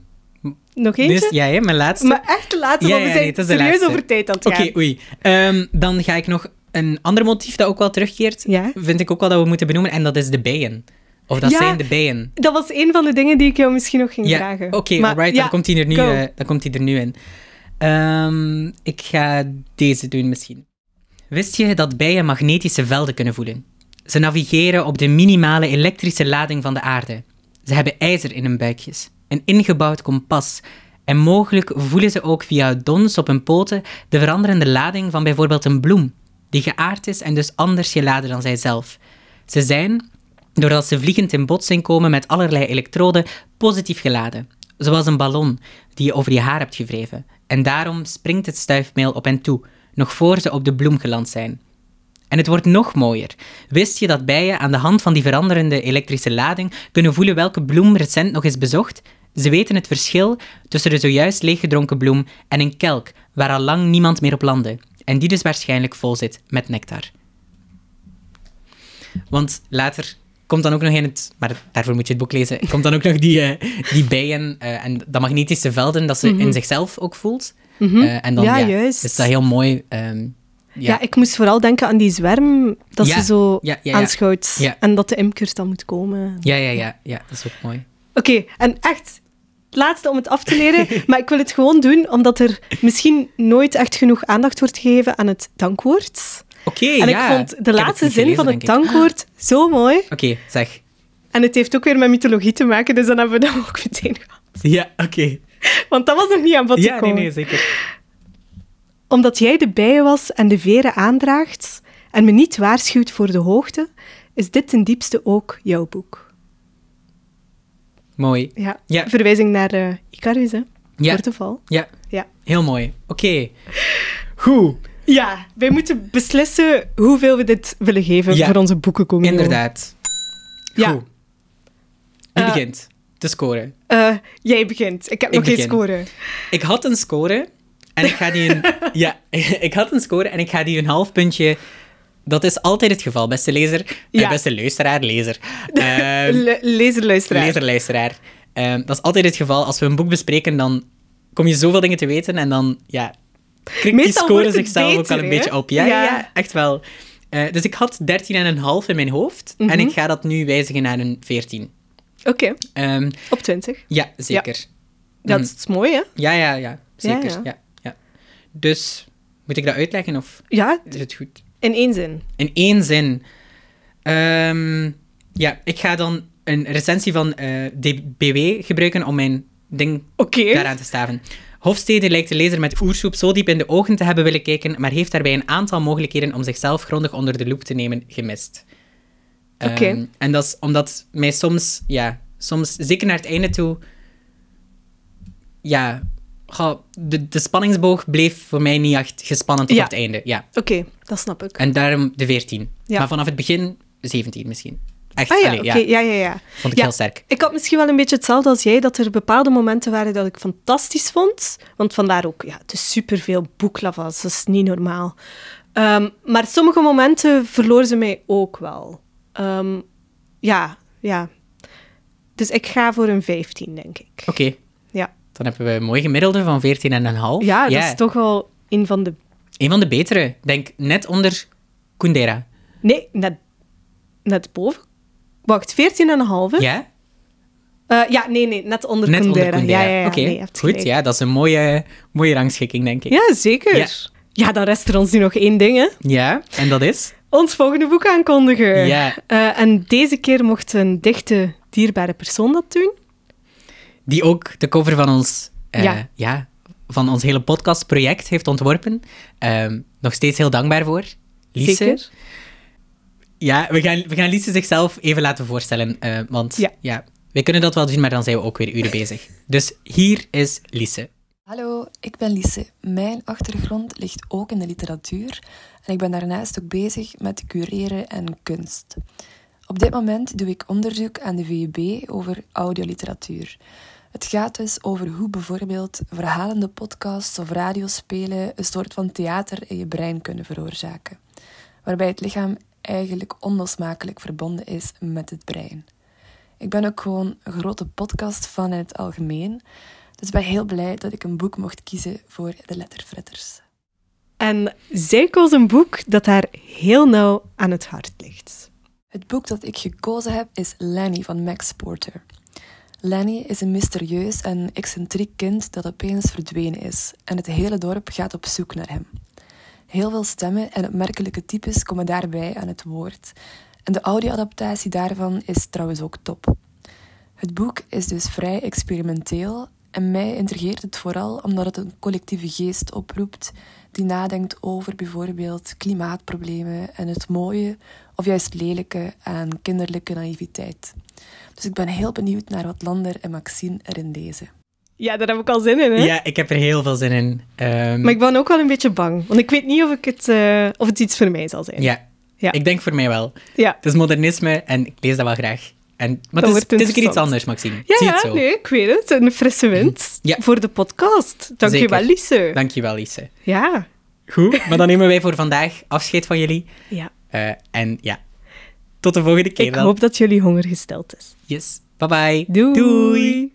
[0.74, 1.20] Nog eentje?
[1.20, 2.08] Dus, ja, hè, mijn laatste.
[2.08, 3.88] Maar echt de laatste, Ja, want we ja, zijn nee, de serieus laatste.
[3.88, 5.00] over tijd aan het Oké, oei.
[5.22, 8.44] Ehm, dan ga ik nog een ander motief dat ook wel terugkeert.
[8.48, 8.72] Ja?
[8.76, 9.92] Vind ik ook wel dat we moeten benoemen.
[9.92, 10.86] En dat is de bijen.
[11.28, 11.58] Of dat Ja.
[11.58, 12.32] zijn de bijen.
[12.34, 14.74] Dat was een van de dingen die ik jou misschien nog ging Ja, vragen.
[14.74, 15.36] oké, Maar alright.
[15.36, 17.16] ja, dan, komt hij er nu, eh, dan komt hij er nu in.
[17.78, 19.44] Ehm, ik ga
[19.76, 20.66] deze doen misschien.
[21.30, 23.66] Wist je dat bijen magnetische velden kunnen voelen?
[24.06, 27.24] Ze navigeren op de minimale elektrische lading van de aarde.
[27.64, 30.62] Ze hebben ijzer in hun buikjes, een ingebouwd kompas.
[31.04, 35.66] En mogelijk voelen ze ook via dons op hun poten de veranderende lading van bijvoorbeeld
[35.66, 36.14] een bloem,
[36.50, 39.00] die geaard is en dus anders geladen dan zijzelf.
[39.46, 40.10] Ze zijn,
[40.54, 43.26] doordat ze vliegend in botsing komen met allerlei elektroden,
[43.58, 44.50] positief geladen.
[44.78, 45.60] Zoals een ballon
[45.94, 47.26] die je over je haar hebt gewreven.
[47.48, 49.62] En daarom springt het stuifmeel op hen toe,
[49.94, 51.62] nog voor ze op de bloem geland zijn.
[52.34, 53.30] En het wordt nog mooier.
[53.70, 57.64] Wist je dat bijen aan de hand van die veranderende elektrische lading kunnen voelen welke
[57.64, 59.02] bloem recent nog is bezocht?
[59.36, 63.90] Ze weten het verschil tussen de zojuist leeggedronken bloem en een kelk waar al lang
[63.90, 64.78] niemand meer op landde.
[65.04, 67.12] En die dus waarschijnlijk vol zit met nectar.
[69.30, 70.16] Want later
[70.48, 71.32] komt dan ook nog in het...
[71.38, 72.60] Maar daarvoor moet je het boek lezen.
[72.70, 76.30] Komt dan ook nog die, eh, die bijen eh, en dat magnetische velden dat ze
[76.38, 77.54] in zichzelf ook voelt.
[77.78, 78.02] Mhm.
[78.02, 79.04] Eh, en dan Ja, ja, juist.
[79.04, 79.84] is dat heel mooi.
[79.90, 80.28] ehm,
[80.74, 81.00] Ja.
[81.00, 84.72] ik moest vooral denken aan die zwerm dat Ja, ze zo ja, aanschouwt.
[84.80, 86.38] En dat de imkers dan moet komen.
[86.40, 87.84] Ja, ja, ja, ja, dat is ook mooi.
[88.14, 89.22] Oké, en echt,
[89.70, 92.60] het laatste om het af te leren, maar ik wil het gewoon doen omdat er
[92.82, 96.44] misschien nooit echt genoeg aandacht wordt gegeven aan het dankwoord.
[96.66, 97.30] Oké, En ja.
[97.30, 100.02] ik vond de Ik laatste zin gelezen, van het dankwoord zo mooi.
[100.10, 100.82] Oké, zeg.
[101.32, 103.80] En het heeft ook weer met mythologie te maken, dus dan hebben we dat ook
[103.84, 104.42] meteen gehad.
[104.62, 105.38] Ja, oké.
[105.90, 107.16] Want dat was nog niet aan bod Ja, nee, gekomen.
[107.22, 107.66] nee, zeker.
[109.08, 111.82] Omdat jij de bijen was en de veren aandraagt
[112.12, 113.90] en me niet waarschuwt voor de hoogte,
[114.34, 116.32] is dit ten diepste ook jouw boek.
[118.16, 118.52] Mooi.
[118.56, 119.08] Ja, Ja.
[119.08, 120.62] verwijzing naar eh Icarus, hè?
[120.98, 121.18] Ja.
[121.68, 122.28] Ja, Ja.
[122.44, 122.94] heel mooi.
[123.08, 123.50] Oké.
[124.36, 124.76] Goed.
[125.06, 128.46] Ja, wij moeten beslissen hoeveel we dit willen geven Ja.
[128.46, 129.32] voor onze boekencommunio.
[129.38, 129.96] Inderdaad.
[130.76, 130.92] Ja.
[130.92, 131.02] Goed.
[132.34, 132.88] Wie Eh, begint
[133.18, 133.76] te scoren?
[133.88, 135.12] Eh, jij begint.
[135.12, 135.70] Ik heb Ik nog geen begin.
[135.72, 136.04] score.
[136.52, 137.48] Ik had een score
[137.94, 138.62] en ik ga die een...
[138.94, 139.20] ja,
[139.68, 141.58] ik had een score en ik ga die een half puntje...
[142.26, 143.80] Dat is altijd het geval, beste lezer.
[143.80, 144.30] Eh, Ja.
[144.30, 145.38] beste luisteraar, lezer.
[145.74, 147.46] Ehm, Le- lezer, luisteraar.
[147.46, 148.18] lezer, luisteraar.
[148.54, 149.66] Ehm, dat is altijd het geval.
[149.66, 150.84] Als we een boek bespreken, dan
[151.34, 153.14] kom je zoveel dingen te weten en dan, ja...
[153.64, 155.70] Krikt die score zichzelf ook al een beetje op.
[155.70, 156.30] Ja, ja.
[156.34, 156.82] Echt wel.
[157.30, 159.80] Eh, dus ik had 13,5 in mijn hoofd en Mhm.
[159.80, 161.72] ik ga dat nu wijzigen naar een 14.
[162.24, 163.84] Oké, Ehm, op 20.
[163.88, 164.66] ja, zeker.
[165.24, 165.48] Dat Mhm.
[165.58, 166.02] is mooi, hè?
[166.16, 166.80] Ja, ja, ja.
[166.98, 167.40] Zeker.
[167.44, 167.58] Ja.
[168.56, 169.08] Dus,
[169.46, 171.44] moet ik dat uitleggen of Ja, is het goed?
[171.60, 172.22] in één zin.
[172.36, 173.24] In één zin.
[174.02, 174.92] Ehm,
[175.34, 180.54] ja, ik ga dan een recensie van eh, DBW gebruiken om mijn ding Oké.
[180.54, 181.22] daaraan te staven.
[181.60, 184.76] Hofstede lijkt de lezer met oersoep zo diep in de ogen te hebben willen kijken,
[184.82, 188.66] maar heeft daarbij een aantal mogelijkheden om zichzelf grondig onder de loep te nemen gemist.
[189.58, 189.86] Oké.
[189.86, 193.78] Ehm, en dat is omdat mij soms, ja, soms, zeker naar het einde toe,
[195.62, 196.02] ja,
[196.56, 199.84] goh, de, de spanningsboog bleef voor mij niet echt gespannen tot Ja.
[199.84, 200.22] het einde.
[200.24, 200.46] Ja.
[200.54, 201.58] Oké, dat snap ik.
[201.58, 202.70] En daarom de 14.
[202.86, 203.00] Ja.
[203.00, 204.80] Maar vanaf het begin 17 misschien.
[205.14, 205.88] Echt, Ah ja, allee.
[205.88, 206.42] Ja, ja, ja.
[206.56, 207.24] vond ik heel sterk.
[207.28, 210.26] Ik had misschien wel een beetje hetzelfde als jij, dat er bepaalde momenten waren dat
[210.26, 211.58] ik fantastisch vond.
[211.78, 215.16] Want vandaar ook, ja, het is superveel boeklavas, dat is niet normaal.
[215.74, 219.02] Ehm, maar sommige momenten verloor ze mij ook wel.
[219.34, 219.80] Ehm,
[220.40, 221.30] ja, ja.
[222.36, 224.24] Dus ik ga voor een 15, denk ik.
[224.26, 224.56] Oké,
[225.34, 227.46] dan hebben we een mooi gemiddelde van 14,5.
[227.46, 229.14] ja dat is toch wel een van de...
[229.58, 230.36] Een van de betere.
[230.42, 231.48] Denk net onder
[231.98, 232.46] Kundera.
[232.82, 233.34] Nee, net,
[234.24, 234.82] net boven.
[235.46, 236.60] Wacht, 14,5?
[236.60, 236.92] Ja?
[237.88, 239.46] Eh, ja, nee, nee, net onder Net Kundera.
[239.46, 239.82] onder Kundera.
[239.82, 240.08] Ja, ja, ja.
[240.08, 240.84] Oké, nee, goed.
[240.84, 243.12] Ja, dat is een mooie, mooie rangschikking, denk ik.
[243.12, 243.78] Ja, zeker.
[243.78, 243.88] Ja.
[244.32, 245.88] Ja, dan rest er ons nu nog één ding, hè.
[246.00, 247.14] Ja, en dat is?
[247.30, 248.88] Ons volgende boek aankondigen.
[248.88, 249.16] Ja.
[249.28, 252.92] Eh, en deze keer mocht een dichte, dierbare persoon dat doen.
[254.06, 256.10] Die ook de cover van ons, eh, Ja.
[256.14, 256.48] ja.
[256.88, 259.02] van ons hele podcastproject heeft ontworpen.
[259.38, 261.04] Ehm, nog steeds heel dankbaar voor.
[261.52, 261.74] Lise.
[261.74, 262.10] Zeker.
[263.38, 266.00] Ja, we gaan, we gaan Lise zichzelf even laten voorstellen.
[266.00, 266.70] eh, want Ja.
[266.80, 267.04] ja.
[267.32, 269.28] wij kunnen dat wel doen, maar dan zijn we ook weer uren bezig.
[269.48, 271.10] Dus hier is Lise.
[271.44, 272.66] Hallo, ik ben Lise.
[272.82, 275.40] Mijn achtergrond ligt ook in de literatuur
[275.86, 278.96] en ik ben daarnaast ook bezig met cureren en kunst.
[279.68, 283.58] Op dit moment doe ik onderzoek aan de VUB over audioliteratuur.
[284.14, 289.78] Het gaat dus over hoe bijvoorbeeld verhalende podcasts of radiospelen een soort van theater in
[289.78, 291.18] je brein kunnen veroorzaken,
[291.84, 295.86] waarbij het lichaam eigenlijk onlosmakelijk verbonden is met het brein.
[296.58, 299.62] Ik ben ook gewoon een grote podcast van in het algemeen.
[300.16, 303.62] Dus ben heel blij dat ik een boek mocht kiezen voor de letterfretters.
[304.38, 308.72] En zij koos een boek dat haar heel nauw aan het hart ligt.
[309.08, 312.24] Het boek dat ik gekozen heb is Lenny van Max Porter.
[313.06, 318.10] Lenny is een mysterieus en excentriek kind dat opeens verdwenen is en het hele dorp
[318.12, 319.08] gaat op zoek naar hem.
[319.86, 323.32] Heel veel stemmen en opmerkelijke types komen daarbij aan het woord.
[323.84, 326.56] En de audioadaptatie daarvan is trouwens ook top.
[327.36, 332.50] Het boek is dus vrij experimenteel en mij intrigeert het vooral omdat het een collectieve
[332.50, 333.52] geest oproept
[333.92, 337.78] die nadenkt over bijvoorbeeld klimaatproblemen en het mooie
[338.16, 340.94] of juist lelijke aan kinderlijke naïviteit.
[341.56, 344.50] Dus ik ben heel benieuwd naar wat Lander en Maxine erin lezen.
[344.96, 346.04] Ja, daar heb ik al zin in, hè?
[346.04, 347.42] Ja, ik heb er heel veel zin in.
[347.56, 350.06] Ehm, Maar ik ben ook wel een beetje bang, want ik weet niet of, ik
[350.06, 351.82] het, eh, of het iets voor mij zal zijn.
[351.82, 352.12] ja.
[352.38, 352.52] Ja.
[352.52, 353.34] ik denk voor mij wel.
[353.56, 353.74] Ja.
[353.76, 355.72] Het is modernisme en ik lees dat wel graag.
[355.96, 357.76] En, maar Dat het is, het is een keer iets anders, Maxime.
[357.86, 358.34] Ja, Zie het zo.
[358.34, 359.12] nee, ik weet het.
[359.22, 360.36] Een frisse wind Ja.
[360.40, 361.52] voor de podcast.
[361.58, 361.90] Dank je Zeker.
[361.98, 362.52] wel, Lise.
[362.54, 363.30] Dankjewel, Lise.
[363.44, 363.88] Ja.
[364.28, 366.66] Goed, maar dan nemen wij voor vandaag afscheid van jullie.
[366.88, 367.12] ja.
[367.30, 368.20] Eh, en ja,
[369.00, 369.84] tot de volgende keer Ik dan.
[369.84, 371.36] hoop dat jullie honger gesteld is.
[371.50, 371.82] Yes.
[372.00, 372.46] Bye bye.
[372.50, 372.74] Doei.
[372.74, 373.53] Doei.